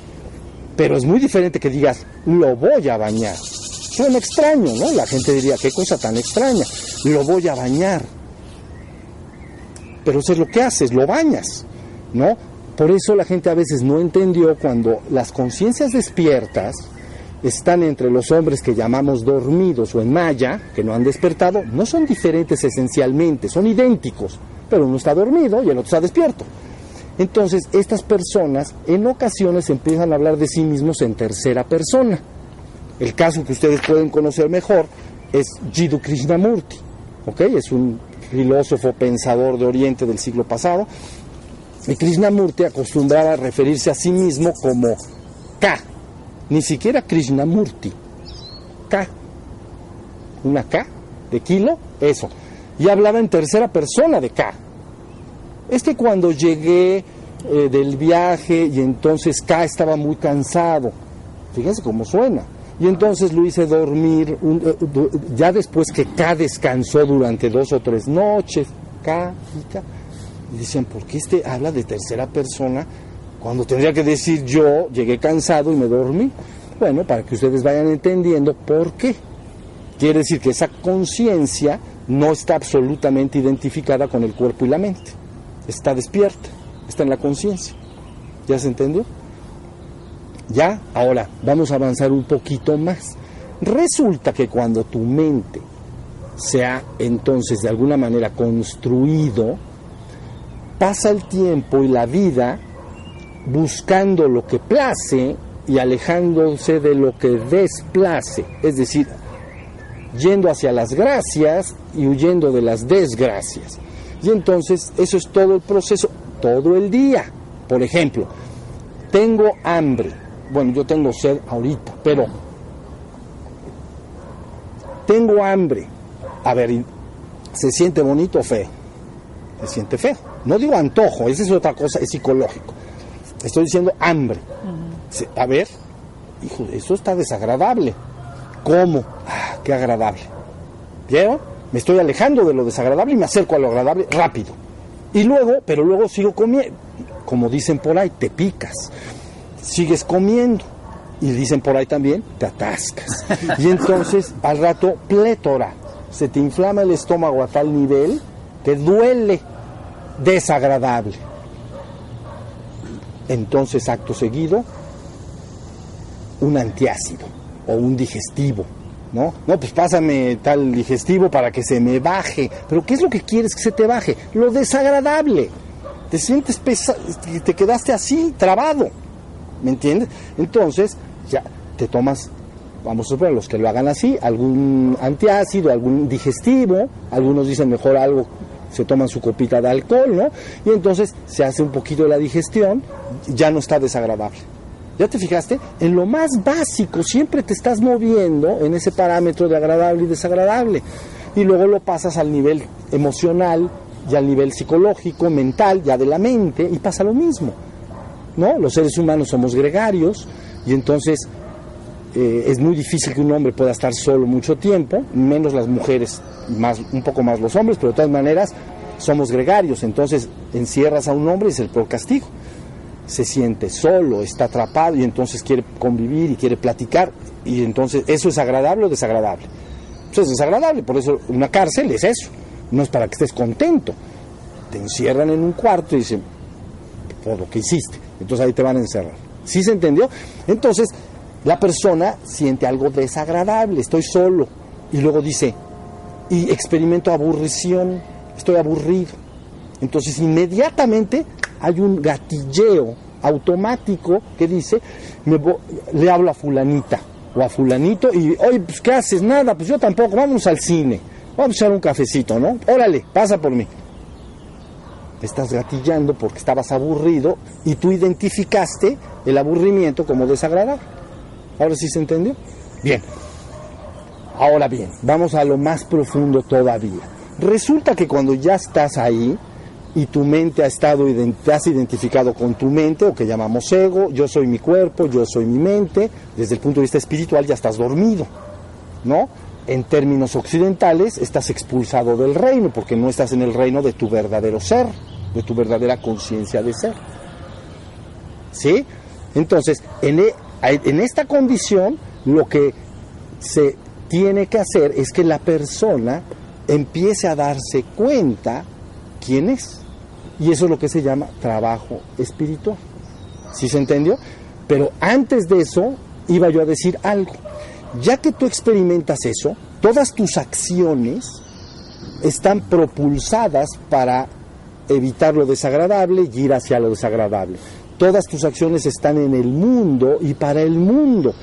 Pero 0.78 0.96
es 0.96 1.04
muy 1.04 1.18
diferente 1.18 1.58
que 1.58 1.70
digas, 1.70 2.06
lo 2.24 2.54
voy 2.54 2.88
a 2.88 2.96
bañar. 2.96 3.34
Suena 3.34 4.18
extraño, 4.18 4.72
¿no? 4.76 4.92
La 4.92 5.08
gente 5.08 5.32
diría, 5.32 5.56
qué 5.60 5.72
cosa 5.72 5.98
tan 5.98 6.16
extraña. 6.16 6.64
Lo 7.04 7.24
voy 7.24 7.48
a 7.48 7.56
bañar. 7.56 8.00
Pero 10.04 10.20
eso 10.20 10.34
es 10.34 10.38
lo 10.38 10.46
que 10.46 10.62
haces, 10.62 10.92
lo 10.92 11.04
bañas, 11.04 11.66
¿no? 12.14 12.38
Por 12.76 12.92
eso 12.92 13.16
la 13.16 13.24
gente 13.24 13.50
a 13.50 13.54
veces 13.54 13.82
no 13.82 13.98
entendió 13.98 14.56
cuando 14.56 15.00
las 15.10 15.32
conciencias 15.32 15.90
despiertas 15.90 16.76
están 17.42 17.82
entre 17.82 18.08
los 18.08 18.30
hombres 18.30 18.62
que 18.62 18.76
llamamos 18.76 19.24
dormidos 19.24 19.96
o 19.96 20.00
en 20.00 20.12
maya, 20.12 20.70
que 20.76 20.84
no 20.84 20.94
han 20.94 21.02
despertado, 21.02 21.64
no 21.64 21.84
son 21.86 22.06
diferentes 22.06 22.62
esencialmente, 22.62 23.48
son 23.48 23.66
idénticos, 23.66 24.38
pero 24.70 24.86
uno 24.86 24.96
está 24.96 25.12
dormido 25.12 25.60
y 25.60 25.70
el 25.70 25.78
otro 25.78 25.86
está 25.86 26.00
despierto. 26.00 26.44
Entonces, 27.18 27.68
estas 27.72 28.02
personas 28.02 28.74
en 28.87 29.07
ocasiones 29.07 29.68
empiezan 29.70 30.12
a 30.12 30.14
hablar 30.14 30.37
de 30.37 30.46
sí 30.46 30.62
mismos 30.62 31.02
en 31.02 31.14
tercera 31.14 31.64
persona. 31.64 32.18
El 33.00 33.14
caso 33.14 33.44
que 33.44 33.52
ustedes 33.52 33.81
pueden 33.87 34.09
conocer 34.09 34.48
mejor 34.48 34.87
es 35.33 35.48
Jiddu 35.72 36.00
Krishnamurti, 36.00 36.76
¿ok? 37.26 37.40
Es 37.40 37.72
un 37.72 38.00
filósofo 38.31 38.92
pensador 38.92 39.59
de 39.59 39.66
Oriente 39.66 40.07
del 40.07 40.18
siglo 40.18 40.44
pasado. 40.44 40.87
Y 41.87 41.96
Krishnamurti 41.96 42.64
acostumbraba 42.64 43.33
a 43.33 43.37
referirse 43.37 43.90
a 43.90 43.94
sí 43.94 44.11
mismo 44.11 44.52
como 44.52 44.96
K, 45.59 45.78
ni 46.50 46.62
siquiera 46.62 47.02
Krishnamurti, 47.02 47.92
K, 48.88 49.09
una 50.44 50.62
K 50.64 50.87
de 51.31 51.40
kilo, 51.40 51.78
eso. 52.00 52.28
Y 52.78 52.88
hablaba 52.88 53.18
en 53.18 53.28
tercera 53.28 53.68
persona 53.68 54.20
de 54.20 54.31
K. 54.31 54.54
Es 55.68 55.83
que 55.83 55.96
cuando 55.96 56.33
llegué 56.33 57.04
eh, 57.48 57.68
del 57.70 57.96
viaje 57.96 58.66
y 58.66 58.81
entonces 58.81 59.42
K 59.42 59.64
estaba 59.64 59.96
muy 59.96 60.16
cansado, 60.16 60.92
fíjense 61.54 61.83
cómo 61.83 62.04
suena. 62.04 62.42
Y 62.81 62.87
entonces 62.87 63.33
lo 63.33 63.44
hice 63.44 63.66
dormir, 63.66 64.38
eh, 64.40 64.76
ya 65.35 65.52
después 65.52 65.88
que 65.92 66.07
K 66.07 66.37
descansó 66.37 67.04
durante 67.04 67.50
dos 67.50 67.72
o 67.72 67.81
tres 67.81 68.07
noches, 68.07 68.68
K 69.02 69.35
y 69.59 69.72
K. 69.72 69.83
Y 70.54 70.59
decían, 70.59 70.85
¿por 70.85 71.04
qué 71.04 71.18
este 71.18 71.42
habla 71.44 71.72
de 71.72 71.85
tercera 71.85 72.26
persona 72.26 72.87
cuando 73.40 73.64
tendría 73.64 73.92
que 73.92 74.02
decir 74.02 74.44
yo 74.44 74.88
llegué 74.90 75.18
cansado 75.18 75.72
y 75.72 75.76
me 75.76 75.87
dormí? 75.87 76.31
Bueno, 76.78 77.04
para 77.04 77.24
que 77.24 77.35
ustedes 77.35 77.62
vayan 77.62 77.88
entendiendo 77.88 78.54
por 78.54 78.92
qué. 78.92 79.14
Quiere 79.98 80.20
decir 80.20 80.40
que 80.40 80.50
esa 80.50 80.68
conciencia 80.68 81.81
no 82.07 82.31
está 82.31 82.54
absolutamente 82.54 83.38
identificada 83.38 84.07
con 84.07 84.22
el 84.22 84.33
cuerpo 84.33 84.64
y 84.64 84.68
la 84.68 84.78
mente. 84.78 85.17
Está 85.68 85.94
despierta, 85.94 86.48
está 86.88 87.04
en 87.04 87.11
la 87.11 87.18
conciencia. 87.18 87.74
¿Ya 88.48 88.59
se 88.59 88.68
entendió? 88.68 89.04
Ya, 90.48 90.81
ahora 90.94 91.28
vamos 91.42 91.70
a 91.70 91.74
avanzar 91.74 92.11
un 92.11 92.24
poquito 92.24 92.78
más. 92.78 93.16
Resulta 93.61 94.33
que 94.33 94.48
cuando 94.48 94.85
tu 94.85 95.00
mente 95.00 95.61
se 96.37 96.64
ha 96.64 96.83
entonces 96.98 97.61
de 97.61 97.68
alguna 97.68 97.96
manera 97.96 98.31
construido, 98.31 99.59
pasa 100.78 101.11
el 101.11 101.24
tiempo 101.24 101.83
y 101.83 101.88
la 101.88 102.07
vida 102.07 102.59
buscando 103.46 104.28
lo 104.28 104.46
que 104.46 104.59
place 104.59 105.37
y 105.66 105.78
alejándose 105.78 106.81
de 106.81 106.94
lo 106.94 107.16
que 107.18 107.28
desplace, 107.28 108.44
es 108.62 108.76
decir, 108.76 109.07
yendo 110.16 110.50
hacia 110.50 110.72
las 110.72 110.94
gracias 110.94 111.74
y 111.94 112.07
huyendo 112.07 112.52
de 112.52 112.62
las 112.62 112.88
desgracias. 112.88 113.78
Y 114.22 114.31
entonces 114.31 114.92
eso 114.96 115.16
es 115.16 115.28
todo 115.28 115.57
el 115.57 115.61
proceso, 115.61 116.09
todo 116.40 116.76
el 116.76 116.90
día. 116.90 117.24
Por 117.68 117.83
ejemplo, 117.83 118.26
tengo 119.11 119.52
hambre, 119.62 120.12
bueno, 120.50 120.72
yo 120.72 120.85
tengo 120.85 121.12
sed 121.12 121.40
ahorita, 121.48 121.94
pero 122.02 122.26
tengo 125.07 125.42
hambre. 125.44 125.87
A 126.44 126.54
ver, 126.54 126.85
¿se 127.52 127.70
siente 127.70 128.02
bonito 128.02 128.40
o 128.40 128.42
feo? 128.42 128.68
Se 129.62 129.66
siente 129.66 129.98
feo. 129.98 130.16
No 130.44 130.59
digo 130.59 130.74
antojo, 130.74 131.28
esa 131.28 131.42
es 131.42 131.50
otra 131.50 131.74
cosa, 131.74 131.98
es 131.98 132.11
psicológico. 132.11 132.74
Estoy 133.42 133.64
diciendo 133.64 133.92
hambre. 134.00 134.38
A 135.37 135.46
ver, 135.46 135.68
hijo, 136.42 136.66
eso 136.72 136.94
está 136.94 137.14
desagradable. 137.14 137.94
¿Cómo? 138.64 139.04
Ah, 139.26 139.57
qué 139.62 139.72
agradable. 139.72 140.20
¿Vieron? 141.09 141.38
Me 141.72 141.78
estoy 141.78 141.98
alejando 141.98 142.44
de 142.44 142.54
lo 142.54 142.64
desagradable 142.64 143.12
y 143.12 143.16
me 143.16 143.24
acerco 143.26 143.57
a 143.57 143.59
lo 143.59 143.68
agradable 143.68 144.07
rápido. 144.11 144.52
Y 145.12 145.22
luego, 145.22 145.59
pero 145.64 145.85
luego 145.85 146.09
sigo 146.09 146.33
comiendo. 146.33 146.76
Como 147.24 147.48
dicen 147.48 147.78
por 147.78 147.98
ahí, 147.98 148.11
te 148.11 148.31
picas 148.31 148.90
sigues 149.68 150.04
comiendo. 150.04 150.64
Y 151.20 151.31
dicen 151.33 151.61
por 151.61 151.76
ahí 151.76 151.87
también, 151.87 152.22
te 152.38 152.46
atascas. 152.46 153.26
Y 153.59 153.68
entonces, 153.68 154.35
al 154.42 154.59
rato, 154.59 154.96
plétora. 155.09 155.74
Se 156.11 156.28
te 156.28 156.38
inflama 156.38 156.83
el 156.83 156.92
estómago 156.92 157.42
a 157.42 157.48
tal 157.48 157.74
nivel 157.74 158.20
que 158.64 158.76
duele, 158.76 159.40
desagradable. 160.22 161.16
Entonces, 163.28 163.88
acto 163.88 164.14
seguido, 164.14 164.64
un 166.40 166.57
antiácido 166.57 167.26
o 167.66 167.74
un 167.74 167.96
digestivo. 167.96 168.64
¿No? 169.12 169.32
No, 169.46 169.58
pues 169.58 169.72
pásame 169.72 170.38
tal 170.42 170.72
digestivo 170.72 171.30
para 171.30 171.50
que 171.50 171.62
se 171.62 171.80
me 171.80 171.98
baje. 171.98 172.50
Pero 172.68 172.84
¿qué 172.84 172.94
es 172.94 173.02
lo 173.02 173.08
que 173.08 173.22
quieres 173.22 173.54
que 173.54 173.62
se 173.62 173.72
te 173.72 173.86
baje? 173.86 174.16
Lo 174.34 174.50
desagradable. 174.50 175.48
Te 176.10 176.18
sientes 176.18 176.58
pesado, 176.58 176.98
te 177.44 177.54
quedaste 177.54 177.92
así, 177.92 178.34
trabado. 178.36 178.90
¿Me 179.62 179.70
entiendes? 179.70 180.08
Entonces, 180.36 180.96
ya 181.28 181.42
te 181.76 181.88
tomas, 181.88 182.30
vamos 182.84 183.06
a 183.06 183.08
suponer, 183.10 183.34
los 183.34 183.48
que 183.48 183.58
lo 183.58 183.68
hagan 183.68 183.88
así, 183.88 184.18
algún 184.20 184.96
antiácido, 185.00 185.70
algún 185.70 186.08
digestivo, 186.08 186.88
algunos 187.10 187.46
dicen 187.46 187.68
mejor 187.68 187.96
algo, 187.96 188.26
se 188.70 188.84
toman 188.84 189.08
su 189.08 189.20
copita 189.20 189.60
de 189.60 189.68
alcohol, 189.68 190.16
¿no? 190.16 190.30
Y 190.64 190.74
entonces 190.74 191.14
se 191.26 191.44
hace 191.44 191.62
un 191.62 191.70
poquito 191.70 192.06
la 192.06 192.18
digestión, 192.18 192.82
ya 193.26 193.50
no 193.50 193.58
está 193.58 193.78
desagradable. 193.78 194.38
¿Ya 194.98 195.08
te 195.08 195.18
fijaste? 195.18 195.61
En 195.78 195.94
lo 195.94 196.06
más 196.06 196.30
básico 196.44 197.02
siempre 197.02 197.42
te 197.42 197.52
estás 197.52 197.80
moviendo 197.80 198.64
en 198.64 198.74
ese 198.74 198.90
parámetro 198.90 199.48
de 199.48 199.56
agradable 199.56 200.04
y 200.04 200.06
desagradable. 200.06 200.82
Y 201.37 201.44
luego 201.44 201.66
lo 201.66 201.80
pasas 201.80 202.16
al 202.16 202.32
nivel 202.32 202.64
emocional 202.90 203.70
y 204.11 204.16
al 204.16 204.26
nivel 204.26 204.52
psicológico, 204.52 205.30
mental, 205.30 205.82
ya 205.84 205.96
de 205.96 206.06
la 206.06 206.18
mente, 206.18 206.68
y 206.70 206.78
pasa 206.78 207.04
lo 207.04 207.14
mismo. 207.14 207.52
¿no? 208.37 208.58
Los 208.58 208.74
seres 208.74 208.96
humanos 208.98 209.28
somos 209.28 209.54
gregarios 209.54 210.26
y 210.66 210.72
entonces 210.72 211.28
eh, 212.14 212.44
es 212.46 212.58
muy 212.58 212.74
difícil 212.74 213.14
que 213.14 213.20
un 213.20 213.30
hombre 213.32 213.52
pueda 213.52 213.72
estar 213.72 213.92
solo 213.94 214.26
mucho 214.26 214.56
tiempo, 214.56 215.04
menos 215.14 215.52
las 215.52 215.68
mujeres, 215.68 216.20
más, 216.48 216.80
un 216.92 217.02
poco 217.02 217.22
más 217.22 217.38
los 217.40 217.54
hombres, 217.54 217.78
pero 217.78 217.92
de 217.92 217.96
todas 217.96 218.11
maneras 218.11 218.50
somos 218.98 219.30
gregarios, 219.30 219.82
entonces 219.82 220.28
encierras 220.54 221.06
a 221.06 221.12
un 221.12 221.28
hombre 221.28 221.48
y 221.48 221.52
es 221.52 221.61
el 221.61 221.68
peor 221.68 221.87
castigo. 221.87 222.26
Se 223.08 223.24
siente 223.24 223.68
solo, 223.70 224.22
está 224.22 224.44
atrapado 224.44 224.94
y 224.94 225.02
entonces 225.02 225.42
quiere 225.42 225.64
convivir 225.80 226.30
y 226.30 226.36
quiere 226.36 226.56
platicar 226.56 227.10
y 227.44 227.64
entonces 227.64 228.04
eso 228.06 228.28
es 228.28 228.38
agradable 228.38 228.84
o 228.84 228.88
desagradable. 228.88 229.46
Eso 230.12 230.22
es 230.22 230.28
desagradable, 230.28 230.82
por 230.82 230.96
eso 230.96 231.18
una 231.28 231.48
cárcel 231.48 231.90
es 231.90 232.04
eso, 232.04 232.28
no 232.70 232.82
es 232.82 232.88
para 232.88 233.08
que 233.08 233.14
estés 233.14 233.32
contento. 233.32 233.94
Te 234.70 234.78
encierran 234.78 235.30
en 235.30 235.42
un 235.42 235.52
cuarto 235.52 235.96
y 235.96 236.00
dicen, 236.00 236.22
por 237.24 237.38
lo 237.38 237.48
que 237.48 237.60
hiciste. 237.60 237.98
Entonces 238.20 238.46
ahí 238.46 238.52
te 238.52 238.62
van 238.62 238.76
a 238.76 238.80
encerrar. 238.80 239.14
¿Sí 239.44 239.62
se 239.62 239.72
entendió? 239.72 240.08
Entonces 240.46 240.88
la 241.44 241.58
persona 241.58 242.16
siente 242.24 242.66
algo 242.66 242.90
desagradable, 242.90 243.80
estoy 243.80 244.02
solo. 244.02 244.48
Y 244.92 244.98
luego 244.98 245.22
dice, 245.22 245.54
y 246.30 246.50
experimento 246.50 247.12
aburrición, 247.12 248.02
estoy 248.36 248.56
aburrido. 248.56 249.12
Entonces 249.80 250.18
inmediatamente 250.18 251.24
hay 251.60 251.80
un 251.80 252.00
gatilleo 252.00 252.94
automático 253.22 254.22
que 254.38 254.46
dice, 254.46 254.80
me 255.24 255.40
le 255.92 256.10
hablo 256.10 256.30
a 256.30 256.34
fulanita 256.34 257.00
o 257.34 257.42
a 257.42 257.48
fulanito 257.48 258.12
y, 258.12 258.36
oye, 258.38 258.60
pues 258.60 258.80
¿qué 258.80 258.92
haces? 258.92 259.22
Nada, 259.22 259.54
pues 259.54 259.68
yo 259.68 259.78
tampoco, 259.78 260.16
vamos 260.16 260.46
al 260.46 260.58
cine, 260.58 261.00
vamos 261.36 261.56
a 261.56 261.58
echar 261.58 261.72
un 261.72 261.80
cafecito, 261.80 262.38
¿no? 262.38 262.58
Órale, 262.66 263.04
pasa 263.12 263.38
por 263.38 263.50
mí 263.52 263.66
estás 265.26 265.52
gatillando 265.52 266.14
porque 266.14 266.38
estabas 266.38 266.70
aburrido 266.72 267.38
y 267.64 267.74
tú 267.74 267.92
identificaste 267.92 268.96
el 269.26 269.38
aburrimiento 269.38 270.06
como 270.06 270.26
desagradable. 270.26 270.82
¿Ahora 271.58 271.74
sí 271.74 271.88
se 271.88 271.98
entendió? 271.98 272.36
Bien. 272.82 273.02
Ahora 274.36 274.68
bien, 274.68 274.90
vamos 275.02 275.34
a 275.34 275.44
lo 275.44 275.58
más 275.58 275.84
profundo 275.84 276.42
todavía. 276.42 277.02
Resulta 277.40 277.96
que 277.96 278.06
cuando 278.06 278.34
ya 278.34 278.54
estás 278.54 278.96
ahí, 278.96 279.36
y 279.94 280.07
tu 280.07 280.24
mente 280.24 280.62
ha 280.62 280.66
estado, 280.66 281.07
has 281.53 281.66
identificado 281.66 282.35
con 282.35 282.55
tu 282.55 282.66
mente, 282.66 283.05
o 283.05 283.14
que 283.14 283.27
llamamos 283.27 283.70
ego, 283.72 284.11
yo 284.11 284.29
soy 284.29 284.46
mi 284.46 284.59
cuerpo, 284.59 285.07
yo 285.07 285.24
soy 285.27 285.44
mi 285.44 285.59
mente, 285.59 286.11
desde 286.37 286.55
el 286.55 286.61
punto 286.61 286.81
de 286.81 286.83
vista 286.83 286.98
espiritual 286.98 287.46
ya 287.46 287.55
estás 287.55 287.79
dormido, 287.79 288.27
¿no? 289.05 289.29
En 289.66 289.85
términos 289.85 290.37
occidentales, 290.37 291.18
estás 291.18 291.51
expulsado 291.51 292.16
del 292.16 292.35
reino, 292.35 292.70
porque 292.72 292.96
no 292.96 293.09
estás 293.09 293.33
en 293.33 293.42
el 293.42 293.55
reino 293.55 293.83
de 293.83 293.92
tu 293.92 294.09
verdadero 294.09 294.61
ser, 294.61 294.87
de 295.35 295.42
tu 295.42 295.55
verdadera 295.55 296.01
conciencia 296.01 296.62
de 296.62 296.72
ser. 296.72 296.94
¿Sí? 298.53 298.85
Entonces, 299.35 299.83
en, 300.01 300.20
e, 300.20 300.35
en 300.62 301.01
esta 301.01 301.27
condición, 301.27 301.98
lo 302.24 302.46
que 302.46 302.74
se 303.40 303.77
tiene 304.09 304.46
que 304.46 304.59
hacer 304.59 304.92
es 304.96 305.12
que 305.12 305.22
la 305.22 305.38
persona 305.38 306.22
empiece 306.66 307.29
a 307.29 307.37
darse 307.37 307.85
cuenta 307.94 308.64
quién 309.24 309.50
es. 309.50 309.81
Y 310.40 310.52
eso 310.52 310.66
es 310.66 310.70
lo 310.70 310.78
que 310.78 310.88
se 310.88 311.02
llama 311.02 311.28
trabajo 311.40 312.00
espiritual. 312.16 312.76
¿Sí 313.52 313.68
se 313.68 313.78
entendió? 313.78 314.18
Pero 314.66 314.92
antes 315.00 315.48
de 315.48 315.61
eso 315.61 315.94
iba 316.28 316.48
yo 316.50 316.62
a 316.62 316.66
decir 316.66 316.98
algo. 317.02 317.33
Ya 318.02 318.18
que 318.18 318.33
tú 318.33 318.46
experimentas 318.46 319.24
eso, 319.24 319.57
todas 319.81 320.12
tus 320.14 320.37
acciones 320.37 321.26
están 322.22 322.61
propulsadas 322.61 323.68
para 323.88 324.28
evitar 324.88 325.35
lo 325.35 325.46
desagradable 325.46 326.28
y 326.33 326.40
ir 326.40 326.52
hacia 326.52 326.78
lo 326.78 326.90
desagradable. 326.90 327.59
Todas 327.96 328.26
tus 328.26 328.44
acciones 328.44 328.87
están 328.87 329.16
en 329.18 329.35
el 329.35 329.48
mundo 329.48 330.18
y 330.20 330.35
para 330.35 330.62
el 330.62 330.78
mundo. 330.78 331.35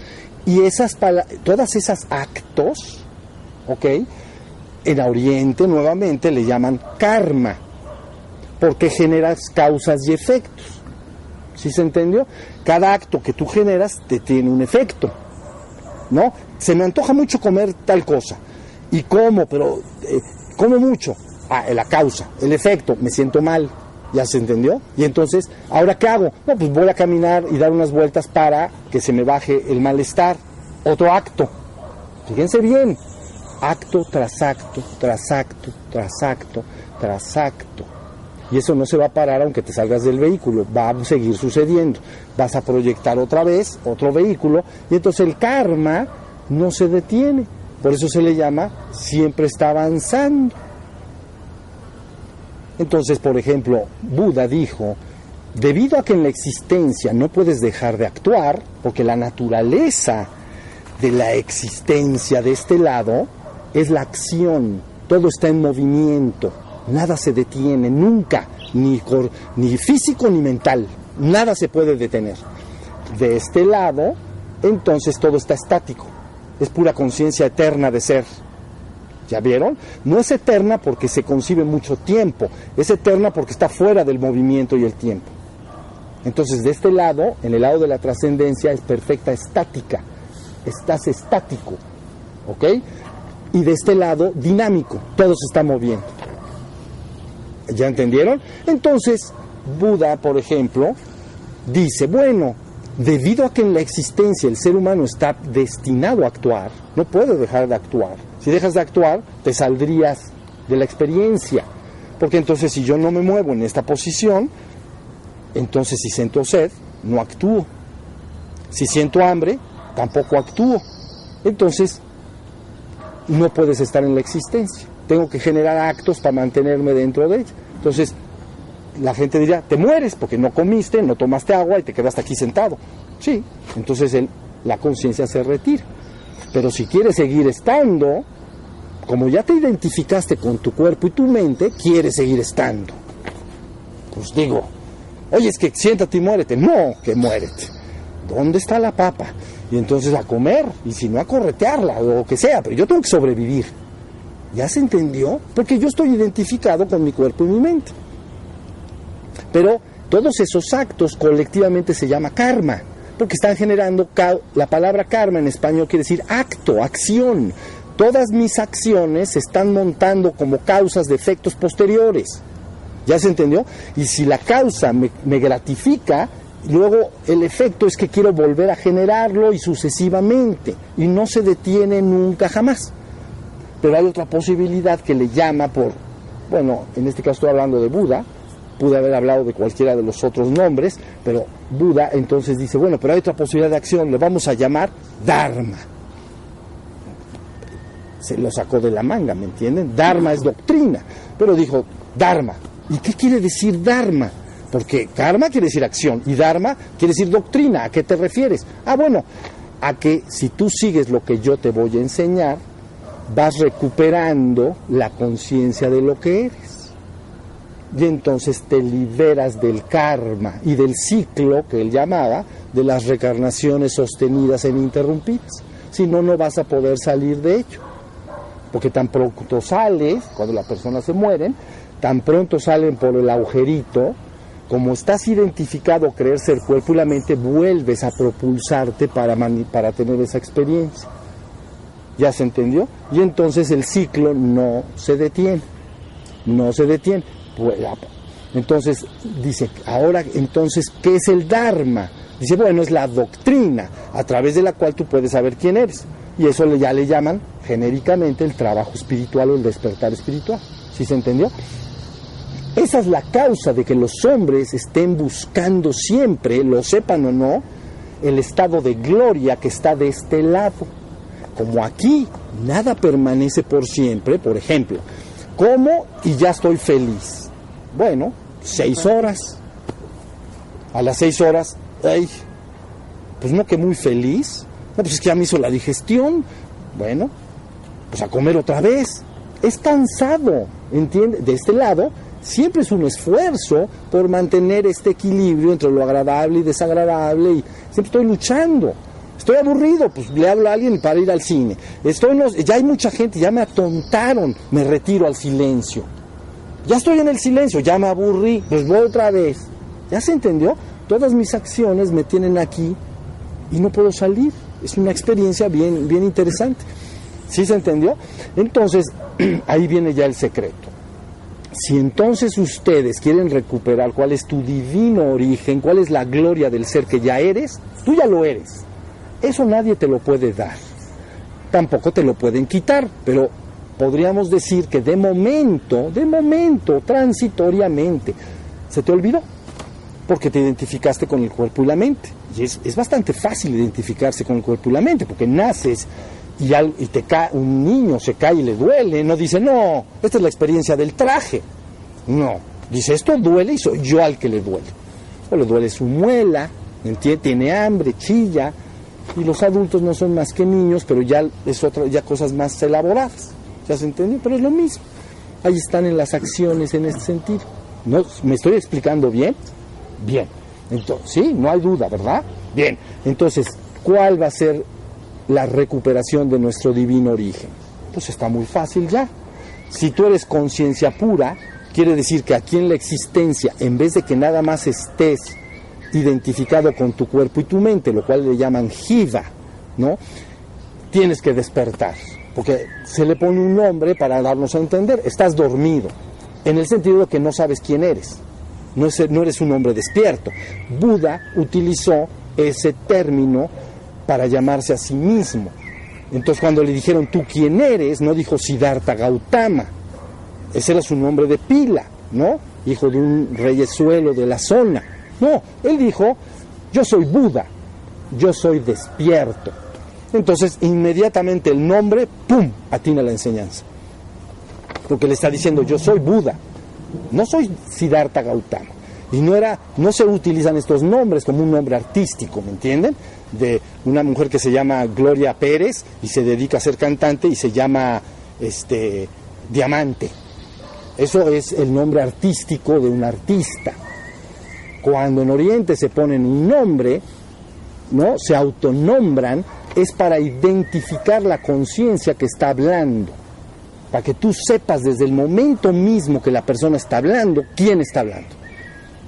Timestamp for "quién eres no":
397.79-399.07, 407.51-408.33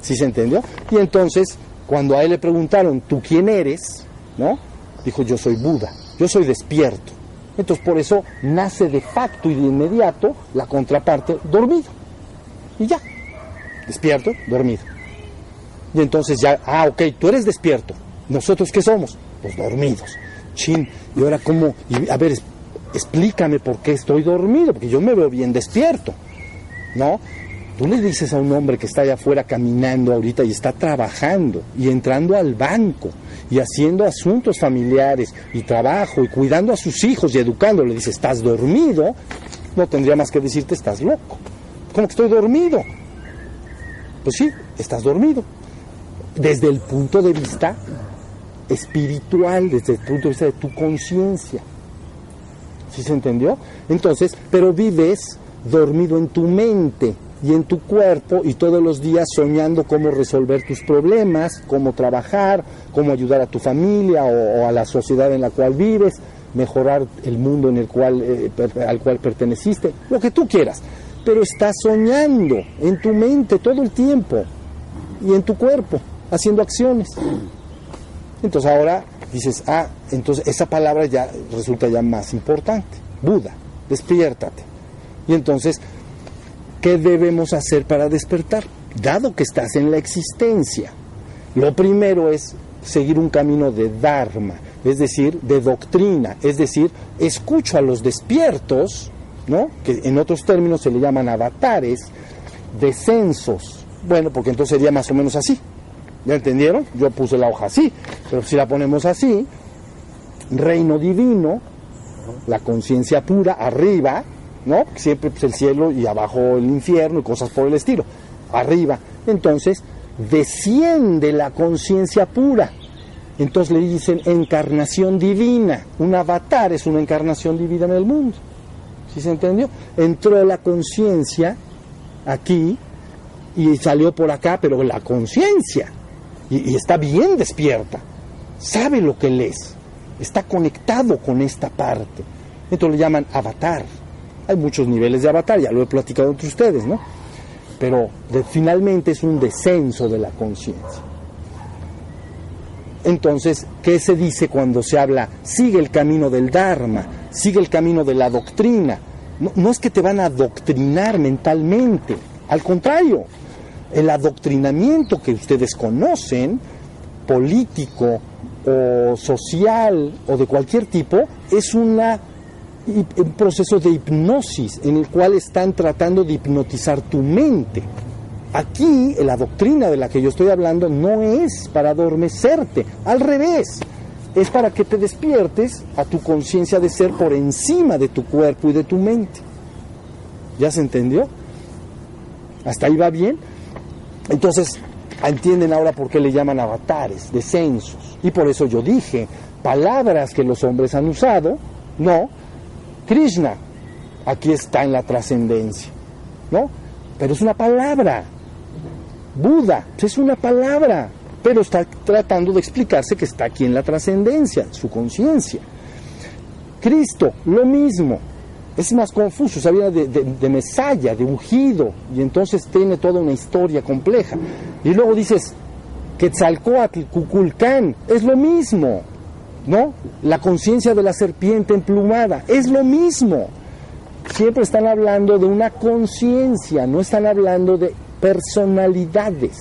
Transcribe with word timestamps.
¿Sí 0.01 0.15
se 0.15 0.25
entendió? 0.25 0.63
Y 0.89 0.97
entonces, 0.97 1.59
cuando 1.85 2.17
a 2.17 2.23
él 2.23 2.31
le 2.31 2.39
preguntaron, 2.39 3.01
¿tú 3.01 3.21
quién 3.21 3.47
eres? 3.47 4.03
¿No? 4.35 4.57
Dijo, 5.05 5.21
yo 5.21 5.37
soy 5.37 5.57
Buda, 5.57 5.93
yo 6.17 6.27
soy 6.27 6.45
despierto. 6.45 7.13
Entonces, 7.55 7.85
por 7.85 7.99
eso 7.99 8.23
nace 8.41 8.89
de 8.89 9.01
facto 9.01 9.47
y 9.47 9.53
de 9.53 9.61
inmediato 9.61 10.35
la 10.55 10.65
contraparte 10.65 11.37
dormido. 11.43 11.91
Y 12.79 12.87
ya, 12.87 12.99
despierto, 13.85 14.31
dormido. 14.47 14.96
Y 15.97 16.01
entonces 16.01 16.39
ya, 16.39 16.59
ah, 16.63 16.85
ok, 16.87 17.01
tú 17.17 17.27
eres 17.27 17.43
despierto. 17.43 17.95
¿Nosotros 18.29 18.71
qué 18.71 18.83
somos? 18.83 19.17
Los 19.43 19.55
dormidos. 19.57 20.15
Chin, 20.53 20.87
y 21.15 21.21
ahora 21.21 21.39
cómo, 21.39 21.73
a 22.09 22.17
ver, 22.17 22.33
explícame 22.93 23.59
por 23.59 23.77
qué 23.77 23.93
estoy 23.93 24.21
dormido, 24.21 24.73
porque 24.73 24.89
yo 24.89 25.01
me 25.01 25.15
veo 25.15 25.29
bien 25.29 25.51
despierto. 25.51 26.13
¿No? 26.95 27.19
Tú 27.79 27.87
le 27.87 27.99
dices 27.99 28.31
a 28.33 28.39
un 28.39 28.51
hombre 28.51 28.77
que 28.77 28.85
está 28.85 29.01
allá 29.01 29.15
afuera 29.15 29.43
caminando 29.43 30.13
ahorita 30.13 30.43
y 30.43 30.51
está 30.51 30.71
trabajando 30.71 31.63
y 31.77 31.89
entrando 31.89 32.35
al 32.35 32.53
banco 32.53 33.09
y 33.49 33.59
haciendo 33.59 34.03
asuntos 34.03 34.59
familiares 34.59 35.33
y 35.53 35.61
trabajo 35.61 36.23
y 36.23 36.27
cuidando 36.27 36.73
a 36.73 36.77
sus 36.77 37.03
hijos 37.03 37.33
y 37.33 37.39
educando, 37.39 37.83
le 37.83 37.95
dices, 37.95 38.15
estás 38.15 38.41
dormido, 38.41 39.15
no 39.75 39.87
tendría 39.87 40.15
más 40.15 40.29
que 40.29 40.39
decirte, 40.39 40.75
estás 40.75 41.01
loco. 41.01 41.37
¿Cómo 41.93 42.07
que 42.07 42.11
estoy 42.11 42.29
dormido? 42.29 42.83
Pues 44.23 44.35
sí, 44.37 44.49
estás 44.77 45.01
dormido 45.03 45.43
desde 46.37 46.67
el 46.69 46.79
punto 46.79 47.21
de 47.21 47.33
vista 47.33 47.75
espiritual, 48.69 49.69
desde 49.69 49.93
el 49.93 49.99
punto 49.99 50.23
de 50.23 50.29
vista 50.29 50.45
de 50.45 50.51
tu 50.53 50.73
conciencia. 50.73 51.61
¿Sí 52.91 53.03
se 53.03 53.13
entendió? 53.13 53.57
Entonces, 53.89 54.35
pero 54.49 54.73
vives 54.73 55.37
dormido 55.63 56.17
en 56.17 56.27
tu 56.27 56.43
mente 56.43 57.15
y 57.43 57.53
en 57.53 57.63
tu 57.63 57.79
cuerpo 57.79 58.41
y 58.43 58.55
todos 58.55 58.81
los 58.81 59.01
días 59.01 59.27
soñando 59.33 59.83
cómo 59.83 60.09
resolver 60.09 60.63
tus 60.65 60.81
problemas, 60.81 61.61
cómo 61.67 61.93
trabajar, 61.93 62.63
cómo 62.91 63.11
ayudar 63.11 63.41
a 63.41 63.47
tu 63.47 63.59
familia 63.59 64.23
o, 64.23 64.67
a 64.67 64.71
la 64.71 64.85
sociedad 64.85 65.31
en 65.31 65.41
la 65.41 65.49
cual 65.49 65.73
vives, 65.73 66.15
mejorar 66.53 67.05
el 67.23 67.37
mundo 67.37 67.69
en 67.69 67.77
el 67.77 67.87
cual, 67.87 68.21
eh, 68.23 68.51
al 68.87 68.99
cual 68.99 69.19
perteneciste, 69.19 69.91
lo 70.09 70.19
que 70.19 70.31
tú 70.31 70.47
quieras. 70.47 70.81
Pero 71.23 71.43
estás 71.43 71.75
soñando 71.83 72.57
en 72.79 72.99
tu 73.01 73.13
mente 73.13 73.59
todo 73.59 73.83
el 73.83 73.91
tiempo 73.91 74.43
y 75.25 75.33
en 75.33 75.43
tu 75.43 75.55
cuerpo 75.55 75.99
haciendo 76.31 76.61
acciones. 76.61 77.09
Entonces 78.43 78.71
ahora 78.71 79.03
dices, 79.33 79.63
ah, 79.67 79.87
entonces 80.11 80.47
esa 80.47 80.65
palabra 80.65 81.05
ya 81.05 81.29
resulta 81.51 81.87
ya 81.87 82.01
más 82.01 82.33
importante. 82.33 82.97
Buda, 83.21 83.53
despiértate. 83.89 84.63
Y 85.27 85.33
entonces, 85.33 85.81
¿qué 86.81 86.97
debemos 86.97 87.53
hacer 87.53 87.85
para 87.85 88.09
despertar? 88.09 88.63
dado 89.01 89.35
que 89.35 89.43
estás 89.43 89.75
en 89.75 89.91
la 89.91 89.97
existencia, 89.97 90.91
lo 91.55 91.73
primero 91.75 92.29
es 92.31 92.55
seguir 92.83 93.19
un 93.19 93.29
camino 93.29 93.71
de 93.71 93.89
Dharma, 93.89 94.55
es 94.83 94.97
decir, 94.97 95.39
de 95.41 95.61
doctrina, 95.61 96.37
es 96.41 96.57
decir, 96.57 96.91
escucho 97.19 97.77
a 97.77 97.81
los 97.81 98.03
despiertos, 98.03 99.11
¿no? 99.47 99.69
que 99.83 100.01
en 100.03 100.17
otros 100.17 100.43
términos 100.43 100.81
se 100.81 100.91
le 100.91 100.99
llaman 100.99 101.29
avatares, 101.29 102.01
descensos. 102.79 103.83
Bueno, 104.07 104.29
porque 104.31 104.51
entonces 104.51 104.77
sería 104.77 104.91
más 104.91 105.09
o 105.11 105.13
menos 105.13 105.35
así. 105.35 105.59
¿Ya 106.27 106.35
entendieron? 106.35 106.85
Yo 106.93 107.09
puse 107.09 107.37
la 107.37 107.47
hoja 107.47 107.67
así, 107.67 107.91
pero 108.29 108.43
si 108.43 108.57
la 108.57 108.67
ponemos 108.67 109.05
así, 109.05 109.47
reino 110.51 110.99
divino, 110.99 111.61
la 112.47 112.59
conciencia 112.59 113.21
pura, 113.21 113.53
arriba, 113.53 114.25
¿no? 114.65 114.83
Siempre 114.95 115.31
pues, 115.31 115.45
el 115.45 115.53
cielo 115.53 115.89
y 115.89 116.05
abajo 116.05 116.57
el 116.57 116.65
infierno 116.65 117.21
y 117.21 117.23
cosas 117.23 117.49
por 117.49 117.67
el 117.67 117.75
estilo. 117.75 118.03
Arriba. 118.51 118.99
Entonces, 119.25 119.81
desciende 120.29 121.31
la 121.31 121.51
conciencia 121.51 122.25
pura. 122.25 122.73
Entonces 123.39 123.73
le 123.73 123.87
dicen 123.87 124.19
encarnación 124.25 125.17
divina. 125.17 125.85
Un 125.97 126.13
avatar 126.13 126.73
es 126.73 126.85
una 126.87 126.99
encarnación 126.99 127.57
divina 127.57 127.85
en 127.85 127.93
el 127.93 128.05
mundo. 128.05 128.35
¿Sí 129.13 129.21
se 129.21 129.31
entendió? 129.31 129.69
Entró 129.95 130.43
la 130.43 130.57
conciencia 130.57 131.55
aquí 132.25 132.77
y 133.55 133.77
salió 133.77 134.13
por 134.13 134.29
acá, 134.29 134.59
pero 134.61 134.83
la 134.83 134.99
conciencia. 134.99 135.93
Y, 136.49 136.75
está 136.75 136.97
bien 136.97 137.37
despierta. 137.37 137.99
Sabe 138.59 139.01
lo 139.01 139.17
que 139.17 139.27
él 139.27 139.41
es. 139.41 139.75
Está 140.19 140.43
conectado 140.43 141.17
con 141.19 141.41
esta 141.41 141.69
parte. 141.69 142.23
Entonces 142.71 142.97
le 142.97 143.03
llaman 143.03 143.25
avatar. 143.31 143.85
Hay 144.47 144.55
muchos 144.55 144.87
niveles 144.87 145.21
de 145.21 145.29
avatar, 145.29 145.59
ya 145.59 145.71
lo 145.71 145.83
he 145.83 145.85
platicado 145.85 146.31
entre 146.31 146.47
ustedes, 146.47 146.85
¿no? 146.85 146.99
Pero 147.79 148.09
finalmente 148.49 149.11
es 149.11 149.21
un 149.23 149.39
descenso 149.39 150.07
de 150.07 150.17
la 150.17 150.29
conciencia. 150.31 151.03
Entonces, 153.03 153.67
¿qué 153.83 153.99
se 153.99 154.15
dice 154.15 154.47
cuando 154.47 154.81
se 154.81 154.97
habla, 154.97 155.29
sigue 155.43 155.79
el 155.79 155.91
camino 155.91 156.29
del 156.29 156.49
Dharma, 156.49 157.05
sigue 157.29 157.59
el 157.59 157.69
camino 157.69 158.03
de 158.03 158.15
la 158.15 158.29
doctrina? 158.29 158.99
No, 159.39 159.51
no 159.55 159.69
es 159.69 159.79
que 159.79 159.89
te 159.89 160.01
van 160.01 160.19
a 160.19 160.25
adoctrinar 160.25 161.19
mentalmente, 161.19 162.17
al 162.49 162.63
contrario, 162.63 163.25
el 163.91 164.09
adoctrinamiento 164.09 165.21
que 165.21 165.31
ustedes 165.31 165.75
conocen, 165.75 166.59
político 167.25 168.19
o 168.65 169.15
social 169.15 170.13
o 170.27 170.37
de 170.37 170.45
cualquier 170.45 170.85
tipo, 170.85 171.23
es 171.51 171.73
una, 171.73 172.19
un 172.87 173.31
proceso 173.33 173.79
de 173.79 173.89
hipnosis 173.91 174.79
en 174.83 174.97
el 174.97 175.07
cual 175.07 175.33
están 175.33 175.73
tratando 175.73 176.23
de 176.23 176.33
hipnotizar 176.33 177.01
tu 177.01 177.21
mente. 177.21 177.83
Aquí, 178.53 179.15
la 179.19 179.35
doctrina 179.35 179.89
de 179.89 179.97
la 179.97 180.09
que 180.09 180.21
yo 180.21 180.29
estoy 180.29 180.49
hablando 180.49 180.89
no 180.89 181.21
es 181.21 181.69
para 181.71 181.91
adormecerte, 181.91 182.85
al 183.05 183.19
revés, 183.19 183.79
es 184.35 184.49
para 184.49 184.71
que 184.71 184.85
te 184.85 184.97
despiertes 184.97 185.83
a 185.95 186.05
tu 186.05 186.19
conciencia 186.19 186.79
de 186.79 186.89
ser 186.89 187.11
por 187.11 187.33
encima 187.33 187.97
de 187.97 188.07
tu 188.07 188.23
cuerpo 188.23 188.69
y 188.69 188.73
de 188.73 188.83
tu 188.83 188.97
mente. 188.97 189.41
¿Ya 190.59 190.71
se 190.71 190.81
entendió? 190.81 191.27
¿Hasta 192.65 192.87
ahí 192.87 192.95
va 192.95 193.09
bien? 193.09 193.37
Entonces, 194.29 194.79
entienden 195.25 195.73
ahora 195.73 195.91
por 195.91 196.09
qué 196.09 196.19
le 196.19 196.31
llaman 196.31 196.59
avatares, 196.59 197.31
descensos. 197.31 198.17
Y 198.23 198.31
por 198.31 198.47
eso 198.47 198.65
yo 198.65 198.81
dije, 198.81 199.27
palabras 199.63 200.33
que 200.33 200.43
los 200.43 200.63
hombres 200.63 200.93
han 200.95 201.07
usado, 201.07 201.57
no, 201.97 202.29
Krishna, 203.07 203.55
aquí 204.25 204.51
está 204.51 204.83
en 204.83 204.91
la 204.91 205.03
trascendencia, 205.03 205.89
¿no? 206.51 206.69
Pero 207.17 207.33
es 207.33 207.41
una 207.41 207.53
palabra. 207.53 208.23
Buda, 209.35 209.85
es 209.97 210.17
una 210.17 210.35
palabra, 210.35 211.09
pero 211.43 211.61
está 211.61 211.85
tratando 211.85 212.51
de 212.51 212.59
explicarse 212.59 213.15
que 213.15 213.25
está 213.25 213.45
aquí 213.45 213.65
en 213.65 213.73
la 213.73 213.83
trascendencia, 213.83 214.65
su 214.71 214.89
conciencia. 214.89 215.61
Cristo, 216.81 217.33
lo 217.45 217.65
mismo, 217.65 218.19
es 218.77 218.93
más 218.93 219.11
confuso, 219.11 219.59
sabía 219.59 219.89
de, 219.89 220.07
de, 220.07 220.23
de, 220.23 220.49
Mesaya, 220.49 221.15
de 221.15 221.25
ungido, 221.25 221.91
y 222.15 222.21
entonces 222.21 222.67
tiene 222.67 222.97
toda 222.97 223.19
una 223.19 223.31
historia 223.31 223.81
compleja. 223.81 224.37
Y 224.83 224.93
luego 224.93 225.15
dices, 225.15 225.53
Quetzalcoatl, 226.19 227.05
Cuculcán, 227.11 227.95
es 228.07 228.23
lo 228.23 228.37
mismo, 228.37 229.01
¿no? 229.65 229.93
La 230.21 230.37
conciencia 230.37 230.93
de 230.93 231.01
la 231.01 231.11
serpiente 231.13 231.73
emplumada, 231.73 232.43
es 232.47 232.69
lo 232.69 232.83
mismo. 232.83 233.47
Siempre 234.31 234.61
están 234.61 234.85
hablando 234.85 235.39
de 235.39 235.47
una 235.47 235.71
conciencia, 235.71 236.85
no 236.85 236.99
están 236.99 237.25
hablando 237.25 237.77
de 237.77 237.95
personalidades. 238.21 239.57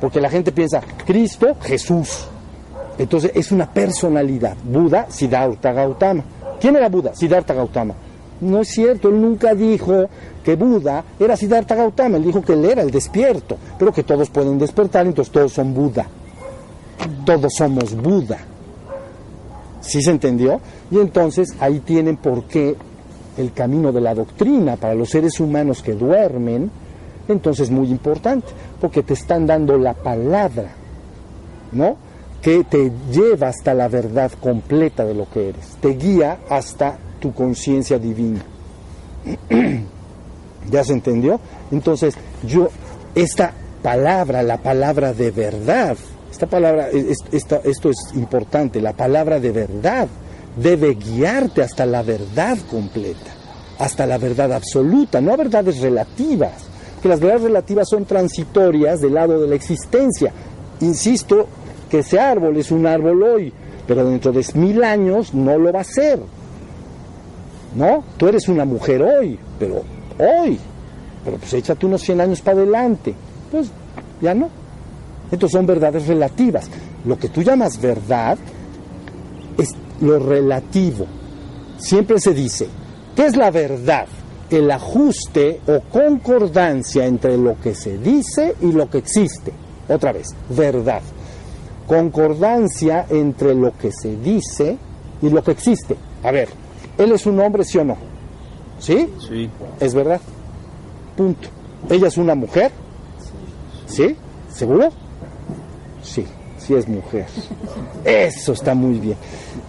Porque 0.00 0.20
la 0.20 0.30
gente 0.30 0.50
piensa, 0.50 0.80
Cristo, 1.06 1.56
Jesús. 1.62 2.26
Entonces 2.98 3.30
es 3.34 3.52
una 3.52 3.72
personalidad. 3.72 4.56
Buda, 4.64 5.06
Siddhartha 5.08 5.72
Gautama. 5.72 6.24
¿Quién 6.60 6.74
era 6.74 6.88
Buda? 6.88 7.14
Siddhartha 7.14 7.54
Gautama. 7.54 7.94
No 8.40 8.60
es 8.60 8.68
cierto, 8.68 9.08
él 9.08 9.20
nunca 9.20 9.54
dijo 9.54 10.08
que 10.44 10.54
Buda 10.54 11.04
era 11.18 11.36
Siddhartha 11.36 11.74
Gautama, 11.74 12.16
él 12.16 12.24
dijo 12.24 12.42
que 12.42 12.52
él 12.52 12.64
era 12.64 12.82
el 12.82 12.90
despierto, 12.90 13.56
pero 13.78 13.92
que 13.92 14.04
todos 14.04 14.30
pueden 14.30 14.58
despertar, 14.58 15.06
entonces 15.06 15.32
todos 15.32 15.52
son 15.52 15.74
Buda. 15.74 16.06
Todos 17.24 17.52
somos 17.56 17.94
Buda. 17.94 18.38
¿Sí 19.80 20.02
se 20.02 20.10
entendió? 20.10 20.60
Y 20.90 20.98
entonces 20.98 21.54
ahí 21.60 21.80
tienen 21.80 22.16
por 22.16 22.44
qué 22.44 22.76
el 23.36 23.52
camino 23.52 23.92
de 23.92 24.00
la 24.00 24.14
doctrina 24.14 24.76
para 24.76 24.94
los 24.94 25.10
seres 25.10 25.38
humanos 25.40 25.82
que 25.82 25.92
duermen, 25.92 26.70
entonces 27.28 27.70
muy 27.70 27.88
importante, 27.88 28.48
porque 28.80 29.02
te 29.02 29.14
están 29.14 29.46
dando 29.46 29.78
la 29.78 29.94
palabra, 29.94 30.70
¿no? 31.72 31.96
Que 32.42 32.64
te 32.64 32.90
lleva 33.12 33.48
hasta 33.48 33.74
la 33.74 33.88
verdad 33.88 34.32
completa 34.40 35.04
de 35.04 35.14
lo 35.14 35.28
que 35.30 35.50
eres, 35.50 35.76
te 35.80 35.90
guía 35.90 36.38
hasta 36.48 36.98
tu 37.20 37.32
conciencia 37.32 37.98
divina. 37.98 38.40
¿Ya 40.70 40.84
se 40.84 40.92
entendió? 40.92 41.40
Entonces, 41.70 42.14
yo, 42.46 42.68
esta 43.14 43.52
palabra, 43.82 44.42
la 44.42 44.58
palabra 44.58 45.12
de 45.12 45.30
verdad, 45.30 45.96
esta 46.30 46.46
palabra, 46.46 46.88
esta, 47.32 47.56
esto 47.64 47.90
es 47.90 47.96
importante, 48.14 48.80
la 48.80 48.92
palabra 48.92 49.40
de 49.40 49.50
verdad 49.50 50.08
debe 50.56 50.94
guiarte 50.94 51.62
hasta 51.62 51.86
la 51.86 52.02
verdad 52.02 52.58
completa, 52.70 53.30
hasta 53.78 54.06
la 54.06 54.18
verdad 54.18 54.52
absoluta, 54.52 55.20
no 55.20 55.32
a 55.32 55.36
verdades 55.36 55.80
relativas, 55.80 56.52
que 57.02 57.08
las 57.08 57.20
verdades 57.20 57.42
relativas 57.42 57.88
son 57.88 58.04
transitorias 58.04 59.00
del 59.00 59.14
lado 59.14 59.40
de 59.40 59.48
la 59.48 59.54
existencia. 59.54 60.32
Insisto 60.80 61.46
que 61.88 62.00
ese 62.00 62.18
árbol 62.18 62.56
es 62.56 62.70
un 62.70 62.86
árbol 62.86 63.22
hoy, 63.22 63.52
pero 63.86 64.04
dentro 64.04 64.32
de 64.32 64.44
mil 64.54 64.82
años 64.84 65.32
no 65.32 65.56
lo 65.58 65.72
va 65.72 65.80
a 65.80 65.84
ser. 65.84 66.20
¿No? 67.74 68.02
Tú 68.16 68.28
eres 68.28 68.48
una 68.48 68.64
mujer 68.64 69.02
hoy, 69.02 69.38
pero 69.58 69.82
hoy. 70.18 70.58
Pero 71.24 71.36
pues 71.36 71.52
échate 71.52 71.86
unos 71.86 72.02
100 72.02 72.20
años 72.20 72.40
para 72.40 72.58
adelante. 72.58 73.14
Pues 73.50 73.70
ya 74.20 74.34
no. 74.34 74.48
Entonces 75.30 75.52
son 75.52 75.66
verdades 75.66 76.06
relativas. 76.06 76.68
Lo 77.04 77.18
que 77.18 77.28
tú 77.28 77.42
llamas 77.42 77.80
verdad 77.80 78.38
es 79.58 79.68
lo 80.00 80.18
relativo. 80.18 81.06
Siempre 81.78 82.20
se 82.20 82.34
dice, 82.34 82.68
¿qué 83.14 83.26
es 83.26 83.36
la 83.36 83.50
verdad? 83.50 84.06
El 84.50 84.70
ajuste 84.70 85.60
o 85.66 85.80
concordancia 85.92 87.06
entre 87.06 87.36
lo 87.36 87.60
que 87.60 87.74
se 87.74 87.98
dice 87.98 88.54
y 88.62 88.72
lo 88.72 88.88
que 88.88 88.98
existe. 88.98 89.52
Otra 89.88 90.12
vez, 90.12 90.28
verdad. 90.48 91.02
Concordancia 91.86 93.06
entre 93.10 93.54
lo 93.54 93.76
que 93.76 93.90
se 93.92 94.16
dice 94.16 94.76
y 95.22 95.28
lo 95.28 95.42
que 95.42 95.52
existe. 95.52 95.96
A 96.22 96.30
ver, 96.30 96.48
¿él 96.98 97.12
es 97.12 97.26
un 97.26 97.40
hombre, 97.40 97.64
sí 97.64 97.78
o 97.78 97.84
no? 97.84 97.96
¿Sí? 98.78 99.08
Sí. 99.26 99.48
¿Es 99.80 99.94
verdad? 99.94 100.20
Punto. 101.16 101.48
¿Ella 101.88 102.08
es 102.08 102.16
una 102.16 102.34
mujer? 102.34 102.70
¿Sí? 103.86 104.16
¿Seguro? 104.52 104.90
Sí, 106.02 106.24
sí 106.58 106.74
es 106.74 106.88
mujer. 106.88 107.26
Eso 108.04 108.52
está 108.52 108.74
muy 108.74 108.98
bien. 108.98 109.16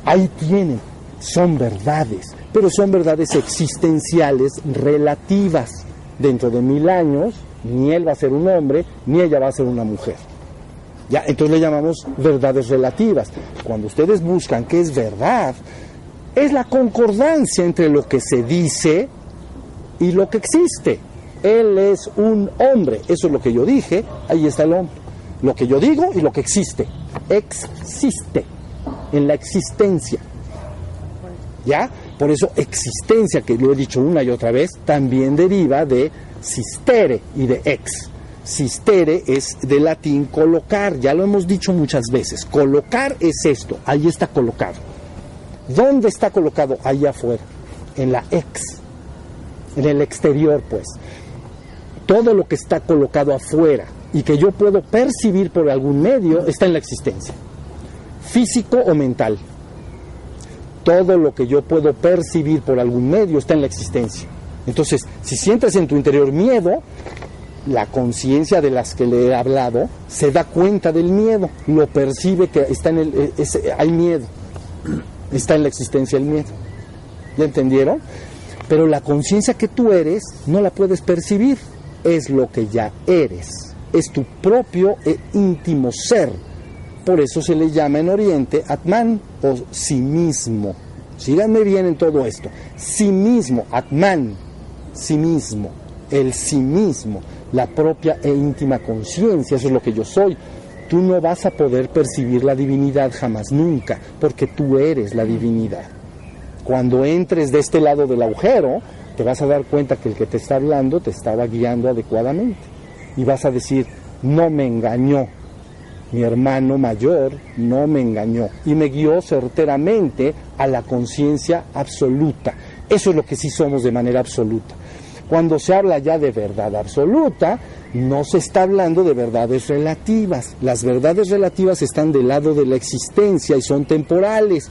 Ahí 0.05 0.29
tienen, 0.39 0.79
son 1.19 1.57
verdades, 1.57 2.35
pero 2.53 2.69
son 2.69 2.91
verdades 2.91 3.35
existenciales 3.35 4.61
relativas. 4.65 5.69
Dentro 6.17 6.49
de 6.49 6.61
mil 6.61 6.89
años, 6.89 7.35
ni 7.63 7.93
él 7.93 8.07
va 8.07 8.11
a 8.11 8.15
ser 8.15 8.33
un 8.33 8.47
hombre, 8.47 8.85
ni 9.05 9.21
ella 9.21 9.39
va 9.39 9.47
a 9.47 9.51
ser 9.51 9.65
una 9.65 9.83
mujer. 9.83 10.15
Ya, 11.09 11.23
entonces 11.25 11.57
le 11.57 11.61
llamamos 11.61 12.05
verdades 12.17 12.67
relativas. 12.69 13.31
Cuando 13.63 13.87
ustedes 13.87 14.21
buscan 14.21 14.65
qué 14.65 14.81
es 14.81 14.93
verdad, 14.93 15.55
es 16.35 16.51
la 16.51 16.63
concordancia 16.63 17.63
entre 17.63 17.89
lo 17.89 18.07
que 18.07 18.19
se 18.19 18.43
dice 18.43 19.09
y 19.99 20.11
lo 20.11 20.29
que 20.29 20.37
existe. 20.37 20.99
Él 21.43 21.77
es 21.77 22.09
un 22.17 22.49
hombre, 22.57 23.01
eso 23.07 23.27
es 23.27 23.33
lo 23.33 23.41
que 23.41 23.53
yo 23.53 23.65
dije, 23.65 24.03
ahí 24.27 24.45
está 24.45 24.63
el 24.63 24.73
hombre. 24.73 24.95
Lo 25.41 25.55
que 25.55 25.67
yo 25.67 25.79
digo 25.79 26.11
y 26.13 26.21
lo 26.21 26.31
que 26.31 26.41
existe. 26.41 26.85
Existe 27.29 28.43
en 29.11 29.27
la 29.27 29.33
existencia. 29.33 30.19
¿Ya? 31.65 31.89
Por 32.17 32.31
eso 32.31 32.51
existencia, 32.55 33.41
que 33.41 33.57
lo 33.57 33.71
he 33.71 33.75
dicho 33.75 34.01
una 34.01 34.23
y 34.23 34.29
otra 34.29 34.51
vez, 34.51 34.71
también 34.85 35.35
deriva 35.35 35.85
de 35.85 36.11
sistere 36.41 37.21
y 37.35 37.45
de 37.47 37.61
ex. 37.63 38.09
Sistere 38.43 39.23
es 39.27 39.57
de 39.61 39.79
latín 39.79 40.25
colocar, 40.25 40.99
ya 40.99 41.13
lo 41.13 41.23
hemos 41.23 41.45
dicho 41.45 41.71
muchas 41.71 42.05
veces. 42.11 42.45
Colocar 42.45 43.15
es 43.19 43.45
esto, 43.45 43.77
ahí 43.85 44.07
está 44.07 44.27
colocado. 44.27 44.88
¿Dónde 45.69 46.07
está 46.07 46.31
colocado? 46.31 46.77
Ahí 46.83 47.05
afuera, 47.05 47.43
en 47.95 48.11
la 48.11 48.23
ex, 48.31 48.61
en 49.75 49.85
el 49.85 50.01
exterior, 50.01 50.63
pues. 50.67 50.87
Todo 52.07 52.33
lo 52.33 52.47
que 52.47 52.55
está 52.55 52.79
colocado 52.79 53.35
afuera 53.35 53.85
y 54.11 54.23
que 54.23 54.37
yo 54.37 54.51
puedo 54.51 54.81
percibir 54.81 55.51
por 55.51 55.69
algún 55.69 56.01
medio 56.01 56.47
está 56.47 56.65
en 56.65 56.73
la 56.73 56.79
existencia, 56.79 57.35
físico 58.21 58.77
o 58.77 58.95
mental. 58.95 59.37
Todo 60.83 61.17
lo 61.19 61.35
que 61.35 61.45
yo 61.45 61.61
puedo 61.61 61.93
percibir 61.93 62.61
por 62.61 62.79
algún 62.79 63.07
medio 63.07 63.37
está 63.37 63.53
en 63.53 63.61
la 63.61 63.67
existencia. 63.67 64.27
Entonces, 64.65 65.05
si 65.21 65.35
sientes 65.37 65.75
en 65.75 65.87
tu 65.87 65.95
interior 65.95 66.31
miedo, 66.31 66.81
la 67.67 67.85
conciencia 67.85 68.59
de 68.59 68.71
las 68.71 68.95
que 68.95 69.05
le 69.05 69.27
he 69.27 69.35
hablado 69.35 69.87
se 70.07 70.31
da 70.31 70.45
cuenta 70.45 70.91
del 70.91 71.11
miedo, 71.11 71.49
lo 71.67 71.85
percibe 71.85 72.47
que 72.47 72.61
está 72.61 72.89
en 72.89 72.97
el, 72.97 73.33
hay 73.77 73.91
miedo, 73.91 74.25
está 75.31 75.55
en 75.55 75.63
la 75.63 75.69
existencia 75.69 76.17
el 76.17 76.25
miedo. 76.25 76.49
¿Ya 77.37 77.45
entendieron? 77.45 77.99
Pero 78.67 78.87
la 78.87 79.01
conciencia 79.01 79.55
que 79.55 79.67
tú 79.67 79.91
eres 79.91 80.23
no 80.45 80.61
la 80.61 80.69
puedes 80.69 81.01
percibir, 81.01 81.57
es 82.03 82.29
lo 82.29 82.49
que 82.49 82.67
ya 82.67 82.93
eres, 83.07 83.75
es 83.91 84.11
tu 84.11 84.23
propio 84.41 84.95
e 85.05 85.17
íntimo 85.33 85.91
ser. 85.91 86.31
Por 87.05 87.19
eso 87.19 87.41
se 87.41 87.55
le 87.55 87.71
llama 87.71 87.99
en 87.99 88.09
Oriente 88.09 88.63
Atman 88.67 89.19
o 89.41 89.55
sí 89.71 89.95
mismo. 89.95 90.75
Síganme 91.17 91.63
bien 91.63 91.85
en 91.85 91.95
todo 91.95 92.25
esto. 92.25 92.49
Sí 92.77 93.11
mismo, 93.11 93.65
Atman, 93.71 94.35
sí 94.93 95.17
mismo, 95.17 95.71
el 96.11 96.33
sí 96.33 96.57
mismo 96.57 97.21
la 97.51 97.67
propia 97.67 98.19
e 98.21 98.29
íntima 98.29 98.79
conciencia, 98.79 99.57
eso 99.57 99.67
es 99.67 99.73
lo 99.73 99.81
que 99.81 99.93
yo 99.93 100.05
soy. 100.05 100.37
Tú 100.89 100.97
no 100.97 101.21
vas 101.21 101.45
a 101.45 101.51
poder 101.51 101.89
percibir 101.89 102.43
la 102.43 102.55
divinidad 102.55 103.11
jamás, 103.13 103.51
nunca, 103.51 103.99
porque 104.19 104.47
tú 104.47 104.79
eres 104.79 105.13
la 105.13 105.23
divinidad. 105.23 105.85
Cuando 106.63 107.05
entres 107.05 107.51
de 107.51 107.59
este 107.59 107.79
lado 107.79 108.07
del 108.07 108.23
agujero, 108.23 108.81
te 109.15 109.23
vas 109.23 109.41
a 109.41 109.47
dar 109.47 109.65
cuenta 109.65 109.97
que 109.97 110.09
el 110.09 110.15
que 110.15 110.25
te 110.25 110.37
está 110.37 110.55
hablando 110.55 110.99
te 110.99 111.11
estaba 111.11 111.45
guiando 111.45 111.89
adecuadamente. 111.89 112.59
Y 113.15 113.23
vas 113.23 113.45
a 113.45 113.51
decir, 113.51 113.85
no 114.23 114.49
me 114.49 114.65
engañó, 114.65 115.27
mi 116.11 116.23
hermano 116.23 116.77
mayor 116.77 117.33
no 117.57 117.85
me 117.85 118.01
engañó 118.01 118.49
y 118.65 118.73
me 118.73 118.85
guió 118.85 119.21
certeramente 119.21 120.33
a 120.57 120.65
la 120.65 120.81
conciencia 120.81 121.65
absoluta. 121.73 122.53
Eso 122.89 123.11
es 123.11 123.15
lo 123.15 123.23
que 123.23 123.35
sí 123.35 123.49
somos 123.49 123.83
de 123.83 123.91
manera 123.91 124.19
absoluta. 124.19 124.73
Cuando 125.27 125.59
se 125.59 125.75
habla 125.75 125.99
ya 125.99 126.17
de 126.17 126.31
verdad 126.31 126.75
absoluta, 126.75 127.59
no 127.93 128.23
se 128.23 128.37
está 128.37 128.63
hablando 128.63 129.03
de 129.03 129.13
verdades 129.13 129.67
relativas. 129.67 130.55
Las 130.61 130.83
verdades 130.83 131.29
relativas 131.29 131.81
están 131.81 132.11
del 132.11 132.27
lado 132.27 132.53
de 132.53 132.65
la 132.65 132.75
existencia 132.75 133.57
y 133.57 133.61
son 133.61 133.85
temporales, 133.85 134.69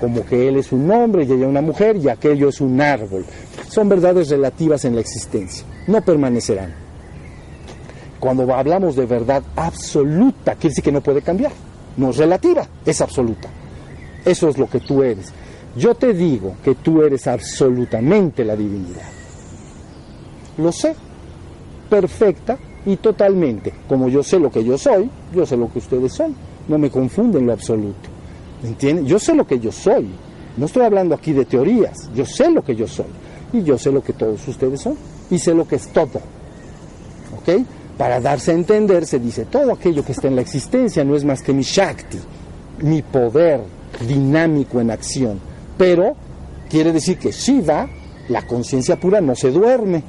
como 0.00 0.24
que 0.24 0.48
él 0.48 0.56
es 0.56 0.72
un 0.72 0.90
hombre 0.90 1.24
y 1.24 1.32
ella 1.32 1.46
una 1.46 1.62
mujer 1.62 1.96
y 1.96 2.08
aquello 2.08 2.48
es 2.48 2.60
un 2.60 2.80
árbol. 2.80 3.24
Son 3.68 3.88
verdades 3.88 4.28
relativas 4.28 4.84
en 4.84 4.94
la 4.94 5.00
existencia, 5.00 5.64
no 5.86 6.02
permanecerán. 6.02 6.74
Cuando 8.20 8.52
hablamos 8.52 8.96
de 8.96 9.06
verdad 9.06 9.42
absoluta, 9.54 10.54
quiere 10.54 10.70
decir 10.70 10.84
que 10.84 10.92
no 10.92 11.00
puede 11.00 11.22
cambiar. 11.22 11.52
No 11.96 12.10
es 12.10 12.16
relativa, 12.16 12.66
es 12.84 13.00
absoluta. 13.00 13.48
Eso 14.24 14.48
es 14.48 14.58
lo 14.58 14.68
que 14.68 14.80
tú 14.80 15.02
eres. 15.02 15.32
Yo 15.76 15.94
te 15.94 16.12
digo 16.12 16.56
que 16.64 16.74
tú 16.74 17.02
eres 17.02 17.26
absolutamente 17.26 18.44
la 18.44 18.56
divinidad 18.56 19.18
lo 20.58 20.72
sé, 20.72 20.94
perfecta 21.88 22.58
y 22.86 22.96
totalmente. 22.96 23.72
Como 23.88 24.08
yo 24.08 24.22
sé 24.22 24.38
lo 24.38 24.50
que 24.50 24.64
yo 24.64 24.78
soy, 24.78 25.10
yo 25.34 25.44
sé 25.46 25.56
lo 25.56 25.70
que 25.72 25.78
ustedes 25.78 26.12
son. 26.12 26.34
No 26.68 26.78
me 26.78 26.90
confunden 26.90 27.46
lo 27.46 27.52
absoluto. 27.52 28.08
¿Entienden? 28.62 29.06
Yo 29.06 29.18
sé 29.18 29.34
lo 29.34 29.46
que 29.46 29.58
yo 29.58 29.72
soy. 29.72 30.08
No 30.56 30.66
estoy 30.66 30.84
hablando 30.84 31.14
aquí 31.14 31.32
de 31.32 31.44
teorías. 31.44 32.10
Yo 32.14 32.26
sé 32.26 32.50
lo 32.50 32.62
que 32.62 32.74
yo 32.74 32.86
soy. 32.86 33.06
Y 33.52 33.62
yo 33.62 33.78
sé 33.78 33.90
lo 33.90 34.02
que 34.02 34.12
todos 34.12 34.46
ustedes 34.46 34.80
son. 34.80 34.96
Y 35.30 35.38
sé 35.38 35.54
lo 35.54 35.66
que 35.66 35.76
es 35.76 35.88
todo. 35.88 36.20
¿Ok? 37.36 37.64
Para 37.96 38.20
darse 38.20 38.52
a 38.52 38.54
entender 38.54 39.06
se 39.06 39.18
dice, 39.18 39.44
todo 39.46 39.72
aquello 39.72 40.04
que 40.04 40.12
está 40.12 40.28
en 40.28 40.36
la 40.36 40.42
existencia 40.42 41.04
no 41.04 41.16
es 41.16 41.24
más 41.24 41.42
que 41.42 41.52
mi 41.52 41.62
Shakti, 41.62 42.18
mi 42.82 43.02
poder 43.02 43.60
dinámico 44.06 44.80
en 44.80 44.92
acción. 44.92 45.40
Pero 45.76 46.14
quiere 46.70 46.92
decir 46.92 47.18
que 47.18 47.32
Shiva, 47.32 47.88
la 48.28 48.46
conciencia 48.46 49.00
pura, 49.00 49.20
no 49.20 49.34
se 49.34 49.50
duerme 49.50 50.02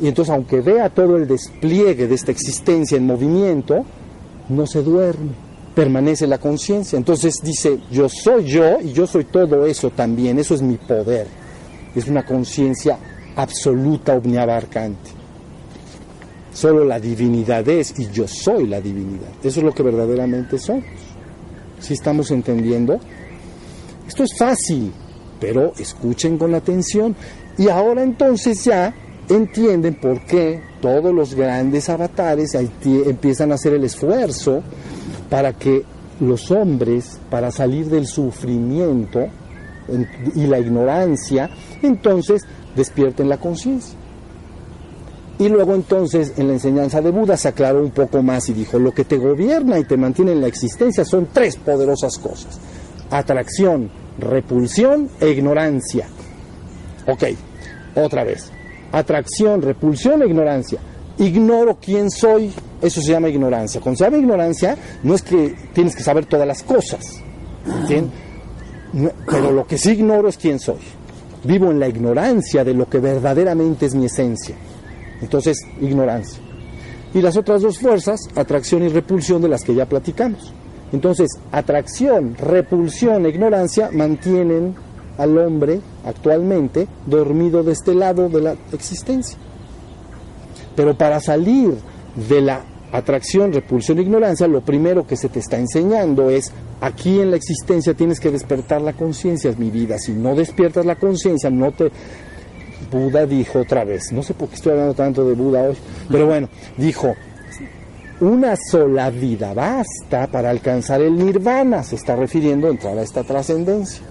y 0.00 0.08
entonces, 0.08 0.34
aunque 0.34 0.60
vea 0.60 0.88
todo 0.88 1.16
el 1.16 1.26
despliegue 1.26 2.08
de 2.08 2.14
esta 2.14 2.32
existencia 2.32 2.96
en 2.96 3.06
movimiento, 3.06 3.84
no 4.48 4.66
se 4.66 4.82
duerme, 4.82 5.32
permanece 5.74 6.26
la 6.26 6.38
conciencia. 6.38 6.96
Entonces 6.96 7.34
dice, 7.42 7.78
yo 7.90 8.08
soy 8.08 8.44
yo 8.44 8.80
y 8.80 8.92
yo 8.92 9.06
soy 9.06 9.24
todo 9.24 9.66
eso 9.66 9.90
también, 9.90 10.38
eso 10.38 10.54
es 10.54 10.62
mi 10.62 10.76
poder. 10.76 11.26
Es 11.94 12.08
una 12.08 12.24
conciencia 12.24 12.98
absoluta, 13.36 14.14
omniabarcante. 14.14 15.10
Solo 16.52 16.84
la 16.84 17.00
divinidad 17.00 17.66
es 17.68 17.98
y 17.98 18.10
yo 18.10 18.26
soy 18.28 18.66
la 18.66 18.80
divinidad. 18.80 19.30
Eso 19.42 19.60
es 19.60 19.64
lo 19.64 19.72
que 19.72 19.82
verdaderamente 19.82 20.58
somos. 20.58 20.84
¿Sí 21.80 21.94
estamos 21.94 22.30
entendiendo? 22.30 22.98
Esto 24.06 24.24
es 24.24 24.36
fácil, 24.36 24.92
pero 25.40 25.72
escuchen 25.78 26.38
con 26.38 26.54
atención. 26.54 27.16
Y 27.56 27.68
ahora 27.68 28.02
entonces 28.02 28.64
ya 28.64 28.94
entienden 29.34 29.94
por 29.94 30.20
qué 30.20 30.60
todos 30.80 31.14
los 31.14 31.34
grandes 31.34 31.88
avatares 31.88 32.54
empiezan 32.54 33.52
a 33.52 33.54
hacer 33.54 33.74
el 33.74 33.84
esfuerzo 33.84 34.62
para 35.30 35.52
que 35.52 35.84
los 36.20 36.50
hombres, 36.50 37.18
para 37.30 37.50
salir 37.50 37.86
del 37.86 38.06
sufrimiento 38.06 39.26
y 40.34 40.46
la 40.46 40.58
ignorancia, 40.58 41.50
entonces 41.82 42.42
despierten 42.76 43.28
la 43.28 43.38
conciencia. 43.38 43.98
Y 45.38 45.48
luego 45.48 45.74
entonces 45.74 46.34
en 46.36 46.48
la 46.48 46.54
enseñanza 46.54 47.00
de 47.00 47.10
Buda 47.10 47.36
se 47.36 47.48
aclaró 47.48 47.82
un 47.82 47.90
poco 47.90 48.22
más 48.22 48.48
y 48.48 48.52
dijo, 48.52 48.78
lo 48.78 48.92
que 48.92 49.04
te 49.04 49.16
gobierna 49.16 49.78
y 49.78 49.84
te 49.84 49.96
mantiene 49.96 50.32
en 50.32 50.40
la 50.40 50.46
existencia 50.46 51.04
son 51.04 51.28
tres 51.32 51.56
poderosas 51.56 52.18
cosas. 52.18 52.60
Atracción, 53.10 53.90
repulsión 54.18 55.08
e 55.20 55.30
ignorancia. 55.30 56.06
Ok, 57.06 57.24
otra 57.96 58.24
vez 58.24 58.52
atracción, 58.92 59.62
repulsión 59.62 60.22
e 60.22 60.26
ignorancia. 60.26 60.78
Ignoro 61.18 61.78
quién 61.80 62.10
soy, 62.10 62.52
eso 62.80 63.00
se 63.00 63.12
llama 63.12 63.28
ignorancia. 63.28 63.80
Cuando 63.80 63.98
se 63.98 64.04
llama 64.04 64.18
ignorancia, 64.18 64.76
no 65.02 65.14
es 65.14 65.22
que 65.22 65.54
tienes 65.72 65.96
que 65.96 66.02
saber 66.02 66.26
todas 66.26 66.46
las 66.46 66.62
cosas, 66.62 67.20
pero 69.26 69.50
lo 69.50 69.66
que 69.66 69.78
sí 69.78 69.92
ignoro 69.92 70.28
es 70.28 70.36
quién 70.36 70.58
soy. 70.58 70.80
Vivo 71.44 71.70
en 71.70 71.80
la 71.80 71.88
ignorancia 71.88 72.64
de 72.64 72.74
lo 72.74 72.88
que 72.88 72.98
verdaderamente 72.98 73.86
es 73.86 73.94
mi 73.94 74.06
esencia. 74.06 74.54
Entonces, 75.20 75.58
ignorancia. 75.80 76.40
Y 77.14 77.20
las 77.20 77.36
otras 77.36 77.62
dos 77.62 77.78
fuerzas, 77.78 78.20
atracción 78.36 78.82
y 78.84 78.88
repulsión, 78.88 79.42
de 79.42 79.48
las 79.48 79.62
que 79.62 79.74
ya 79.74 79.86
platicamos. 79.86 80.52
Entonces, 80.92 81.30
atracción, 81.50 82.36
repulsión 82.36 83.26
e 83.26 83.30
ignorancia 83.30 83.90
mantienen 83.92 84.74
al 85.18 85.36
hombre 85.38 85.80
actualmente 86.04 86.88
dormido 87.06 87.62
de 87.62 87.72
este 87.72 87.94
lado 87.94 88.28
de 88.28 88.40
la 88.40 88.56
existencia. 88.72 89.38
Pero 90.74 90.96
para 90.96 91.20
salir 91.20 91.74
de 92.28 92.40
la 92.40 92.64
atracción, 92.92 93.52
repulsión 93.52 93.98
ignorancia, 93.98 94.46
lo 94.46 94.60
primero 94.60 95.06
que 95.06 95.16
se 95.16 95.28
te 95.28 95.38
está 95.38 95.58
enseñando 95.58 96.30
es, 96.30 96.52
aquí 96.80 97.20
en 97.20 97.30
la 97.30 97.36
existencia 97.36 97.94
tienes 97.94 98.20
que 98.20 98.30
despertar 98.30 98.82
la 98.82 98.92
conciencia, 98.92 99.50
es 99.50 99.58
mi 99.58 99.70
vida. 99.70 99.98
Si 99.98 100.12
no 100.12 100.34
despiertas 100.34 100.84
la 100.86 100.96
conciencia, 100.96 101.50
no 101.50 101.72
te... 101.72 101.90
Buda 102.90 103.24
dijo 103.26 103.60
otra 103.60 103.84
vez, 103.84 104.12
no 104.12 104.22
sé 104.22 104.34
por 104.34 104.48
qué 104.48 104.56
estoy 104.56 104.72
hablando 104.72 104.92
tanto 104.92 105.26
de 105.26 105.34
Buda 105.34 105.62
hoy, 105.62 105.76
pero 106.10 106.26
bueno, 106.26 106.48
dijo, 106.76 107.14
una 108.20 108.54
sola 108.56 109.08
vida 109.08 109.54
basta 109.54 110.26
para 110.26 110.50
alcanzar 110.50 111.00
el 111.00 111.16
nirvana, 111.16 111.82
se 111.84 111.96
está 111.96 112.16
refiriendo 112.16 112.66
a 112.66 112.70
entrar 112.70 112.98
a 112.98 113.02
esta 113.02 113.24
trascendencia. 113.24 114.02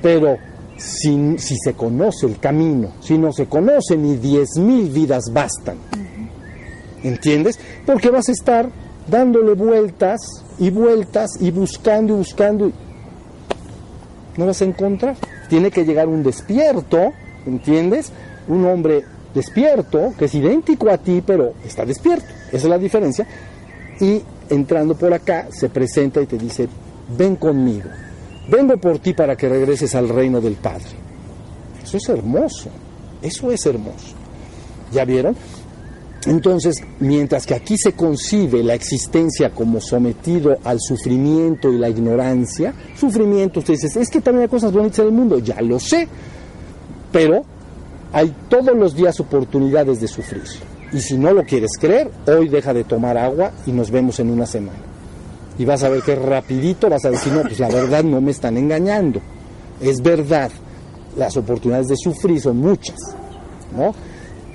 Pero 0.00 0.36
si, 0.76 1.38
si, 1.38 1.56
se 1.56 1.74
conoce 1.74 2.26
el 2.26 2.38
camino, 2.38 2.92
si 3.00 3.18
no 3.18 3.32
se 3.32 3.46
conoce 3.46 3.96
ni 3.96 4.16
diez 4.16 4.56
mil 4.58 4.90
vidas 4.90 5.24
bastan. 5.32 5.78
¿Entiendes? 7.02 7.58
Porque 7.84 8.10
vas 8.10 8.28
a 8.28 8.32
estar 8.32 8.68
dándole 9.06 9.54
vueltas 9.54 10.20
y 10.58 10.70
vueltas 10.70 11.30
y 11.40 11.50
buscando 11.50 12.14
y 12.14 12.16
buscando. 12.16 12.72
No 14.36 14.46
vas 14.46 14.60
a 14.60 14.64
encontrar. 14.64 15.16
Tiene 15.48 15.70
que 15.70 15.84
llegar 15.84 16.08
un 16.08 16.22
despierto, 16.22 17.12
¿entiendes? 17.46 18.10
Un 18.48 18.66
hombre 18.66 19.04
despierto, 19.34 20.14
que 20.18 20.26
es 20.26 20.34
idéntico 20.34 20.90
a 20.90 20.98
ti, 20.98 21.22
pero 21.24 21.54
está 21.64 21.84
despierto. 21.84 22.26
Esa 22.48 22.56
es 22.56 22.64
la 22.64 22.78
diferencia. 22.78 23.26
Y 24.00 24.20
entrando 24.50 24.94
por 24.96 25.12
acá, 25.14 25.46
se 25.50 25.68
presenta 25.68 26.20
y 26.20 26.26
te 26.26 26.36
dice, 26.36 26.68
ven 27.16 27.36
conmigo 27.36 27.88
vengo 28.48 28.76
por 28.76 28.98
ti 28.98 29.12
para 29.12 29.36
que 29.36 29.48
regreses 29.48 29.94
al 29.94 30.08
reino 30.08 30.40
del 30.40 30.54
Padre. 30.54 31.06
Eso 31.82 31.96
es 31.96 32.08
hermoso, 32.08 32.68
eso 33.22 33.50
es 33.50 33.64
hermoso. 33.66 34.14
¿Ya 34.92 35.04
vieron? 35.04 35.36
Entonces, 36.26 36.82
mientras 36.98 37.46
que 37.46 37.54
aquí 37.54 37.78
se 37.78 37.92
concibe 37.92 38.64
la 38.64 38.74
existencia 38.74 39.50
como 39.50 39.80
sometido 39.80 40.58
al 40.64 40.80
sufrimiento 40.80 41.72
y 41.72 41.78
la 41.78 41.88
ignorancia, 41.88 42.74
sufrimiento, 42.98 43.60
usted 43.60 43.74
dice, 43.74 44.00
es 44.00 44.10
que 44.10 44.20
también 44.20 44.42
hay 44.42 44.48
cosas 44.48 44.72
bonitas 44.72 45.00
en 45.00 45.06
el 45.06 45.12
mundo, 45.12 45.38
ya 45.38 45.60
lo 45.62 45.78
sé, 45.78 46.08
pero 47.12 47.44
hay 48.12 48.34
todos 48.48 48.76
los 48.76 48.96
días 48.96 49.20
oportunidades 49.20 50.00
de 50.00 50.08
sufrir. 50.08 50.42
Y 50.92 51.00
si 51.00 51.16
no 51.16 51.32
lo 51.32 51.44
quieres 51.44 51.72
creer, 51.78 52.10
hoy 52.26 52.48
deja 52.48 52.74
de 52.74 52.82
tomar 52.82 53.16
agua 53.16 53.52
y 53.64 53.70
nos 53.70 53.90
vemos 53.90 54.18
en 54.18 54.30
una 54.30 54.46
semana. 54.46 54.95
Y 55.58 55.64
vas 55.64 55.82
a 55.82 55.88
ver 55.88 56.02
que 56.02 56.14
rapidito 56.14 56.90
vas 56.90 57.04
a 57.04 57.10
decir, 57.10 57.32
no, 57.32 57.42
pues 57.42 57.58
la 57.58 57.68
verdad 57.68 58.04
no 58.04 58.20
me 58.20 58.30
están 58.30 58.56
engañando. 58.56 59.20
Es 59.80 60.02
verdad, 60.02 60.50
las 61.16 61.36
oportunidades 61.36 61.88
de 61.88 61.96
sufrir 61.96 62.40
son 62.40 62.58
muchas, 62.58 62.98
¿no? 63.74 63.94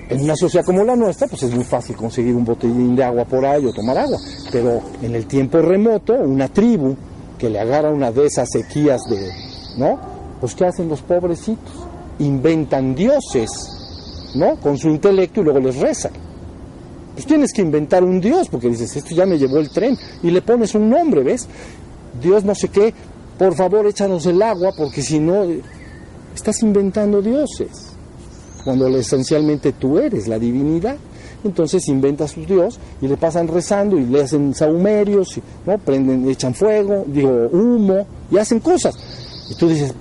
En 0.10 0.22
una 0.22 0.36
sociedad 0.36 0.66
como 0.66 0.84
la 0.84 0.96
nuestra, 0.96 1.28
pues 1.28 1.44
es 1.44 1.56
muy 1.56 1.64
fácil 1.64 1.96
conseguir 1.96 2.36
un 2.36 2.44
botellín 2.44 2.96
de 2.96 3.04
agua 3.04 3.24
por 3.24 3.46
ahí 3.46 3.66
o 3.66 3.72
tomar 3.72 3.98
agua. 3.98 4.20
Pero 4.52 4.82
en 5.02 5.16
el 5.16 5.26
tiempo 5.26 5.60
remoto, 5.60 6.14
una 6.14 6.50
tribu 6.50 6.96
que 7.38 7.50
le 7.50 7.60
agarra 7.60 7.90
una 7.90 8.12
de 8.12 8.26
esas 8.26 8.50
sequías 8.52 9.02
de, 9.10 9.32
¿no? 9.78 9.98
Pues 10.40 10.54
¿qué 10.54 10.66
hacen 10.66 10.90
los 10.90 11.02
pobrecitos? 11.02 11.74
Inventan 12.20 12.94
dioses, 12.94 13.50
¿no? 14.36 14.58
Con 14.58 14.78
su 14.78 14.90
intelecto 14.90 15.42
y 15.42 15.44
luego 15.46 15.60
les 15.60 15.78
rezan. 15.78 16.12
Pues 17.22 17.28
tienes 17.28 17.54
que 17.54 17.62
inventar 17.62 18.04
un 18.04 18.20
dios, 18.20 18.50
porque 18.50 18.68
dices, 18.68 18.96
esto 18.96 19.14
ya 19.14 19.28
me 19.28 19.38
llevó 19.38 19.60
el 19.60 19.70
tren, 19.70 19.96
y 20.24 20.32
le 20.32 20.42
pones 20.42 20.74
un 20.74 20.90
nombre, 20.90 21.22
¿ves? 21.22 21.48
Dios 22.20 22.44
no 22.44 22.56
sé 22.56 22.70
qué, 22.70 22.96
por 23.38 23.54
favor 23.54 23.86
échanos 23.86 24.26
el 24.26 24.42
agua, 24.42 24.72
porque 24.76 25.04
si 25.04 25.20
no, 25.20 25.46
estás 26.34 26.64
inventando 26.64 27.22
dioses 27.22 27.94
cuando 28.64 28.88
esencialmente 28.88 29.74
tú 29.74 30.00
eres 30.00 30.28
la 30.28 30.40
divinidad. 30.40 30.96
Entonces 31.44 31.88
inventa 31.90 32.24
a 32.24 32.28
su 32.28 32.44
Dios 32.44 32.80
y 33.04 33.08
le 33.08 33.18
pasan 33.18 33.48
rezando 33.48 34.00
y 34.00 34.06
le 34.08 34.24
hacen 34.24 34.56
saumerios, 34.56 35.40
¿no? 35.68 35.78
prenden, 35.78 36.28
echan 36.28 36.56
fuego, 36.56 37.06
digo, 37.06 37.50
humo 37.52 38.08
y 38.32 38.40
hacen 38.40 38.62
cosas. 38.62 38.96
Y 39.48 39.54
tú 39.54 39.70
dices, 39.70 39.94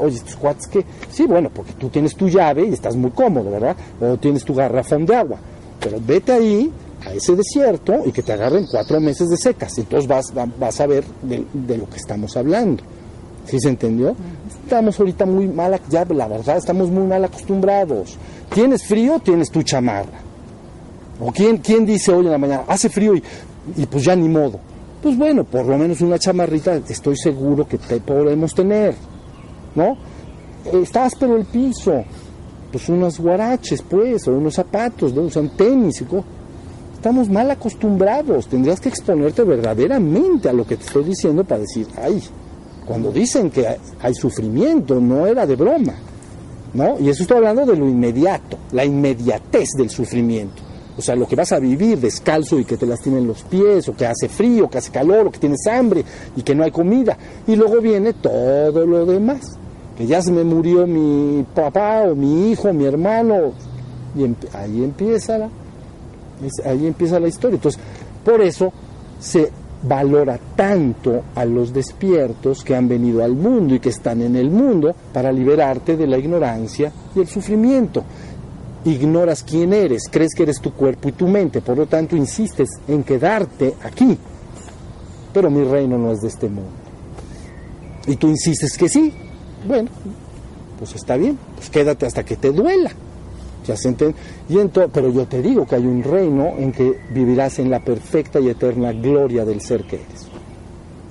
oye, 0.00 0.14
estos 0.14 0.36
cuates 0.36 0.68
que, 0.68 0.84
sí, 1.10 1.26
bueno, 1.26 1.50
porque 1.52 1.72
tú 1.72 1.88
tienes 1.88 2.14
tu 2.14 2.28
llave 2.28 2.66
y 2.66 2.72
estás 2.72 2.94
muy 2.94 3.10
cómodo, 3.10 3.50
¿verdad? 3.50 3.76
O 4.00 4.16
tienes 4.16 4.44
tu 4.44 4.54
garrafón 4.54 5.04
de 5.06 5.16
agua. 5.16 5.40
Pero 5.82 5.98
vete 6.04 6.32
ahí, 6.32 6.72
a 7.04 7.12
ese 7.12 7.34
desierto, 7.34 8.02
y 8.06 8.12
que 8.12 8.22
te 8.22 8.32
agarren 8.32 8.66
cuatro 8.70 9.00
meses 9.00 9.28
de 9.28 9.36
secas. 9.36 9.76
Entonces 9.78 10.08
vas, 10.08 10.32
vas 10.58 10.80
a 10.80 10.86
ver 10.86 11.04
de, 11.22 11.44
de 11.52 11.78
lo 11.78 11.88
que 11.88 11.96
estamos 11.96 12.36
hablando. 12.36 12.82
¿Sí 13.46 13.58
se 13.58 13.68
entendió? 13.68 14.14
Estamos 14.64 14.98
ahorita 15.00 15.26
muy 15.26 15.48
mal, 15.48 15.80
ya 15.88 16.04
la 16.04 16.28
verdad, 16.28 16.56
estamos 16.56 16.88
muy 16.90 17.06
mal 17.06 17.24
acostumbrados. 17.24 18.16
Tienes 18.54 18.86
frío, 18.86 19.18
tienes 19.18 19.50
tu 19.50 19.62
chamarra. 19.62 20.20
¿O 21.20 21.32
quién, 21.32 21.58
quién 21.58 21.84
dice 21.84 22.12
hoy 22.12 22.24
en 22.26 22.32
la 22.32 22.38
mañana, 22.38 22.64
hace 22.68 22.88
frío 22.88 23.14
y, 23.14 23.22
y 23.76 23.86
pues 23.86 24.04
ya 24.04 24.14
ni 24.14 24.28
modo? 24.28 24.60
Pues 25.02 25.16
bueno, 25.18 25.42
por 25.44 25.66
lo 25.66 25.76
menos 25.76 26.00
una 26.00 26.18
chamarrita 26.18 26.76
estoy 26.88 27.16
seguro 27.16 27.66
que 27.66 27.78
te 27.78 27.98
podemos 27.98 28.54
tener, 28.54 28.94
¿no? 29.74 29.96
Está 30.72 31.06
áspero 31.06 31.36
el 31.36 31.44
piso, 31.44 32.04
pues 32.72 32.88
unos 32.88 33.20
guaraches, 33.20 33.82
pues, 33.82 34.26
o 34.26 34.32
unos 34.32 34.54
zapatos, 34.54 35.12
¿no? 35.14 35.22
usan 35.22 35.50
tenis, 35.50 36.02
Estamos 36.94 37.28
mal 37.28 37.50
acostumbrados, 37.50 38.46
tendrías 38.46 38.80
que 38.80 38.88
exponerte 38.88 39.42
verdaderamente 39.42 40.48
a 40.48 40.52
lo 40.52 40.64
que 40.64 40.76
te 40.76 40.84
estoy 40.84 41.02
diciendo 41.04 41.42
para 41.42 41.60
decir, 41.60 41.86
ay, 42.00 42.22
cuando 42.86 43.10
dicen 43.10 43.50
que 43.50 43.66
hay 44.00 44.14
sufrimiento, 44.14 45.00
no 45.00 45.26
era 45.26 45.44
de 45.44 45.56
broma, 45.56 45.94
¿no? 46.74 46.98
Y 47.00 47.08
eso 47.08 47.22
estoy 47.22 47.38
hablando 47.38 47.66
de 47.66 47.76
lo 47.76 47.88
inmediato, 47.88 48.56
la 48.70 48.84
inmediatez 48.84 49.70
del 49.76 49.90
sufrimiento. 49.90 50.62
O 50.96 51.02
sea, 51.02 51.16
lo 51.16 51.26
que 51.26 51.36
vas 51.36 51.50
a 51.52 51.58
vivir 51.58 51.98
descalzo 51.98 52.58
y 52.58 52.64
que 52.64 52.76
te 52.76 52.86
lastimen 52.86 53.26
los 53.26 53.42
pies, 53.42 53.88
o 53.88 53.96
que 53.96 54.06
hace 54.06 54.28
frío, 54.28 54.68
que 54.68 54.78
hace 54.78 54.92
calor, 54.92 55.26
o 55.26 55.30
que 55.30 55.38
tienes 55.38 55.66
hambre 55.66 56.04
y 56.36 56.42
que 56.42 56.54
no 56.54 56.64
hay 56.64 56.70
comida. 56.70 57.16
Y 57.46 57.56
luego 57.56 57.80
viene 57.80 58.12
todo 58.12 58.86
lo 58.86 59.06
demás, 59.06 59.58
que 59.96 60.06
ya 60.06 60.22
se 60.22 60.32
me 60.32 60.44
murió 60.44 60.86
mi 60.86 61.44
papá 61.54 62.02
o 62.02 62.14
mi 62.14 62.50
hijo, 62.50 62.72
mi 62.72 62.84
hermano, 62.84 63.52
y 64.16 64.24
ahí 64.56 64.84
empieza 64.84 65.38
la, 65.38 65.48
ahí 66.64 66.86
empieza 66.86 67.20
la 67.20 67.28
historia. 67.28 67.56
Entonces, 67.56 67.80
por 68.24 68.40
eso 68.40 68.72
se 69.18 69.50
valora 69.82 70.38
tanto 70.54 71.22
a 71.34 71.44
los 71.44 71.72
despiertos 71.72 72.62
que 72.62 72.74
han 72.74 72.88
venido 72.88 73.24
al 73.24 73.34
mundo 73.34 73.74
y 73.74 73.80
que 73.80 73.88
están 73.88 74.22
en 74.22 74.36
el 74.36 74.50
mundo 74.50 74.94
para 75.12 75.32
liberarte 75.32 75.96
de 75.96 76.06
la 76.06 76.18
ignorancia 76.18 76.92
y 77.14 77.20
el 77.20 77.26
sufrimiento. 77.26 78.04
Ignoras 78.84 79.42
quién 79.42 79.72
eres, 79.72 80.08
crees 80.10 80.34
que 80.34 80.44
eres 80.44 80.60
tu 80.60 80.72
cuerpo 80.72 81.08
y 81.08 81.12
tu 81.12 81.28
mente, 81.28 81.60
por 81.60 81.76
lo 81.76 81.86
tanto 81.86 82.16
insistes 82.16 82.68
en 82.88 83.02
quedarte 83.04 83.74
aquí. 83.82 84.18
Pero 85.32 85.50
mi 85.50 85.64
reino 85.64 85.98
no 85.98 86.12
es 86.12 86.20
de 86.20 86.28
este 86.28 86.48
mundo. 86.48 86.70
Y 88.06 88.16
tú 88.16 88.28
insistes 88.28 88.76
que 88.76 88.88
sí. 88.88 89.12
Bueno, 89.66 89.88
pues 90.78 90.94
está 90.94 91.16
bien, 91.16 91.38
pues 91.56 91.70
quédate 91.70 92.06
hasta 92.06 92.24
que 92.24 92.36
te 92.36 92.50
duela. 92.50 92.90
Ya 93.66 93.76
se 93.76 93.90
y 93.90 94.56
pero 94.92 95.10
yo 95.10 95.26
te 95.26 95.40
digo 95.40 95.66
que 95.66 95.76
hay 95.76 95.86
un 95.86 96.02
reino 96.02 96.54
en 96.58 96.72
que 96.72 96.98
vivirás 97.10 97.60
en 97.60 97.70
la 97.70 97.78
perfecta 97.78 98.40
y 98.40 98.48
eterna 98.48 98.92
gloria 98.92 99.44
del 99.44 99.60
ser 99.60 99.84
que 99.84 99.96
eres. 99.96 100.26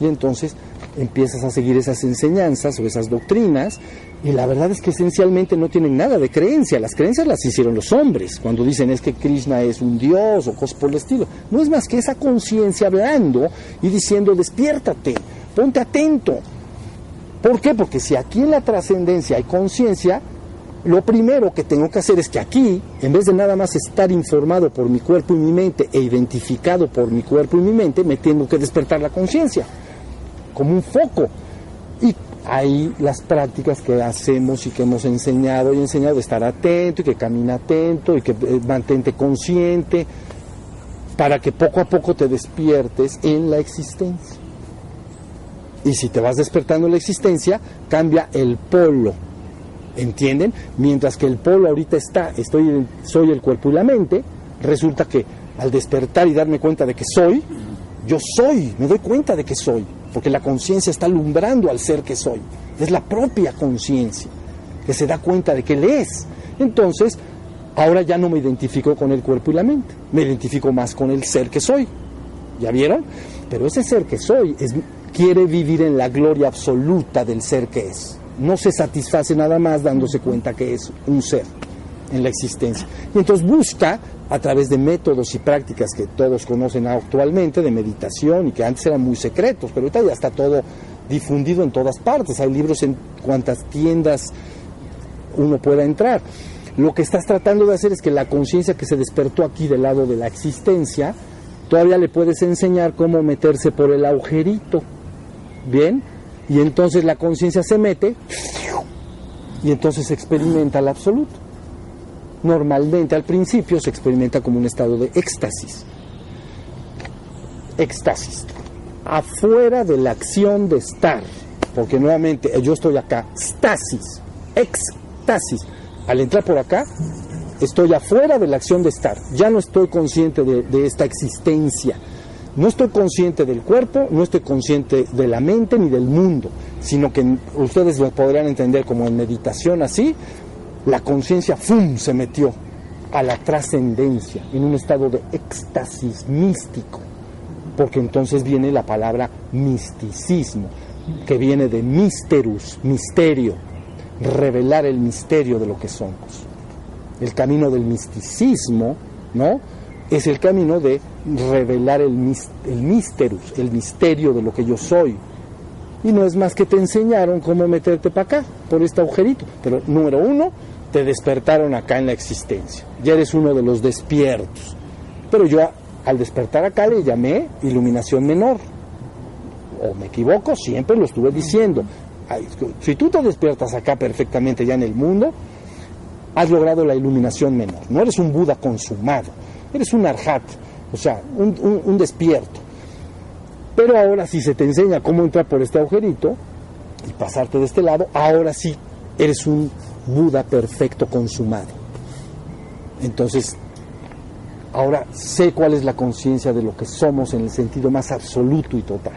Y 0.02 0.06
entonces 0.06 0.56
empiezas 0.98 1.44
a 1.44 1.52
seguir 1.52 1.78
esas 1.78 2.04
enseñanzas 2.04 2.78
o 2.80 2.84
esas 2.84 3.10
doctrinas 3.10 3.80
y 4.24 4.32
la 4.32 4.46
verdad 4.46 4.70
es 4.70 4.82
que 4.82 4.90
esencialmente 4.90 5.56
no 5.56 5.70
tienen 5.70 5.96
nada 5.96 6.18
de 6.18 6.30
creencia. 6.30 6.80
Las 6.80 6.94
creencias 6.94 7.26
las 7.26 7.44
hicieron 7.46 7.74
los 7.74 7.92
hombres 7.94 8.40
cuando 8.40 8.66
dicen 8.66 8.90
es 8.90 9.00
que 9.00 9.14
Krishna 9.14 9.62
es 9.62 9.82
un 9.82 9.98
dios 9.98 10.48
o 10.48 10.54
cosas 10.54 10.78
por 10.78 10.90
el 10.90 10.98
estilo. 10.98 11.28
No 11.50 11.62
es 11.62 11.70
más 11.70 11.88
que 11.88 12.00
esa 12.00 12.16
conciencia 12.16 12.88
hablando 12.88 13.48
y 13.82 13.88
diciendo 13.88 14.36
despiértate, 14.36 15.16
ponte 15.56 15.80
atento. 15.80 16.40
¿Por 17.42 17.60
qué? 17.60 17.74
Porque 17.74 18.00
si 18.00 18.16
aquí 18.16 18.42
en 18.42 18.52
la 18.52 18.62
trascendencia 18.62 19.38
hay 19.38 19.44
conciencia, 19.44 20.22
lo 20.84 21.04
primero 21.04 21.54
que 21.54 21.64
tengo 21.64 21.90
que 21.90 22.00
hacer 22.00 22.20
es 22.20 22.30
que 22.30 22.40
aquí, 22.40 22.82
en 23.02 23.14
vez 23.14 23.26
de 23.26 23.34
nada 23.34 23.56
más 23.56 23.76
estar 23.76 24.12
informado 24.12 24.70
por 24.72 24.90
mi 24.90 25.00
cuerpo 25.00 25.34
y 25.34 25.38
mi 25.38 25.52
mente 25.52 25.90
e 25.92 26.00
identificado 26.00 26.88
por 26.88 27.12
mi 27.12 27.22
cuerpo 27.24 27.58
y 27.58 27.62
mi 27.62 27.72
mente, 27.72 28.04
me 28.04 28.18
tengo 28.18 28.48
que 28.48 28.58
despertar 28.58 29.00
la 29.00 29.10
conciencia, 29.10 29.66
como 30.54 30.72
un 30.72 30.82
foco. 30.82 31.28
Y 32.02 32.16
ahí 32.46 32.94
las 33.00 33.22
prácticas 33.22 33.82
que 33.82 34.02
hacemos 34.02 34.66
y 34.66 34.72
que 34.72 34.84
hemos 34.84 35.06
enseñado 35.06 35.74
y 35.74 35.78
enseñado, 35.78 36.20
estar 36.20 36.44
atento 36.44 37.02
y 37.02 37.06
que 37.06 37.16
camina 37.16 37.56
atento 37.56 38.18
y 38.18 38.22
que 38.22 38.32
eh, 38.32 38.60
mantente 38.68 39.14
consciente, 39.14 40.08
para 41.16 41.40
que 41.40 41.52
poco 41.52 41.80
a 41.80 41.86
poco 41.86 42.16
te 42.16 42.28
despiertes 42.28 43.20
en 43.22 43.52
la 43.52 43.60
existencia. 43.60 44.41
Y 45.84 45.94
si 45.94 46.10
te 46.10 46.20
vas 46.20 46.36
despertando 46.36 46.88
la 46.88 46.98
existencia, 46.98 47.60
cambia 47.90 48.30
el 48.34 48.58
polo 48.58 49.14
¿Entienden? 49.96 50.54
Mientras 50.78 51.18
que 51.18 51.26
el 51.26 51.38
polo 51.38 51.68
ahorita 51.68 51.98
está, 51.98 52.32
estoy, 52.38 52.88
soy 53.04 53.32
el 53.32 53.42
cuerpo 53.42 53.70
y 53.70 53.74
la 53.74 53.84
mente, 53.84 54.24
resulta 54.62 55.06
que 55.06 55.26
al 55.58 55.70
despertar 55.70 56.28
y 56.28 56.34
darme 56.34 56.60
cuenta 56.60 56.86
de 56.86 56.94
que 56.94 57.04
soy, 57.06 57.44
yo 58.08 58.18
soy, 58.20 58.74
me 58.80 58.88
doy 58.88 59.00
cuenta 59.00 59.36
de 59.36 59.44
que 59.44 59.56
soy, 59.56 59.86
porque 60.14 60.30
la 60.30 60.40
conciencia 60.40 60.92
está 60.92 61.08
alumbrando 61.08 61.70
al 61.70 61.80
ser 61.80 62.04
que 62.04 62.16
soy. 62.16 62.40
Es 62.80 62.90
la 62.90 63.04
propia 63.04 63.52
conciencia 63.52 64.30
que 64.86 64.94
se 64.94 65.06
da 65.06 65.18
cuenta 65.18 65.54
de 65.54 65.64
que 65.64 65.74
él 65.74 65.84
es. 65.84 66.26
Entonces, 66.58 67.18
ahora 67.76 68.02
ya 68.02 68.18
no 68.18 68.30
me 68.30 68.40
identifico 68.40 68.96
con 68.96 69.12
el 69.12 69.22
cuerpo 69.22 69.52
y 69.52 69.56
la 69.56 69.64
mente, 69.64 69.94
me 70.14 70.22
identifico 70.22 70.72
más 70.72 70.96
con 70.96 71.12
el 71.12 71.24
ser 71.26 71.50
que 71.50 71.60
soy. 71.60 71.88
¿Ya 72.62 72.72
vieron? 72.72 73.04
Pero 73.50 73.68
ese 73.68 73.84
ser 73.84 74.06
que 74.06 74.18
soy 74.18 74.56
es, 74.58 74.74
quiere 75.14 75.46
vivir 75.46 75.82
en 75.82 75.98
la 75.98 76.10
gloria 76.10 76.48
absoluta 76.48 77.24
del 77.26 77.42
ser 77.42 77.68
que 77.68 77.90
es 77.90 78.18
no 78.42 78.58
se 78.58 78.72
satisface 78.72 79.36
nada 79.36 79.60
más 79.60 79.84
dándose 79.84 80.20
cuenta 80.20 80.54
que 80.54 80.74
es 80.74 80.92
un 81.08 81.22
ser 81.22 81.44
en 82.12 82.24
la 82.24 82.30
existencia. 82.30 82.88
Y 83.14 83.20
entonces 83.20 83.46
busca, 83.46 84.00
a 84.30 84.40
través 84.40 84.70
de 84.70 84.78
métodos 84.78 85.34
y 85.36 85.40
prácticas 85.40 85.92
que 85.96 86.08
todos 86.08 86.46
conocen 86.46 86.88
actualmente, 86.88 87.62
de 87.62 87.72
meditación 87.72 88.48
y 88.48 88.52
que 88.52 88.64
antes 88.64 88.86
eran 88.86 89.02
muy 89.02 89.16
secretos, 89.16 89.72
pero 89.74 89.86
ahorita 89.86 90.02
ya 90.02 90.14
está 90.14 90.32
todo 90.32 90.62
difundido 91.08 91.64
en 91.64 91.72
todas 91.72 92.00
partes. 92.00 92.40
Hay 92.40 92.52
libros 92.52 92.82
en 92.84 92.96
cuantas 93.22 93.64
tiendas 93.70 94.28
uno 95.38 95.62
pueda 95.62 95.84
entrar. 95.84 96.22
Lo 96.78 96.94
que 96.94 97.02
estás 97.02 97.26
tratando 97.26 97.66
de 97.66 97.76
hacer 97.76 97.92
es 97.92 98.02
que 98.02 98.12
la 98.12 98.28
conciencia 98.28 98.74
que 98.74 98.86
se 98.86 98.98
despertó 98.98 99.44
aquí 99.44 99.68
del 99.68 99.84
lado 99.84 100.08
de 100.08 100.16
la 100.16 100.28
existencia, 100.28 101.14
todavía 101.70 101.98
le 101.98 102.10
puedes 102.10 102.42
enseñar 102.42 102.94
cómo 102.96 103.22
meterse 103.22 103.72
por 103.72 103.92
el 103.92 104.06
agujerito. 104.06 104.82
¿Bien? 105.66 106.04
Y 106.50 106.60
entonces 106.60 107.04
la 107.04 107.16
conciencia 107.16 107.64
se 107.64 107.78
mete 107.78 108.16
y 109.64 109.72
entonces 109.72 110.08
se 110.08 110.14
experimenta 110.14 110.80
el 110.80 110.88
absoluto. 110.88 111.34
Normalmente 112.44 113.16
al 113.16 113.24
principio 113.24 113.80
se 113.80 113.90
experimenta 113.90 114.42
como 114.42 114.58
un 114.58 114.66
estado 114.66 114.98
de 114.98 115.12
éxtasis. 115.14 115.86
Éxtasis. 117.78 118.46
Afuera 119.06 119.84
de 119.84 119.98
la 119.98 120.12
acción 120.12 120.68
de 120.68 120.78
estar. 120.78 121.24
Porque 121.76 122.00
nuevamente 122.00 122.52
yo 122.62 122.74
estoy 122.74 122.98
acá. 122.98 123.28
Stasis. 123.36 124.22
Éxtasis. 124.56 125.62
Al 126.08 126.20
entrar 126.20 126.44
por 126.44 126.58
acá, 126.58 126.86
estoy 127.62 127.94
afuera 127.94 128.40
de 128.40 128.48
la 128.48 128.58
acción 128.58 128.82
de 128.84 128.90
estar, 128.90 129.18
ya 129.34 129.50
no 129.50 129.60
estoy 129.60 129.88
consciente 129.88 130.44
de 130.44 130.86
esta 130.86 131.06
existencia. 131.06 131.96
No 132.56 132.68
estoy 132.68 132.90
consciente 132.90 133.46
del 133.46 133.62
cuerpo, 133.62 134.08
no 134.12 134.24
estoy 134.24 134.42
consciente 134.42 135.06
de 135.12 135.28
la 135.28 135.40
mente 135.40 135.80
ni 135.80 135.90
del 135.90 136.04
mundo, 136.04 136.50
sino 136.82 137.14
que 137.14 137.38
ustedes 137.56 137.98
lo 137.98 138.12
podrían 138.12 138.48
entender 138.48 138.86
como 138.86 139.08
en 139.08 139.16
meditación 139.16 139.82
así, 139.82 140.14
la 140.86 141.00
conciencia 141.00 141.56
¡fum! 141.56 141.96
se 141.98 142.14
metió 142.14 142.54
a 143.14 143.24
la 143.24 143.38
trascendencia, 143.38 144.44
en 144.54 144.64
un 144.64 144.74
estado 144.74 145.10
de 145.10 145.22
éxtasis 145.32 146.28
místico, 146.28 147.00
porque 147.78 148.00
entonces 148.00 148.44
viene 148.44 148.72
la 148.72 148.86
palabra 148.86 149.30
misticismo, 149.54 150.68
que 151.26 151.38
viene 151.38 151.68
de 151.68 151.82
misterus, 151.82 152.80
misterio, 152.84 153.56
revelar 154.22 154.86
el 154.86 155.00
misterio 155.00 155.58
de 155.58 155.68
lo 155.68 155.78
que 155.78 155.88
somos. 155.88 156.46
El 157.20 157.34
camino 157.34 157.70
del 157.70 157.84
misticismo, 157.84 158.96
¿no? 159.34 159.60
Es 160.12 160.28
el 160.28 160.40
camino 160.40 160.80
de 160.80 161.02
revelar 161.50 162.02
el, 162.02 162.36
el 162.66 162.82
misterus, 162.82 163.58
el 163.58 163.72
misterio 163.72 164.34
de 164.34 164.44
lo 164.44 164.54
que 164.54 164.64
yo 164.64 164.78
soy. 164.78 165.18
Y 166.04 166.12
no 166.12 166.26
es 166.26 166.36
más 166.36 166.54
que 166.54 166.66
te 166.66 166.76
enseñaron 166.76 167.40
cómo 167.40 167.68
meterte 167.68 168.12
para 168.12 168.22
acá, 168.22 168.44
por 168.70 168.84
este 168.84 169.02
agujerito. 169.02 169.46
Pero 169.64 169.82
número 169.88 170.20
uno, 170.20 170.52
te 170.92 171.04
despertaron 171.04 171.74
acá 171.74 171.98
en 171.98 172.08
la 172.08 172.12
existencia. 172.12 172.84
Ya 173.04 173.14
eres 173.14 173.34
uno 173.34 173.54
de 173.54 173.64
los 173.64 173.82
despiertos. 173.82 174.76
Pero 175.32 175.46
yo 175.46 175.60
al 176.06 176.18
despertar 176.18 176.66
acá 176.66 176.88
le 176.88 177.04
llamé 177.04 177.48
iluminación 177.64 178.26
menor. 178.26 178.58
O 179.82 179.94
me 179.94 180.08
equivoco, 180.08 180.56
siempre 180.56 180.98
lo 180.98 181.06
estuve 181.06 181.32
diciendo. 181.32 181.84
Si 182.80 182.96
tú 182.96 183.10
te 183.10 183.22
despiertas 183.22 183.74
acá 183.74 183.96
perfectamente 183.96 184.66
ya 184.66 184.76
en 184.76 184.84
el 184.84 184.96
mundo, 184.96 185.32
has 186.36 186.50
logrado 186.50 186.86
la 186.86 186.96
iluminación 186.96 187.58
menor. 187.58 187.82
No 187.90 188.02
eres 188.02 188.18
un 188.20 188.32
Buda 188.32 188.56
consumado, 188.56 189.30
eres 189.74 189.94
un 189.94 190.06
arhat, 190.06 190.42
o 190.94 190.98
sea, 190.98 191.22
un, 191.38 191.98
despierto. 191.98 192.60
Pero 193.76 193.98
ahora 193.98 194.28
si 194.28 194.42
se 194.42 194.54
te 194.54 194.64
enseña 194.64 195.02
cómo 195.02 195.24
entrar 195.24 195.46
por 195.46 195.62
este 195.62 195.80
agujerito 195.80 196.36
y 197.08 197.14
pasarte 197.14 197.58
de 197.58 197.66
este 197.66 197.82
lado, 197.82 198.08
ahora 198.14 198.54
sí 198.54 198.76
eres 199.18 199.46
un 199.48 199.72
Buda 200.08 200.44
perfecto 200.44 201.06
consumado. 201.06 201.68
Entonces, 203.04 203.56
ahora 204.74 205.06
sé 205.12 205.54
cuál 205.54 205.74
es 205.74 205.84
la 205.84 205.94
conciencia 205.94 206.52
de 206.54 206.64
lo 206.64 206.76
que 206.76 206.86
somos 206.86 207.34
en 207.34 207.42
el 207.42 207.52
sentido 207.52 207.92
más 207.92 208.12
absoluto 208.12 208.78
y 208.78 208.82
total. 208.82 209.14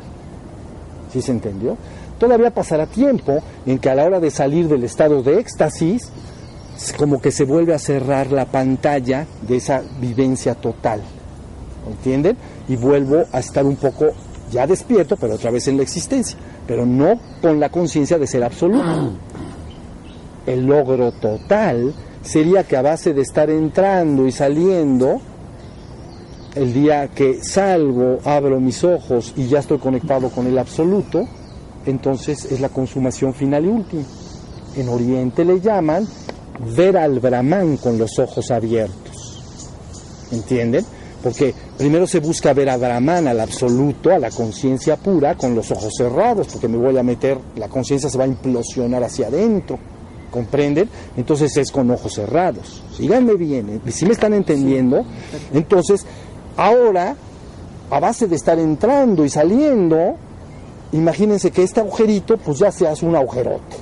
¿Sí 1.13 1.23
se 1.23 1.33
entendió? 1.33 1.77
Todavía 2.19 2.51
pasará 2.51 2.87
tiempo 2.87 3.43
en 3.67 3.79
que 3.79 3.89
a 3.89 3.95
la 3.95 4.05
hora 4.05 4.21
de 4.21 4.31
salir 4.31 4.69
del 4.69 4.85
estado 4.85 5.23
de 5.23 5.39
éxtasis, 5.39 6.11
como 6.97 7.21
que 7.21 7.31
se 7.31 7.45
vuelve 7.45 7.75
a 7.75 7.79
cerrar 7.79 8.33
la 8.33 8.47
pantalla 8.47 9.27
de 9.43 9.57
esa 9.57 9.83
vivencia 10.01 10.55
total. 10.55 11.03
¿Entienden? 11.89 12.37
Y 12.69 12.77
vuelvo 12.77 13.25
a 13.33 13.41
estar 13.41 13.65
un 13.65 13.77
poco 13.77 14.07
ya 14.51 14.67
despierto, 14.67 15.17
pero 15.17 15.35
otra 15.35 15.51
vez 15.51 15.69
en 15.69 15.77
la 15.77 15.83
existencia, 15.83 16.39
pero 16.67 16.87
no 16.87 17.19
con 17.41 17.61
la 17.61 17.69
conciencia 17.69 18.19
de 18.19 18.27
ser 18.27 18.45
absoluto 18.45 19.13
el 20.47 20.67
logro 20.67 21.13
total 21.13 21.95
sería 22.23 22.65
que 22.65 22.77
a 22.77 22.83
base 22.83 23.15
de 23.15 23.23
estar 23.23 23.51
entrando 23.51 24.27
y 24.27 24.33
saliendo, 24.33 25.21
el 26.55 26.73
día 26.73 27.09
que 27.09 27.43
salgo, 27.43 28.19
abro 28.25 28.61
mis 28.61 28.85
ojos 28.85 29.33
y 29.37 29.47
ya 29.47 29.59
estoy 29.59 29.79
conectado 29.79 30.31
con 30.31 30.47
el 30.47 30.59
absoluto, 30.59 31.27
entonces 31.85 32.45
es 32.51 32.61
la 32.61 32.69
consumación 32.69 33.35
final 33.35 33.65
y 33.65 33.69
última. 33.69 34.05
En 34.77 34.89
Oriente 34.89 35.45
le 35.45 35.61
llaman 35.61 36.07
ver 36.77 36.97
al 36.97 37.21
Brahman 37.21 37.77
con 37.77 37.99
los 37.99 38.19
ojos 38.19 38.51
abiertos. 38.51 39.41
¿Entienden? 40.33 40.85
Porque 41.23 41.55
primero 41.79 42.07
se 42.07 42.21
busca 42.21 42.53
ver 42.53 42.69
a 42.69 42.77
Brahman, 42.77 43.29
al 43.29 43.41
absoluto, 43.41 44.13
a 44.13 44.19
la 44.19 44.31
conciencia 44.31 44.97
pura, 44.97 45.37
con 45.37 45.55
los 45.55 45.71
ojos 45.71 45.93
cerrados, 45.97 46.49
porque 46.53 46.69
me 46.69 46.77
voy 46.77 46.99
a 46.99 47.03
meter, 47.03 47.39
la 47.57 47.69
conciencia 47.69 48.11
se 48.11 48.19
va 48.19 48.25
a 48.25 48.29
implosionar 48.29 49.03
hacia 49.03 49.29
adentro 49.29 49.79
¿comprenden? 50.35 50.91
Entonces 51.17 51.57
es 51.57 51.71
con 51.71 51.89
ojos 51.93 52.15
cerrados. 52.15 52.83
Síganme 52.97 53.35
bien, 53.35 53.81
¿eh? 53.87 53.93
si 53.93 54.05
me 54.05 54.15
están 54.15 54.35
entendiendo, 54.35 55.05
entonces 55.53 56.05
ahora, 56.57 57.15
a 57.89 58.01
base 58.01 58.27
de 58.27 58.35
estar 58.35 58.59
entrando 58.59 59.25
y 59.25 59.29
saliendo, 59.29 60.17
imagínense 60.91 61.53
que 61.53 61.63
este 61.63 61.79
agujerito 61.79 62.37
pues 62.37 62.59
ya 62.59 62.73
se 62.73 62.89
hace 62.89 63.07
un 63.07 63.15
agujerote, 63.15 63.77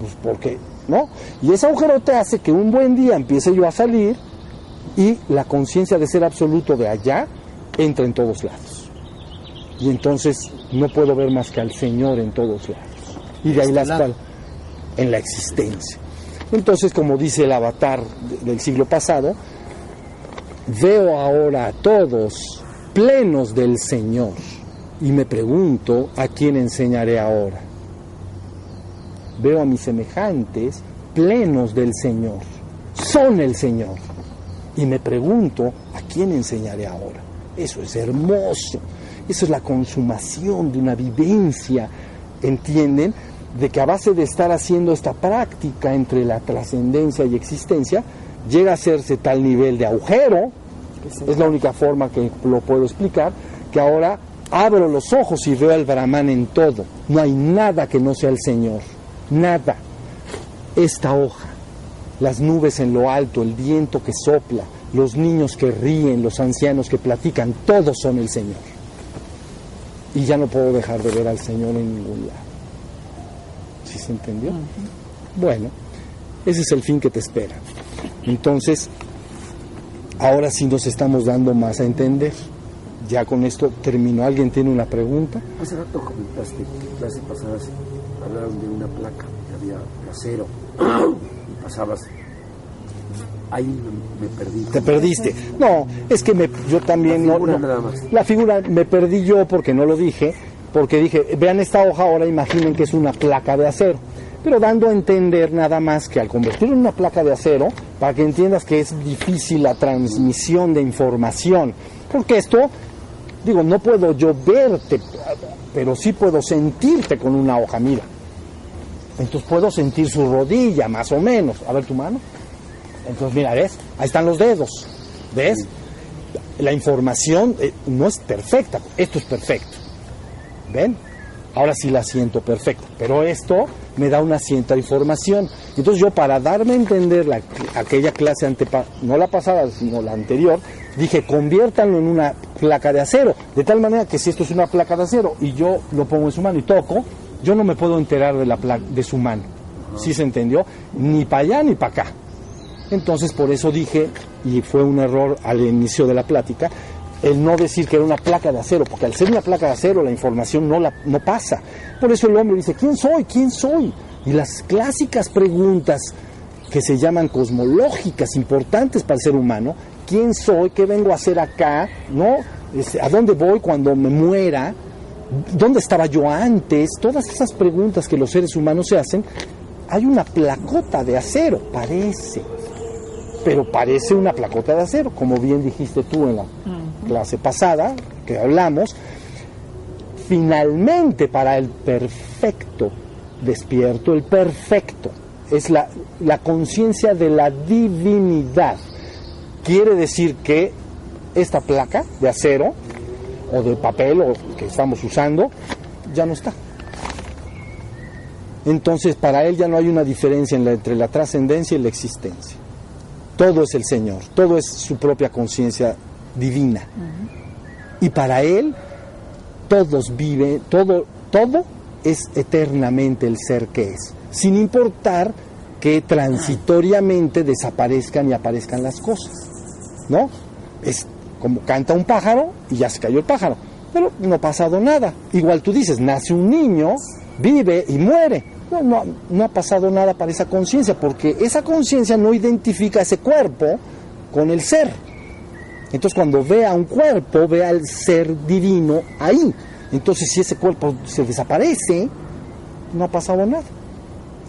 pues 0.00 0.12
porque, 0.22 0.56
¿no? 0.88 1.08
Y 1.42 1.52
ese 1.52 1.66
agujerote 1.66 2.12
hace 2.12 2.40
que 2.40 2.50
un 2.50 2.70
buen 2.70 2.96
día 2.96 3.14
empiece 3.14 3.54
yo 3.54 3.66
a 3.66 3.70
salir 3.70 4.16
y 4.96 5.18
la 5.28 5.44
conciencia 5.44 5.98
de 5.98 6.06
ser 6.06 6.24
absoluto 6.24 6.76
de 6.76 6.88
allá 6.88 7.28
entra 7.76 8.04
en 8.04 8.12
todos 8.12 8.42
lados. 8.42 8.90
Y 9.78 9.90
entonces 9.90 10.50
no 10.72 10.88
puedo 10.88 11.14
ver 11.14 11.30
más 11.30 11.50
que 11.50 11.60
al 11.60 11.72
Señor 11.72 12.18
en 12.18 12.32
todos 12.32 12.68
lados. 12.68 12.86
Y 13.44 13.52
de 13.52 13.62
ahí 13.62 13.72
las 13.72 13.88
en 14.96 15.10
la 15.12 15.18
existencia. 15.18 15.98
Entonces, 16.50 16.92
como 16.92 17.16
dice 17.16 17.44
el 17.44 17.52
avatar 17.52 18.00
del 18.42 18.58
siglo 18.58 18.86
pasado, 18.86 19.34
veo 20.80 21.18
ahora 21.18 21.66
a 21.66 21.72
todos 21.72 22.64
plenos 22.92 23.54
del 23.54 23.78
Señor 23.78 24.32
y 25.00 25.12
me 25.12 25.24
pregunto 25.24 26.10
a 26.16 26.26
quién 26.26 26.56
enseñaré 26.56 27.20
ahora. 27.20 27.60
Veo 29.38 29.60
a 29.60 29.64
mis 29.64 29.80
semejantes 29.80 30.82
plenos 31.14 31.74
del 31.74 31.92
Señor, 31.94 32.40
son 32.94 33.40
el 33.40 33.54
Señor. 33.54 33.96
Y 34.76 34.86
me 34.86 35.00
pregunto 35.00 35.72
a 35.94 36.00
quién 36.02 36.32
enseñaré 36.32 36.86
ahora. 36.86 37.20
Eso 37.56 37.82
es 37.82 37.96
hermoso, 37.96 38.78
eso 39.28 39.44
es 39.44 39.50
la 39.50 39.60
consumación 39.60 40.70
de 40.70 40.78
una 40.78 40.94
vivencia, 40.94 41.88
¿entienden? 42.42 43.12
de 43.58 43.70
que 43.70 43.80
a 43.80 43.86
base 43.86 44.12
de 44.12 44.22
estar 44.22 44.50
haciendo 44.52 44.92
esta 44.92 45.12
práctica 45.12 45.94
entre 45.94 46.24
la 46.24 46.40
trascendencia 46.40 47.24
y 47.24 47.34
existencia, 47.34 48.04
llega 48.48 48.72
a 48.72 48.74
hacerse 48.74 49.16
tal 49.16 49.42
nivel 49.42 49.78
de 49.78 49.86
agujero, 49.86 50.52
es 51.26 51.38
la 51.38 51.48
única 51.48 51.72
forma 51.72 52.10
que 52.10 52.30
lo 52.44 52.60
puedo 52.60 52.84
explicar, 52.84 53.32
que 53.72 53.80
ahora 53.80 54.18
abro 54.50 54.88
los 54.88 55.12
ojos 55.12 55.46
y 55.46 55.54
veo 55.54 55.72
al 55.72 55.84
Brahman 55.84 56.28
en 56.28 56.46
todo. 56.46 56.84
No 57.08 57.20
hay 57.20 57.32
nada 57.32 57.86
que 57.88 57.98
no 57.98 58.14
sea 58.14 58.30
el 58.30 58.38
Señor, 58.38 58.80
nada. 59.30 59.76
Esta 60.76 61.14
hoja, 61.14 61.48
las 62.20 62.40
nubes 62.40 62.78
en 62.80 62.92
lo 62.92 63.10
alto, 63.10 63.42
el 63.42 63.52
viento 63.54 64.02
que 64.02 64.12
sopla, 64.12 64.64
los 64.92 65.16
niños 65.16 65.56
que 65.56 65.70
ríen, 65.70 66.22
los 66.22 66.40
ancianos 66.40 66.88
que 66.88 66.98
platican, 66.98 67.52
todos 67.66 67.98
son 68.00 68.18
el 68.18 68.28
Señor. 68.28 68.56
Y 70.14 70.24
ya 70.24 70.36
no 70.36 70.46
puedo 70.46 70.72
dejar 70.72 71.02
de 71.02 71.10
ver 71.10 71.28
al 71.28 71.38
Señor 71.38 71.74
en 71.76 71.96
ningún 71.96 72.26
lado. 72.28 72.40
¿Sí 73.84 73.98
se 73.98 74.12
entendió? 74.12 74.52
Bueno, 75.36 75.70
ese 76.46 76.62
es 76.62 76.72
el 76.72 76.82
fin 76.82 77.00
que 77.00 77.10
te 77.10 77.18
espera. 77.18 77.56
Entonces, 78.24 78.88
ahora 80.18 80.50
sí 80.50 80.66
nos 80.66 80.86
estamos 80.86 81.24
dando 81.24 81.54
más 81.54 81.80
a 81.80 81.84
entender. 81.84 82.32
Ya 83.08 83.24
con 83.24 83.44
esto 83.44 83.70
terminó. 83.82 84.24
¿Alguien 84.24 84.50
tiene 84.50 84.70
una 84.70 84.84
pregunta? 84.84 85.40
Hace 85.62 85.76
rato 85.76 86.00
comentaste 86.00 86.64
clase 86.98 87.20
pasadas 87.20 87.68
hablaron 88.28 88.60
de 88.60 88.68
una 88.68 88.86
placa 88.86 89.24
que 89.48 89.54
había 89.54 89.76
acero 90.10 90.46
y 90.78 91.62
pasabas. 91.62 92.00
Ahí 93.50 93.66
me, 94.20 94.28
perdí. 94.28 94.64
Te 94.64 94.82
perdiste. 94.82 95.34
No, 95.58 95.86
es 96.08 96.22
que 96.22 96.34
me, 96.34 96.50
yo 96.68 96.80
también 96.80 97.26
la 97.26 97.34
figura 97.34 97.58
Nada 97.58 97.80
más. 97.80 98.12
La 98.12 98.24
figura 98.24 98.60
me 98.68 98.84
perdí 98.84 99.24
yo 99.24 99.46
porque 99.48 99.72
no 99.72 99.86
lo 99.86 99.96
dije 99.96 100.34
porque 100.72 101.00
dije, 101.00 101.36
vean 101.38 101.60
esta 101.60 101.82
hoja 101.82 102.02
ahora, 102.02 102.26
imaginen 102.26 102.74
que 102.74 102.82
es 102.82 102.92
una 102.92 103.12
placa 103.12 103.56
de 103.56 103.66
acero, 103.66 103.98
pero 104.44 104.60
dando 104.60 104.88
a 104.88 104.92
entender 104.92 105.52
nada 105.52 105.80
más 105.80 106.08
que 106.08 106.20
al 106.20 106.28
convertirlo 106.28 106.74
en 106.74 106.80
una 106.80 106.92
placa 106.92 107.24
de 107.24 107.32
acero, 107.32 107.68
para 107.98 108.14
que 108.14 108.22
entiendas 108.22 108.64
que 108.64 108.80
es 108.80 108.98
difícil 109.04 109.62
la 109.62 109.74
transmisión 109.74 110.74
de 110.74 110.82
información, 110.82 111.74
porque 112.12 112.38
esto, 112.38 112.70
digo, 113.44 113.62
no 113.62 113.78
puedo 113.78 114.12
yo 114.12 114.34
verte, 114.46 115.00
pero 115.74 115.96
sí 115.96 116.12
puedo 116.12 116.42
sentirte 116.42 117.18
con 117.18 117.34
una 117.34 117.58
hoja, 117.58 117.78
mira. 117.78 118.02
Entonces 119.18 119.48
puedo 119.48 119.70
sentir 119.70 120.08
su 120.08 120.30
rodilla, 120.30 120.88
más 120.88 121.10
o 121.12 121.20
menos. 121.20 121.56
A 121.68 121.72
ver 121.72 121.84
tu 121.84 121.94
mano. 121.94 122.20
Entonces, 123.08 123.34
mira, 123.34 123.54
¿ves? 123.54 123.72
Ahí 123.98 124.06
están 124.06 124.26
los 124.26 124.38
dedos. 124.38 124.86
¿Ves? 125.34 125.66
La 126.58 126.72
información 126.72 127.56
eh, 127.60 127.72
no 127.86 128.06
es 128.06 128.18
perfecta, 128.18 128.80
esto 128.96 129.18
es 129.18 129.24
perfecto. 129.24 129.76
¿Ven? 130.72 130.96
Ahora 131.54 131.74
sí 131.74 131.90
la 131.90 132.04
siento 132.04 132.40
perfecta, 132.40 132.86
pero 132.98 133.22
esto 133.22 133.66
me 133.96 134.08
da 134.08 134.22
una 134.22 134.38
cierta 134.38 134.76
información. 134.76 135.48
Entonces 135.76 136.00
yo 136.00 136.10
para 136.10 136.38
darme 136.38 136.72
a 136.72 136.76
entender 136.76 137.26
la, 137.26 137.40
aquella 137.74 138.12
clase 138.12 138.46
antepa 138.46 138.84
no 139.02 139.16
la 139.16 139.26
pasada, 139.26 139.68
sino 139.70 140.02
la 140.02 140.12
anterior, 140.12 140.60
dije 140.96 141.24
conviértanlo 141.26 141.98
en 141.98 142.06
una 142.06 142.34
placa 142.60 142.92
de 142.92 143.00
acero, 143.00 143.34
de 143.56 143.64
tal 143.64 143.80
manera 143.80 144.04
que 144.04 144.18
si 144.18 144.30
esto 144.30 144.42
es 144.42 144.50
una 144.50 144.66
placa 144.66 144.96
de 144.96 145.04
acero 145.04 145.36
y 145.40 145.52
yo 145.54 145.78
lo 145.92 146.04
pongo 146.04 146.26
en 146.26 146.32
su 146.32 146.42
mano 146.42 146.58
y 146.58 146.62
toco, 146.62 147.04
yo 147.42 147.54
no 147.54 147.64
me 147.64 147.76
puedo 147.76 147.98
enterar 147.98 148.36
de, 148.36 148.46
la 148.46 148.56
de 148.56 149.02
su 149.02 149.16
mano. 149.16 149.42
¿Sí 149.96 150.14
se 150.14 150.22
entendió? 150.22 150.64
Ni 150.96 151.24
para 151.24 151.42
allá 151.42 151.62
ni 151.62 151.74
para 151.74 151.92
acá. 151.92 152.12
Entonces 152.90 153.32
por 153.32 153.50
eso 153.50 153.70
dije, 153.70 154.08
y 154.44 154.60
fue 154.62 154.82
un 154.82 154.98
error 154.98 155.36
al 155.42 155.60
inicio 155.60 156.06
de 156.06 156.14
la 156.14 156.22
plática, 156.22 156.70
el 157.22 157.42
no 157.42 157.56
decir 157.56 157.88
que 157.88 157.96
era 157.96 158.04
una 158.04 158.16
placa 158.16 158.52
de 158.52 158.60
acero, 158.60 158.84
porque 158.84 159.06
al 159.06 159.14
ser 159.14 159.30
una 159.30 159.40
placa 159.40 159.66
de 159.66 159.72
acero 159.72 160.02
la 160.02 160.10
información 160.10 160.68
no, 160.68 160.78
la, 160.78 160.92
no 161.04 161.20
pasa. 161.20 161.60
Por 162.00 162.12
eso 162.12 162.28
el 162.28 162.36
hombre 162.36 162.56
dice, 162.56 162.74
¿quién 162.74 162.96
soy? 162.96 163.24
¿quién 163.24 163.50
soy? 163.50 163.92
Y 164.24 164.32
las 164.32 164.62
clásicas 164.62 165.28
preguntas 165.28 166.00
que 166.70 166.80
se 166.80 166.98
llaman 166.98 167.28
cosmológicas, 167.28 168.36
importantes 168.36 169.02
para 169.02 169.14
el 169.14 169.20
ser 169.22 169.34
humano, 169.34 169.74
¿quién 170.06 170.34
soy? 170.34 170.70
¿Qué 170.70 170.86
vengo 170.86 171.12
a 171.12 171.14
hacer 171.14 171.38
acá? 171.40 171.88
¿No? 172.10 172.36
Este, 172.74 173.00
¿A 173.00 173.08
dónde 173.08 173.32
voy 173.32 173.60
cuando 173.60 173.96
me 173.96 174.10
muera? 174.10 174.74
¿Dónde 175.52 175.80
estaba 175.80 176.06
yo 176.06 176.28
antes? 176.28 176.90
Todas 177.00 177.28
esas 177.28 177.52
preguntas 177.52 178.08
que 178.08 178.16
los 178.16 178.30
seres 178.30 178.56
humanos 178.56 178.86
se 178.88 178.98
hacen, 178.98 179.24
hay 179.88 180.06
una 180.06 180.24
placota 180.24 181.04
de 181.04 181.16
acero, 181.16 181.58
parece, 181.72 182.42
pero 183.44 183.70
parece 183.70 184.14
una 184.14 184.32
placota 184.32 184.74
de 184.74 184.82
acero, 184.82 185.10
como 185.10 185.36
bien 185.36 185.64
dijiste 185.64 186.02
tú 186.02 186.28
en 186.28 186.36
la 186.36 186.44
clase 187.06 187.38
pasada 187.38 187.94
que 188.26 188.38
hablamos. 188.38 188.94
Finalmente, 190.28 191.28
para 191.28 191.56
el 191.56 191.68
perfecto 191.68 192.90
despierto, 193.42 194.12
el 194.12 194.24
perfecto 194.24 195.10
es 195.50 195.70
la, 195.70 195.88
la 196.20 196.38
conciencia 196.38 197.14
de 197.14 197.30
la 197.30 197.50
divinidad. 197.50 198.76
Quiere 199.64 199.94
decir 199.94 200.36
que 200.36 200.72
esta 201.34 201.60
placa 201.60 202.04
de 202.20 202.28
acero 202.28 202.74
o 203.52 203.62
de 203.62 203.76
papel 203.76 204.20
o 204.20 204.32
que 204.56 204.66
estamos 204.66 205.02
usando 205.04 205.50
ya 206.14 206.26
no 206.26 206.32
está. 206.32 206.52
Entonces 208.64 209.14
para 209.16 209.44
él 209.44 209.56
ya 209.56 209.68
no 209.68 209.76
hay 209.76 209.88
una 209.88 210.04
diferencia 210.04 210.58
entre 210.58 210.94
la 210.94 211.08
trascendencia 211.08 211.76
y 211.76 211.80
la 211.80 211.88
existencia. 211.88 212.56
Todo 213.36 213.62
es 213.62 213.74
el 213.74 213.84
Señor, 213.84 214.22
todo 214.34 214.58
es 214.58 214.66
su 214.66 214.96
propia 214.96 215.30
conciencia 215.30 215.94
divina. 216.34 216.82
Y 218.00 218.10
para 218.10 218.42
él 218.42 218.74
todos 219.68 220.16
viven, 220.16 220.62
todo, 220.68 221.06
todo 221.30 221.64
es 222.04 222.24
eternamente 222.34 223.26
el 223.26 223.36
ser 223.38 223.68
que 223.68 223.90
es, 223.90 224.14
sin 224.30 224.56
importar 224.56 225.32
que 225.80 226.00
transitoriamente 226.00 227.44
desaparezcan 227.44 228.28
y 228.28 228.32
aparezcan 228.32 228.82
las 228.82 229.00
cosas. 229.00 229.32
¿No? 230.08 230.30
Es 230.82 231.06
como 231.40 231.60
canta 231.60 231.94
un 231.94 232.04
pájaro 232.04 232.50
y 232.70 232.76
ya 232.76 232.90
se 232.90 233.00
cayó 233.00 233.18
el 233.18 233.24
pájaro, 233.24 233.56
pero 233.92 234.12
no 234.20 234.34
ha 234.34 234.38
pasado 234.38 234.80
nada. 234.80 235.12
Igual 235.32 235.62
tú 235.62 235.72
dices, 235.72 236.00
nace 236.00 236.34
un 236.34 236.50
niño, 236.50 236.96
vive 237.38 237.84
y 237.88 237.98
muere. 237.98 238.44
No, 238.70 238.82
no, 238.82 239.04
no 239.30 239.44
ha 239.44 239.48
pasado 239.48 239.90
nada 239.90 240.14
para 240.14 240.30
esa 240.30 240.44
conciencia, 240.44 240.98
porque 240.98 241.36
esa 241.40 241.62
conciencia 241.62 242.16
no 242.16 242.34
identifica 242.34 243.00
ese 243.00 243.18
cuerpo 243.18 243.78
con 244.32 244.50
el 244.50 244.60
ser. 244.60 244.92
Entonces 245.92 246.14
cuando 246.14 246.44
vea 246.44 246.74
un 246.74 246.84
cuerpo, 246.84 247.48
ve 247.48 247.64
al 247.64 247.86
ser 247.86 248.46
divino 248.46 249.00
ahí. 249.18 249.54
Entonces 249.90 250.30
si 250.30 250.40
ese 250.40 250.56
cuerpo 250.56 250.94
se 251.06 251.24
desaparece, 251.24 252.08
no 252.92 253.04
ha 253.04 253.08
pasado 253.08 253.46
nada. 253.46 253.64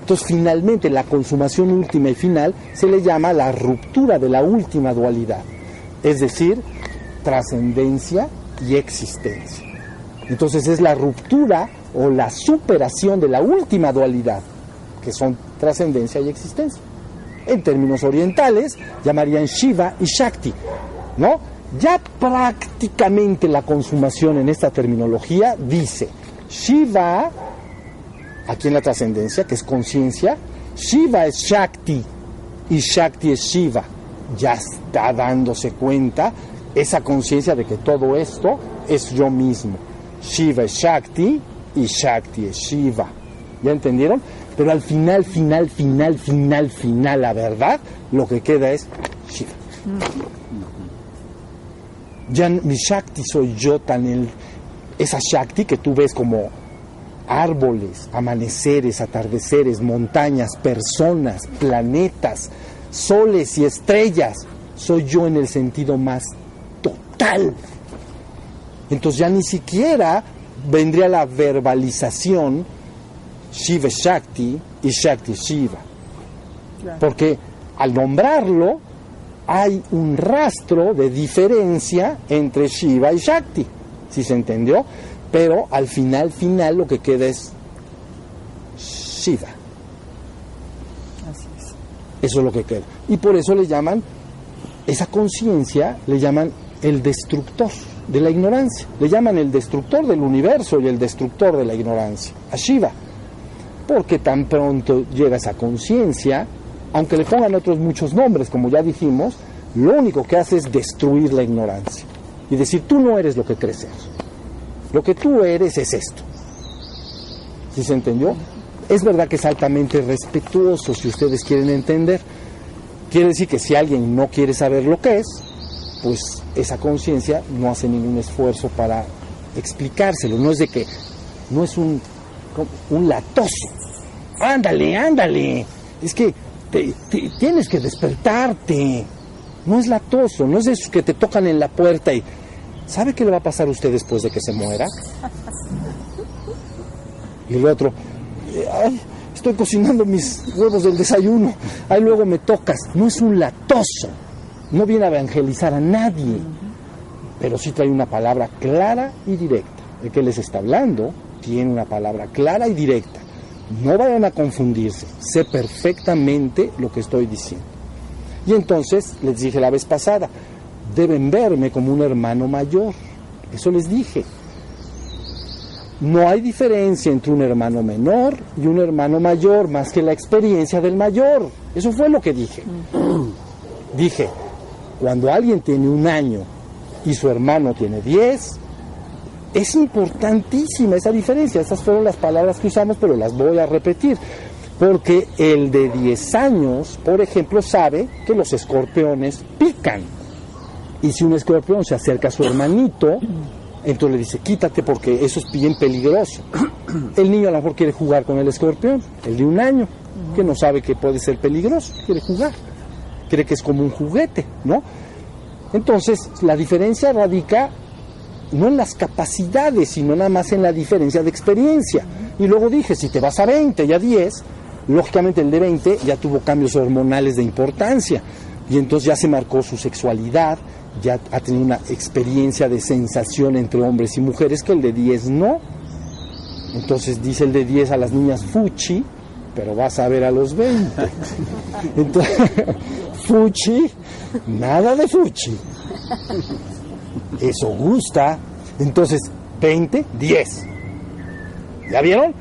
Entonces 0.01 0.27
finalmente 0.27 0.89
la 0.89 1.03
consumación 1.03 1.71
última 1.71 2.09
y 2.09 2.15
final 2.15 2.53
se 2.73 2.87
le 2.87 3.01
llama 3.01 3.31
la 3.31 3.51
ruptura 3.51 4.19
de 4.19 4.27
la 4.27 4.43
última 4.43 4.93
dualidad. 4.93 5.41
Es 6.03 6.19
decir, 6.19 6.61
trascendencia 7.23 8.27
y 8.65 8.75
existencia. 8.75 9.65
Entonces 10.27 10.67
es 10.67 10.79
la 10.79 10.95
ruptura 10.95 11.69
o 11.93 12.09
la 12.09 12.29
superación 12.29 13.19
de 13.19 13.27
la 13.27 13.41
última 13.41 13.91
dualidad, 13.91 14.41
que 15.03 15.11
son 15.11 15.37
trascendencia 15.59 16.21
y 16.21 16.29
existencia. 16.29 16.81
En 17.47 17.63
términos 17.63 18.03
orientales 18.03 18.77
llamarían 19.03 19.45
Shiva 19.45 19.95
y 19.99 20.05
Shakti, 20.05 20.53
¿no? 21.17 21.39
Ya 21.79 21.99
prácticamente 22.19 23.47
la 23.47 23.61
consumación 23.61 24.39
en 24.39 24.49
esta 24.49 24.69
terminología 24.69 25.55
dice 25.55 26.09
Shiva, 26.49 27.29
aquí 28.47 28.67
en 28.67 28.73
la 28.73 28.81
trascendencia, 28.81 29.45
que 29.45 29.55
es 29.55 29.63
conciencia, 29.63 30.37
Shiva 30.75 31.25
es 31.25 31.35
Shakti 31.37 32.03
y 32.69 32.77
Shakti 32.79 33.31
es 33.31 33.41
Shiva. 33.41 33.83
Ya 34.37 34.53
está 34.53 35.13
dándose 35.13 35.71
cuenta 35.71 36.33
esa 36.75 37.01
conciencia 37.01 37.55
de 37.55 37.65
que 37.65 37.77
todo 37.77 38.15
esto 38.15 38.59
es 38.87 39.11
yo 39.11 39.29
mismo. 39.29 39.77
Shiva 40.21 40.63
es 40.63 40.73
Shakti 40.73 41.41
y 41.75 41.85
Shakti 41.85 42.45
es 42.45 42.57
Shiva. 42.57 43.07
¿Ya 43.63 43.71
entendieron? 43.71 44.21
Pero 44.55 44.71
al 44.71 44.81
final, 44.81 45.23
final, 45.25 45.69
final, 45.69 46.17
final, 46.17 46.69
final, 46.69 47.21
la 47.21 47.33
verdad, 47.33 47.79
lo 48.11 48.27
que 48.27 48.41
queda 48.41 48.71
es 48.71 48.87
Shiva. 49.29 49.51
Ya 52.31 52.49
mi 52.49 52.75
Shakti 52.75 53.23
soy 53.23 53.55
yo 53.55 53.79
tan 53.79 54.05
el, 54.05 54.29
esa 54.99 55.17
Shakti 55.19 55.65
que 55.65 55.77
tú 55.77 55.95
ves 55.95 56.13
como 56.13 56.49
árboles, 57.27 58.09
amaneceres, 58.11 59.01
atardeceres, 59.01 59.81
montañas, 59.81 60.55
personas, 60.61 61.43
planetas, 61.59 62.49
soles 62.91 63.57
y 63.57 63.65
estrellas. 63.65 64.37
Soy 64.75 65.05
yo 65.05 65.27
en 65.27 65.37
el 65.37 65.47
sentido 65.47 65.97
más 65.97 66.23
total. 66.81 67.53
Entonces 68.89 69.19
ya 69.19 69.29
ni 69.29 69.43
siquiera 69.43 70.23
vendría 70.69 71.07
la 71.07 71.25
verbalización 71.25 72.65
Shiva 73.51 73.89
Shakti 73.89 74.59
y 74.83 74.89
Shakti 74.89 75.33
Shiva. 75.33 75.79
Porque 76.99 77.37
al 77.77 77.93
nombrarlo 77.93 78.79
hay 79.47 79.81
un 79.91 80.15
rastro 80.15 80.93
de 80.93 81.09
diferencia 81.09 82.19
entre 82.29 82.67
Shiva 82.67 83.11
y 83.11 83.17
Shakti, 83.17 83.65
si 84.09 84.23
se 84.23 84.33
entendió, 84.33 84.85
pero 85.31 85.67
al 85.71 85.87
final, 85.87 86.31
final 86.31 86.77
lo 86.77 86.87
que 86.87 86.99
queda 86.99 87.25
es 87.25 87.51
Shiva. 88.77 89.58
Eso 92.21 92.39
es 92.39 92.45
lo 92.45 92.51
que 92.51 92.63
queda. 92.63 92.83
Y 93.07 93.17
por 93.17 93.35
eso 93.35 93.55
le 93.55 93.65
llaman, 93.65 94.03
esa 94.85 95.05
conciencia 95.05 95.97
le 96.07 96.19
llaman 96.19 96.51
el 96.81 97.01
destructor 97.01 97.69
de 98.07 98.21
la 98.21 98.29
ignorancia. 98.29 98.87
Le 98.99 99.09
llaman 99.09 99.37
el 99.37 99.51
destructor 99.51 100.05
del 100.05 100.21
universo 100.21 100.79
y 100.79 100.87
el 100.87 100.97
destructor 100.97 101.57
de 101.57 101.65
la 101.65 101.73
ignorancia, 101.73 102.33
a 102.51 102.55
Shiva. 102.55 102.91
Porque 103.87 104.19
tan 104.19 104.45
pronto 104.45 105.05
llega 105.13 105.37
esa 105.37 105.53
conciencia, 105.53 106.45
aunque 106.93 107.17
le 107.17 107.25
pongan 107.25 107.55
otros 107.55 107.79
muchos 107.79 108.13
nombres, 108.13 108.49
como 108.49 108.69
ya 108.69 108.81
dijimos, 108.81 109.35
lo 109.75 109.93
único 109.97 110.23
que 110.23 110.37
hace 110.37 110.57
es 110.57 110.71
destruir 110.71 111.33
la 111.33 111.43
ignorancia. 111.43 112.05
Y 112.49 112.55
decir, 112.55 112.83
tú 112.87 112.99
no 112.99 113.17
eres 113.17 113.37
lo 113.37 113.45
que 113.45 113.55
crees. 113.55 113.87
Lo 114.91 115.03
que 115.03 115.13
tú 115.13 115.43
eres 115.43 115.77
es 115.77 115.93
esto. 115.93 116.23
¿Sí 117.75 117.83
se 117.83 117.93
entendió? 117.93 118.35
Es 118.89 119.03
verdad 119.03 119.27
que 119.27 119.35
es 119.35 119.45
altamente 119.45 120.01
respetuoso, 120.01 120.95
si 120.95 121.09
ustedes 121.09 121.43
quieren 121.43 121.69
entender. 121.69 122.19
Quiere 123.11 123.27
decir 123.27 123.47
que 123.47 123.59
si 123.59 123.75
alguien 123.75 124.15
no 124.15 124.27
quiere 124.27 124.53
saber 124.53 124.83
lo 124.83 124.99
que 124.99 125.19
es, 125.19 125.27
pues 126.01 126.41
esa 126.55 126.77
conciencia 126.77 127.43
no 127.57 127.69
hace 127.69 127.87
ningún 127.87 128.17
esfuerzo 128.17 128.67
para 128.69 129.05
explicárselo. 129.55 130.37
No 130.37 130.51
es 130.51 130.57
de 130.57 130.67
que, 130.67 130.87
no 131.51 131.63
es 131.63 131.77
un, 131.77 132.01
un 132.89 133.07
latoso. 133.07 133.67
Ándale, 134.41 134.97
ándale. 134.97 135.65
Es 136.01 136.15
que 136.15 136.33
tienes 137.39 137.69
que 137.69 137.79
despertarte. 137.79 139.05
No 139.65 139.79
es 139.79 139.87
latoso, 139.87 140.47
no 140.47 140.57
es 140.57 140.65
de 140.65 140.71
esos 140.71 140.89
que 140.89 141.03
te 141.03 141.13
tocan 141.13 141.45
en 141.45 141.59
la 141.59 141.67
puerta 141.67 142.13
y... 142.13 142.23
¿Sabe 142.87 143.13
qué 143.13 143.23
le 143.23 143.29
va 143.29 143.37
a 143.37 143.43
pasar 143.43 143.67
a 143.67 143.71
usted 143.71 143.91
después 143.91 144.23
de 144.23 144.31
que 144.31 144.41
se 144.41 144.51
muera? 144.51 144.87
Y 147.47 147.53
el 147.53 147.65
otro, 147.67 147.93
ay, 148.71 148.99
estoy 149.33 149.53
cocinando 149.53 150.05
mis 150.05 150.43
huevos 150.55 150.83
del 150.83 150.97
desayuno, 150.97 151.53
ahí 151.87 152.01
luego 152.01 152.25
me 152.25 152.39
tocas. 152.39 152.77
No 152.93 153.07
es 153.07 153.21
un 153.21 153.39
latoso 153.39 154.09
no 154.71 154.85
viene 154.85 155.05
a 155.05 155.07
evangelizar 155.07 155.73
a 155.73 155.79
nadie, 155.79 156.37
pero 157.39 157.57
sí 157.57 157.71
trae 157.71 157.89
una 157.89 158.05
palabra 158.05 158.47
clara 158.59 159.11
y 159.25 159.35
directa. 159.35 159.83
El 160.03 160.11
que 160.11 160.21
les 160.21 160.37
está 160.37 160.59
hablando 160.59 161.11
tiene 161.41 161.71
una 161.71 161.85
palabra 161.85 162.27
clara 162.27 162.67
y 162.67 162.73
directa. 162.73 163.19
No 163.83 163.97
vayan 163.97 164.25
a 164.25 164.31
confundirse, 164.31 165.07
sé 165.19 165.45
perfectamente 165.45 166.71
lo 166.77 166.91
que 166.91 166.99
estoy 166.99 167.25
diciendo. 167.25 167.65
Y 168.45 168.53
entonces 168.53 169.15
les 169.23 169.39
dije 169.39 169.59
la 169.59 169.69
vez 169.69 169.85
pasada, 169.85 170.29
deben 170.95 171.29
verme 171.31 171.71
como 171.71 171.91
un 171.91 172.01
hermano 172.01 172.47
mayor. 172.47 172.93
Eso 173.51 173.71
les 173.71 173.89
dije. 173.89 174.23
No 176.01 176.29
hay 176.29 176.39
diferencia 176.39 177.11
entre 177.11 177.33
un 177.33 177.41
hermano 177.41 177.83
menor 177.83 178.37
y 178.55 178.67
un 178.67 178.79
hermano 178.79 179.19
mayor 179.19 179.67
más 179.67 179.91
que 179.91 180.01
la 180.01 180.13
experiencia 180.13 180.79
del 180.79 180.95
mayor. 180.95 181.49
Eso 181.75 181.91
fue 181.91 182.09
lo 182.09 182.21
que 182.21 182.33
dije. 182.33 182.63
Dije, 183.97 184.29
cuando 184.99 185.31
alguien 185.31 185.59
tiene 185.61 185.89
un 185.89 186.07
año 186.07 186.41
y 187.05 187.13
su 187.13 187.29
hermano 187.29 187.73
tiene 187.73 188.01
diez, 188.01 188.57
es 189.53 189.75
importantísima 189.75 190.95
esa 190.95 191.11
diferencia. 191.11 191.59
Esas 191.59 191.83
fueron 191.83 192.03
las 192.03 192.15
palabras 192.15 192.59
que 192.59 192.67
usamos, 192.67 192.97
pero 192.99 193.15
las 193.15 193.35
voy 193.35 193.57
a 193.57 193.65
repetir. 193.65 194.17
Porque 194.77 195.27
el 195.37 195.71
de 195.71 195.89
10 195.89 196.35
años, 196.35 196.97
por 197.03 197.19
ejemplo, 197.19 197.61
sabe 197.61 198.07
que 198.25 198.33
los 198.33 198.53
escorpiones 198.53 199.43
pican. 199.57 200.01
Y 201.01 201.11
si 201.11 201.25
un 201.25 201.33
escorpión 201.33 201.83
se 201.83 201.95
acerca 201.95 202.29
a 202.29 202.31
su 202.31 202.43
hermanito, 202.43 203.19
entonces 203.83 204.11
le 204.11 204.17
dice, 204.17 204.39
quítate 204.39 204.83
porque 204.83 205.23
eso 205.23 205.39
es 205.39 205.51
bien 205.51 205.75
peligroso. 205.77 206.41
El 207.15 207.31
niño 207.31 207.49
a 207.49 207.51
lo 207.51 207.57
mejor 207.57 207.75
quiere 207.75 207.91
jugar 207.91 208.23
con 208.25 208.37
el 208.39 208.47
escorpión, 208.47 209.01
el 209.25 209.37
de 209.37 209.45
un 209.45 209.59
año, 209.59 209.87
que 210.35 210.43
no 210.43 210.55
sabe 210.55 210.81
que 210.81 210.95
puede 210.95 211.19
ser 211.19 211.37
peligroso, 211.37 211.93
quiere 212.05 212.21
jugar. 212.21 212.51
Cree 213.29 213.45
que 213.45 213.53
es 213.53 213.61
como 213.61 213.83
un 213.83 213.91
juguete, 213.91 214.45
¿no? 214.63 214.81
Entonces, 215.71 216.29
la 216.41 216.55
diferencia 216.55 217.13
radica 217.13 217.69
no 218.51 218.67
en 218.67 218.77
las 218.77 218.95
capacidades, 218.95 219.89
sino 219.89 220.15
nada 220.15 220.29
más 220.29 220.51
en 220.51 220.63
la 220.63 220.73
diferencia 220.73 221.21
de 221.21 221.29
experiencia. 221.29 222.03
Y 222.39 222.47
luego 222.47 222.69
dije, 222.69 222.95
si 222.95 223.09
te 223.09 223.19
vas 223.19 223.39
a 223.39 223.45
20 223.45 223.85
y 223.85 223.93
a 223.93 223.99
10, 223.99 224.33
lógicamente 224.87 225.41
el 225.41 225.51
de 225.51 225.59
20 225.59 225.99
ya 226.05 226.15
tuvo 226.15 226.39
cambios 226.39 226.75
hormonales 226.75 227.35
de 227.35 227.43
importancia. 227.43 228.23
Y 228.69 228.77
entonces 228.77 229.07
ya 229.07 229.15
se 229.15 229.27
marcó 229.27 229.61
su 229.61 229.77
sexualidad, 229.77 230.57
ya 231.01 231.19
ha 231.31 231.39
tenido 231.39 231.65
una 231.65 231.79
experiencia 231.89 232.67
de 232.67 232.81
sensación 232.81 233.55
entre 233.55 233.81
hombres 233.81 234.17
y 234.17 234.21
mujeres 234.21 234.63
que 234.63 234.73
el 234.73 234.81
de 234.81 234.91
10 234.91 235.29
no. 235.29 235.59
Entonces 236.73 237.21
dice 237.21 237.45
el 237.45 237.53
de 237.53 237.65
10 237.65 237.91
a 237.91 237.97
las 237.97 238.11
niñas 238.11 238.43
fuchi, 238.45 239.03
pero 239.55 239.75
vas 239.75 239.99
a 239.99 240.07
ver 240.07 240.23
a 240.23 240.31
los 240.31 240.55
20. 240.55 241.09
Entonces, 241.97 242.37
fuchi, 243.25 243.89
nada 244.47 244.95
de 244.95 245.07
fuchi. 245.07 245.57
Eso 247.39 247.69
gusta. 247.69 248.37
Entonces, 248.79 249.19
20, 249.59 250.05
10. 250.19 250.65
¿Ya 251.91 252.01
vieron? 252.01 252.33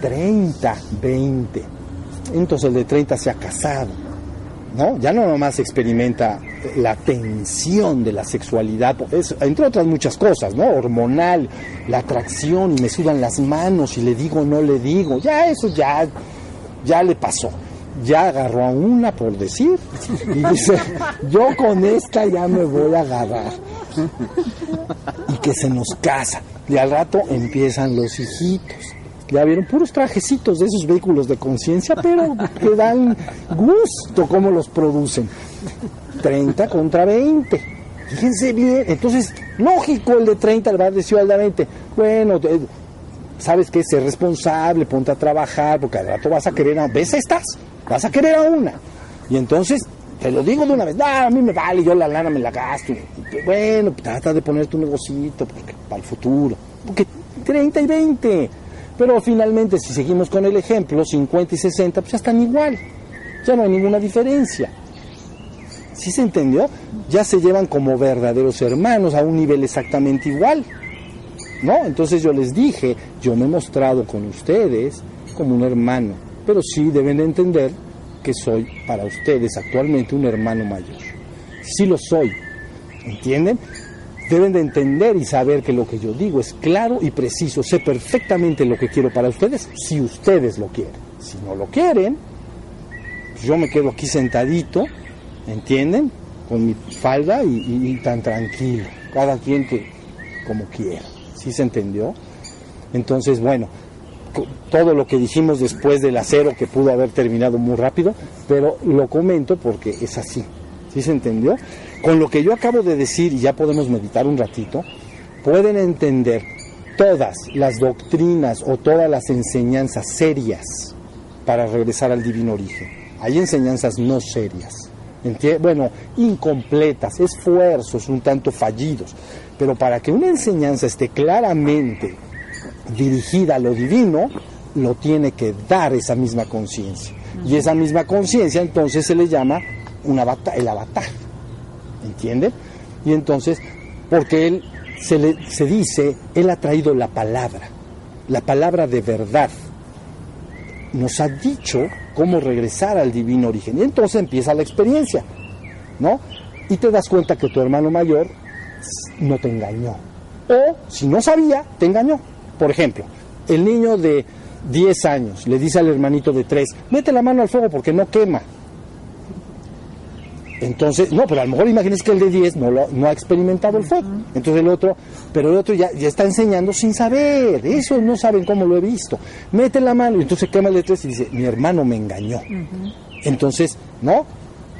30, 0.00 0.76
20. 1.00 1.78
Entonces 2.34 2.68
el 2.68 2.74
de 2.74 2.84
30 2.84 3.16
se 3.16 3.30
ha 3.30 3.34
casado. 3.34 4.07
¿No? 4.76 4.98
Ya 4.98 5.12
no 5.12 5.26
nomás 5.26 5.58
experimenta 5.58 6.38
la 6.76 6.94
tensión 6.94 8.04
de 8.04 8.12
la 8.12 8.24
sexualidad, 8.24 8.96
entre 9.40 9.66
otras 9.66 9.86
muchas 9.86 10.16
cosas, 10.18 10.54
¿no? 10.54 10.68
Hormonal, 10.70 11.48
la 11.88 11.98
atracción, 11.98 12.76
y 12.76 12.82
me 12.82 12.88
sudan 12.88 13.20
las 13.20 13.40
manos 13.40 13.96
y 13.98 14.02
le 14.02 14.14
digo, 14.14 14.44
no 14.44 14.60
le 14.60 14.78
digo. 14.78 15.18
Ya 15.18 15.48
eso 15.48 15.68
ya, 15.68 16.06
ya 16.84 17.02
le 17.02 17.14
pasó 17.14 17.50
ya 18.04 18.28
agarró 18.28 18.64
a 18.64 18.70
una 18.70 19.12
por 19.12 19.36
decir 19.36 19.78
y 20.26 20.44
dice 20.44 20.78
yo 21.30 21.48
con 21.56 21.84
esta 21.84 22.26
ya 22.26 22.46
me 22.46 22.64
voy 22.64 22.94
a 22.94 23.00
agarrar 23.00 23.52
y 25.28 25.36
que 25.38 25.52
se 25.52 25.68
nos 25.68 25.88
casa 26.00 26.40
y 26.68 26.76
al 26.76 26.90
rato 26.90 27.22
empiezan 27.28 27.96
los 27.96 28.18
hijitos 28.20 28.76
ya 29.30 29.44
vieron 29.44 29.64
puros 29.66 29.92
trajecitos 29.92 30.58
de 30.58 30.66
esos 30.66 30.86
vehículos 30.86 31.28
de 31.28 31.36
conciencia 31.36 31.94
pero 31.96 32.36
que 32.60 32.70
dan 32.70 33.16
gusto 33.56 34.26
cómo 34.26 34.50
los 34.50 34.68
producen 34.68 35.28
30 36.22 36.68
contra 36.68 37.04
20 37.04 37.60
fíjense 38.08 38.52
bien 38.52 38.84
entonces 38.86 39.32
lógico 39.58 40.12
el 40.14 40.26
de 40.26 40.36
30 40.36 40.72
le 40.72 40.78
va 40.78 40.86
a 40.86 40.90
decir 40.90 41.18
al 41.18 41.28
de 41.28 41.36
20 41.36 41.68
bueno 41.96 42.40
sabes 43.38 43.70
que 43.70 43.84
ser 43.84 44.02
responsable 44.02 44.86
ponte 44.86 45.12
a 45.12 45.14
trabajar 45.14 45.80
porque 45.80 45.98
al 45.98 46.06
rato 46.06 46.28
vas 46.28 46.46
a 46.46 46.52
querer 46.52 46.78
a 46.78 46.88
ves 46.88 47.14
estas 47.14 47.44
vas 47.88 48.04
a 48.04 48.10
querer 48.10 48.36
a 48.36 48.42
una 48.42 48.74
y 49.30 49.36
entonces 49.36 49.82
te 50.20 50.32
lo 50.32 50.42
digo 50.42 50.66
de 50.66 50.72
una 50.72 50.84
vez, 50.84 50.96
no, 50.96 51.04
a 51.04 51.30
mí 51.30 51.40
me 51.40 51.52
vale, 51.52 51.84
yo 51.84 51.94
la 51.94 52.08
lana 52.08 52.28
me 52.28 52.40
la 52.40 52.50
gasto. 52.50 52.92
Bueno, 53.44 53.94
trata 54.02 54.34
de 54.34 54.42
poner 54.42 54.66
tu 54.66 54.76
negocito 54.76 55.46
porque, 55.46 55.74
para 55.88 56.02
el 56.02 56.02
futuro. 56.02 56.56
Porque 56.84 57.06
30 57.44 57.80
y 57.80 57.86
20. 57.86 58.50
Pero 58.98 59.20
finalmente, 59.22 59.78
si 59.78 59.94
seguimos 59.94 60.28
con 60.28 60.44
el 60.44 60.56
ejemplo, 60.56 61.04
50 61.04 61.54
y 61.54 61.58
60, 61.58 62.00
pues 62.00 62.12
ya 62.12 62.16
están 62.16 62.42
igual. 62.42 62.76
Ya 63.46 63.54
no 63.54 63.62
hay 63.62 63.70
ninguna 63.70 64.00
diferencia. 64.00 64.70
¿Sí 65.94 66.10
se 66.10 66.22
entendió? 66.22 66.68
Ya 67.08 67.22
se 67.22 67.40
llevan 67.40 67.66
como 67.66 67.96
verdaderos 67.96 68.60
hermanos 68.60 69.14
a 69.14 69.22
un 69.22 69.36
nivel 69.36 69.62
exactamente 69.62 70.28
igual. 70.28 70.64
¿No? 71.62 71.84
Entonces 71.84 72.22
yo 72.22 72.32
les 72.32 72.52
dije, 72.52 72.96
yo 73.22 73.36
me 73.36 73.44
he 73.44 73.48
mostrado 73.48 74.04
con 74.04 74.26
ustedes 74.26 75.00
como 75.36 75.54
un 75.54 75.62
hermano. 75.62 76.14
Pero 76.44 76.60
sí 76.62 76.90
deben 76.90 77.18
de 77.18 77.24
entender 77.24 77.70
que 78.22 78.32
soy 78.34 78.66
para 78.86 79.04
ustedes 79.04 79.56
actualmente 79.56 80.14
un 80.14 80.24
hermano 80.24 80.64
mayor. 80.64 80.98
Sí 81.62 81.86
lo 81.86 81.96
soy, 81.98 82.32
¿entienden? 83.04 83.58
Deben 84.28 84.52
de 84.52 84.60
entender 84.60 85.16
y 85.16 85.24
saber 85.24 85.62
que 85.62 85.72
lo 85.72 85.86
que 85.86 85.98
yo 85.98 86.12
digo 86.12 86.40
es 86.40 86.54
claro 86.54 86.98
y 87.00 87.10
preciso. 87.10 87.62
Sé 87.62 87.80
perfectamente 87.80 88.64
lo 88.64 88.76
que 88.76 88.88
quiero 88.88 89.12
para 89.12 89.28
ustedes 89.28 89.68
si 89.74 90.00
ustedes 90.00 90.58
lo 90.58 90.66
quieren. 90.66 90.92
Si 91.18 91.38
no 91.38 91.54
lo 91.54 91.66
quieren, 91.66 92.16
pues 93.32 93.44
yo 93.44 93.56
me 93.56 93.70
quedo 93.70 93.90
aquí 93.90 94.06
sentadito, 94.06 94.84
¿entienden? 95.46 96.10
Con 96.48 96.66
mi 96.66 96.74
falda 96.74 97.42
y, 97.42 97.90
y 97.90 97.96
tan 98.02 98.22
tranquilo. 98.22 98.84
Cada 99.12 99.38
quien 99.38 99.66
que 99.66 99.86
como 100.46 100.64
quiera. 100.66 101.04
¿Sí 101.34 101.52
se 101.52 101.62
entendió? 101.62 102.14
Entonces, 102.92 103.40
bueno, 103.40 103.68
todo 104.70 104.94
lo 104.94 105.06
que 105.06 105.16
dijimos 105.16 105.60
después 105.60 106.00
del 106.00 106.16
acero 106.16 106.54
que 106.56 106.66
pudo 106.66 106.92
haber 106.92 107.10
terminado 107.10 107.58
muy 107.58 107.76
rápido, 107.76 108.14
pero 108.46 108.78
lo 108.84 109.08
comento 109.08 109.56
porque 109.56 109.90
es 109.90 110.18
así. 110.18 110.44
¿Sí 110.92 111.02
se 111.02 111.12
entendió? 111.12 111.56
Con 112.02 112.18
lo 112.18 112.28
que 112.28 112.42
yo 112.42 112.52
acabo 112.52 112.82
de 112.82 112.96
decir, 112.96 113.32
y 113.32 113.40
ya 113.40 113.54
podemos 113.54 113.88
meditar 113.88 114.26
un 114.26 114.36
ratito, 114.36 114.84
pueden 115.44 115.76
entender 115.76 116.42
todas 116.96 117.36
las 117.54 117.78
doctrinas 117.78 118.62
o 118.66 118.76
todas 118.76 119.08
las 119.08 119.30
enseñanzas 119.30 120.08
serias 120.08 120.94
para 121.46 121.66
regresar 121.66 122.12
al 122.12 122.22
divino 122.22 122.54
origen. 122.54 122.88
Hay 123.20 123.38
enseñanzas 123.38 123.98
no 123.98 124.20
serias, 124.20 124.90
bueno, 125.60 125.90
incompletas, 126.16 127.20
esfuerzos 127.20 128.08
un 128.08 128.20
tanto 128.20 128.52
fallidos, 128.52 129.14
pero 129.58 129.74
para 129.74 130.00
que 130.00 130.12
una 130.12 130.28
enseñanza 130.28 130.86
esté 130.86 131.08
claramente 131.08 132.14
dirigida 132.96 133.56
a 133.56 133.58
lo 133.58 133.74
divino, 133.74 134.30
lo 134.74 134.94
tiene 134.94 135.32
que 135.32 135.54
dar 135.68 135.92
esa 135.92 136.14
misma 136.14 136.44
conciencia. 136.44 137.14
Y 137.44 137.56
esa 137.56 137.74
misma 137.74 138.04
conciencia 138.04 138.62
entonces 138.62 139.06
se 139.06 139.14
le 139.14 139.28
llama 139.28 139.60
el 140.08 140.68
avatar. 140.68 141.04
¿Entienden? 142.04 142.52
Y 143.04 143.12
entonces, 143.12 143.58
porque 144.10 144.46
él 144.46 144.64
se, 145.00 145.18
le, 145.18 145.50
se 145.50 145.66
dice, 145.66 146.16
él 146.34 146.50
ha 146.50 146.56
traído 146.56 146.94
la 146.94 147.08
palabra, 147.08 147.68
la 148.28 148.40
palabra 148.40 148.86
de 148.86 149.00
verdad. 149.00 149.50
Nos 150.92 151.20
ha 151.20 151.28
dicho 151.28 151.86
cómo 152.14 152.40
regresar 152.40 152.96
al 152.98 153.12
divino 153.12 153.48
origen. 153.48 153.78
Y 153.78 153.82
entonces 153.82 154.20
empieza 154.20 154.54
la 154.54 154.62
experiencia, 154.62 155.22
¿no? 155.98 156.20
Y 156.68 156.76
te 156.76 156.90
das 156.90 157.08
cuenta 157.08 157.36
que 157.36 157.48
tu 157.48 157.60
hermano 157.60 157.90
mayor 157.90 158.28
no 159.20 159.38
te 159.38 159.50
engañó. 159.50 159.96
O 160.48 160.76
si 160.88 161.06
no 161.06 161.20
sabía, 161.20 161.64
te 161.78 161.86
engañó. 161.86 162.18
Por 162.58 162.70
ejemplo, 162.70 163.04
el 163.48 163.64
niño 163.64 163.96
de 163.96 164.24
10 164.70 165.04
años 165.04 165.46
le 165.46 165.58
dice 165.58 165.78
al 165.78 165.88
hermanito 165.88 166.32
de 166.32 166.44
3, 166.44 166.68
mete 166.90 167.12
la 167.12 167.22
mano 167.22 167.42
al 167.42 167.48
fuego 167.48 167.68
porque 167.70 167.92
no 167.92 168.08
quema. 168.10 168.42
Entonces, 170.60 171.12
no, 171.12 171.26
pero 171.26 171.40
a 171.40 171.44
lo 171.44 171.52
mejor 171.52 171.68
imagínense 171.68 172.04
que 172.04 172.12
el 172.12 172.18
de 172.18 172.30
10 172.30 172.56
no, 172.56 172.70
no 172.70 173.06
ha 173.06 173.12
experimentado 173.12 173.78
el 173.78 173.84
fuego. 173.84 174.08
Entonces 174.34 174.62
el 174.62 174.68
otro, 174.68 174.96
pero 175.32 175.50
el 175.50 175.56
otro 175.56 175.74
ya, 175.74 175.90
ya, 175.92 176.08
está 176.08 176.24
enseñando 176.24 176.72
sin 176.72 176.94
saber. 176.94 177.64
Eso 177.64 178.00
no 178.00 178.16
saben 178.16 178.44
cómo 178.44 178.64
lo 178.64 178.76
he 178.76 178.80
visto. 178.80 179.18
Mete 179.52 179.80
la 179.80 179.94
mano 179.94 180.18
y 180.18 180.22
entonces 180.22 180.48
quema 180.48 180.68
el 180.68 180.76
de 180.76 180.82
3 180.82 181.04
y 181.04 181.08
dice, 181.08 181.28
mi 181.32 181.44
hermano 181.44 181.84
me 181.84 181.96
engañó. 181.96 182.40
Entonces, 183.24 183.76
¿no? 184.02 184.26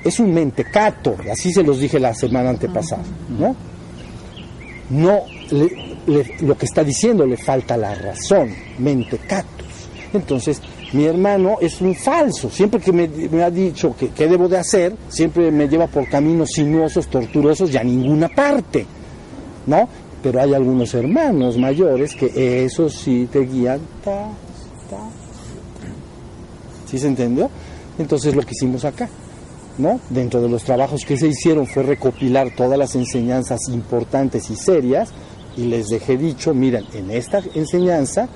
Es 0.05 0.21
un 0.21 0.33
mentecato, 0.33 1.17
así 1.31 1.53
se 1.53 1.63
los 1.63 1.81
dije 1.81 1.99
la 1.99 2.15
semana 2.15 2.51
antepasada, 2.51 3.03
¿no? 3.37 3.55
No, 4.91 5.23
lo 6.41 6.57
que 6.57 6.65
está 6.65 6.85
diciendo 6.85 7.27
le 7.27 7.37
falta 7.37 7.77
la 7.77 7.95
razón, 7.95 8.55
mentecatus. 8.79 9.67
Entonces, 10.13 10.63
mi 10.93 11.05
hermano 11.05 11.59
es 11.61 11.81
un 11.81 11.95
falso. 11.95 12.51
Siempre 12.51 12.81
que 12.81 12.93
me, 12.93 13.43
ha 13.43 13.51
dicho 13.51 13.95
qué 13.97 14.27
debo 14.27 14.49
de 14.49 14.59
hacer, 14.59 14.95
siempre 15.09 15.51
me 15.51 15.69
lleva 15.69 15.87
por 15.87 16.09
caminos 16.09 16.51
sinuosos, 16.51 17.09
tortuosos 17.09 17.73
y 17.73 17.77
a 17.77 17.85
ninguna 17.85 18.29
parte. 18.29 18.87
¿No? 19.67 19.89
Pero 20.23 20.41
hay 20.41 20.55
algunos 20.55 20.95
hermanos 20.95 21.59
mayores 21.59 22.15
que 22.15 22.65
eso 22.65 22.89
sí 22.89 23.29
te 23.31 23.41
guían. 23.41 23.81
¿Sí 26.87 26.99
se 26.99 27.07
entendió? 27.07 27.51
Entonces 27.99 28.35
lo 28.35 28.43
que 28.43 28.53
hicimos 28.53 28.85
acá. 28.85 29.09
¿no? 29.77 30.01
Dentro 30.11 30.41
de 30.41 30.49
los 30.49 30.65
trabajos 30.65 31.05
que 31.05 31.17
se 31.17 31.29
hicieron 31.29 31.67
fue 31.67 31.85
recopilar 31.85 32.55
todas 32.57 32.79
las 32.79 32.95
enseñanzas 32.97 33.61
importantes 33.69 34.51
y 34.51 34.57
serias 34.57 35.11
y 35.57 35.67
les 35.67 35.89
dejé 35.89 36.17
dicho, 36.17 36.53
miren, 36.53 36.85
en 36.95 37.11
esta 37.11 37.43
enseñanza, 37.55 38.29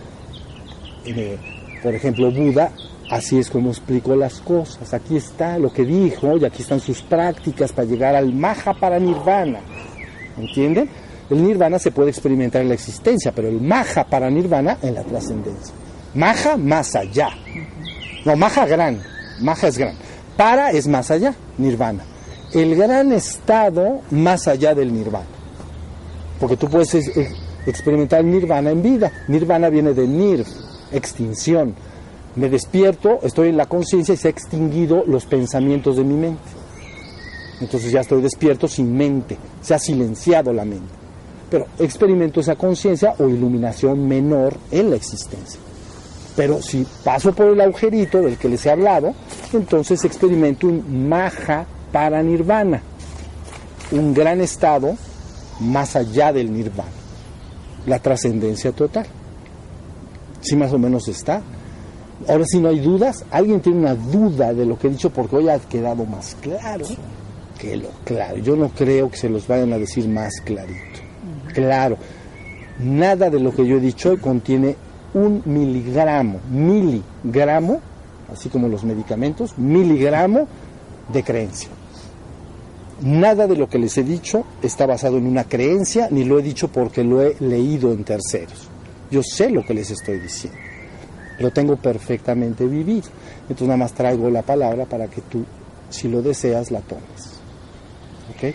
eh, 1.04 1.36
por 1.82 1.94
ejemplo, 1.94 2.30
Buda, 2.30 2.70
así 3.10 3.38
es 3.38 3.50
como 3.50 3.70
explicó 3.70 4.14
las 4.16 4.40
cosas, 4.40 4.92
aquí 4.94 5.16
está 5.16 5.58
lo 5.58 5.72
que 5.72 5.84
dijo 5.84 6.36
y 6.36 6.44
aquí 6.44 6.62
están 6.62 6.80
sus 6.80 7.02
prácticas 7.02 7.72
para 7.72 7.86
llegar 7.88 8.14
al 8.14 8.32
Maha 8.32 8.74
para 8.78 8.98
Nirvana, 8.98 9.60
¿entienden? 10.38 10.88
El 11.30 11.42
Nirvana 11.44 11.78
se 11.78 11.90
puede 11.90 12.10
experimentar 12.10 12.62
en 12.62 12.68
la 12.68 12.74
existencia, 12.74 13.32
pero 13.34 13.48
el 13.48 13.60
Maha 13.60 14.04
para 14.08 14.30
Nirvana 14.30 14.78
en 14.82 14.94
la 14.94 15.02
trascendencia. 15.02 15.74
Maha 16.14 16.56
más 16.56 16.94
allá. 16.94 17.30
No, 18.24 18.36
maja 18.36 18.66
gran, 18.66 19.00
maja 19.40 19.66
es 19.68 19.78
gran. 19.78 19.94
Para 20.36 20.70
es 20.70 20.86
más 20.86 21.10
allá, 21.10 21.34
nirvana. 21.58 22.04
El 22.54 22.76
gran 22.76 23.12
estado 23.12 24.00
más 24.10 24.46
allá 24.46 24.74
del 24.74 24.92
nirvana. 24.92 25.24
Porque 26.38 26.56
tú 26.56 26.68
puedes 26.68 26.94
es- 26.94 27.16
es- 27.16 27.34
experimentar 27.66 28.22
nirvana 28.24 28.70
en 28.70 28.82
vida. 28.82 29.10
Nirvana 29.28 29.68
viene 29.70 29.92
de 29.94 30.06
nir, 30.06 30.44
extinción. 30.92 31.74
Me 32.34 32.48
despierto, 32.48 33.18
estoy 33.22 33.48
en 33.48 33.56
la 33.56 33.66
conciencia 33.66 34.14
y 34.14 34.16
se 34.16 34.28
ha 34.28 34.30
extinguido 34.30 35.04
los 35.06 35.26
pensamientos 35.26 35.96
de 35.96 36.04
mi 36.04 36.14
mente. 36.14 36.42
Entonces 37.60 37.92
ya 37.92 38.00
estoy 38.00 38.22
despierto 38.22 38.66
sin 38.66 38.96
mente, 38.96 39.36
se 39.60 39.74
ha 39.74 39.78
silenciado 39.78 40.52
la 40.52 40.64
mente. 40.64 40.92
Pero 41.50 41.66
experimento 41.78 42.40
esa 42.40 42.56
conciencia 42.56 43.14
o 43.18 43.28
iluminación 43.28 44.08
menor 44.08 44.56
en 44.70 44.90
la 44.90 44.96
existencia. 44.96 45.60
Pero 46.34 46.62
si 46.62 46.86
paso 47.04 47.32
por 47.34 47.48
el 47.48 47.60
agujerito 47.60 48.22
del 48.22 48.38
que 48.38 48.48
les 48.48 48.64
he 48.64 48.70
hablado, 48.70 49.14
entonces 49.52 50.04
experimento 50.04 50.66
un 50.66 51.08
maha 51.08 51.66
para 51.92 52.22
nirvana, 52.22 52.82
un 53.90 54.14
gran 54.14 54.40
estado 54.40 54.96
más 55.60 55.94
allá 55.94 56.32
del 56.32 56.52
nirvana, 56.52 56.90
la 57.86 57.98
trascendencia 57.98 58.72
total. 58.72 59.06
Si 60.42 60.56
más 60.56 60.72
o 60.72 60.78
menos 60.78 61.08
está. 61.08 61.40
Ahora 62.28 62.44
si 62.46 62.60
no 62.60 62.68
hay 62.68 62.80
dudas, 62.80 63.24
alguien 63.30 63.60
tiene 63.60 63.78
una 63.78 63.94
duda 63.94 64.52
de 64.52 64.66
lo 64.66 64.78
que 64.78 64.88
he 64.88 64.90
dicho 64.90 65.10
porque 65.10 65.36
hoy 65.36 65.48
ha 65.48 65.58
quedado 65.58 66.04
más 66.04 66.36
claro 66.40 66.84
que 67.62 67.76
lo 67.76 67.88
claro. 68.04 68.38
Yo 68.38 68.56
no 68.56 68.70
creo 68.70 69.08
que 69.10 69.16
se 69.16 69.28
los 69.28 69.46
vayan 69.46 69.72
a 69.72 69.78
decir 69.78 70.08
más 70.08 70.40
clarito. 70.40 71.00
Claro, 71.54 71.96
nada 72.80 73.30
de 73.30 73.38
lo 73.38 73.54
que 73.54 73.66
yo 73.66 73.76
he 73.76 73.80
dicho 73.80 74.10
hoy 74.10 74.16
contiene 74.16 74.76
un 75.14 75.42
miligramo, 75.44 76.40
miligramo, 76.50 77.80
así 78.32 78.48
como 78.48 78.66
los 78.66 78.82
medicamentos, 78.82 79.56
miligramo 79.58 80.48
de 81.12 81.22
creencia. 81.22 81.68
Nada 83.02 83.46
de 83.46 83.56
lo 83.56 83.68
que 83.68 83.78
les 83.78 83.96
he 83.98 84.04
dicho 84.04 84.44
está 84.62 84.86
basado 84.86 85.18
en 85.18 85.26
una 85.26 85.44
creencia, 85.44 86.08
ni 86.10 86.24
lo 86.24 86.38
he 86.38 86.42
dicho 86.42 86.68
porque 86.68 87.04
lo 87.04 87.22
he 87.22 87.36
leído 87.40 87.92
en 87.92 88.04
terceros. 88.04 88.71
Yo 89.12 89.22
sé 89.22 89.50
lo 89.50 89.64
que 89.64 89.74
les 89.74 89.90
estoy 89.90 90.18
diciendo. 90.18 90.58
Lo 91.38 91.50
tengo 91.52 91.76
perfectamente 91.76 92.66
vivido. 92.66 93.08
Entonces 93.42 93.68
nada 93.68 93.76
más 93.76 93.92
traigo 93.92 94.28
la 94.30 94.42
palabra 94.42 94.86
para 94.86 95.06
que 95.06 95.20
tú, 95.20 95.44
si 95.90 96.08
lo 96.08 96.22
deseas, 96.22 96.70
la 96.70 96.80
tomes. 96.80 97.38
¿Ok? 98.30 98.54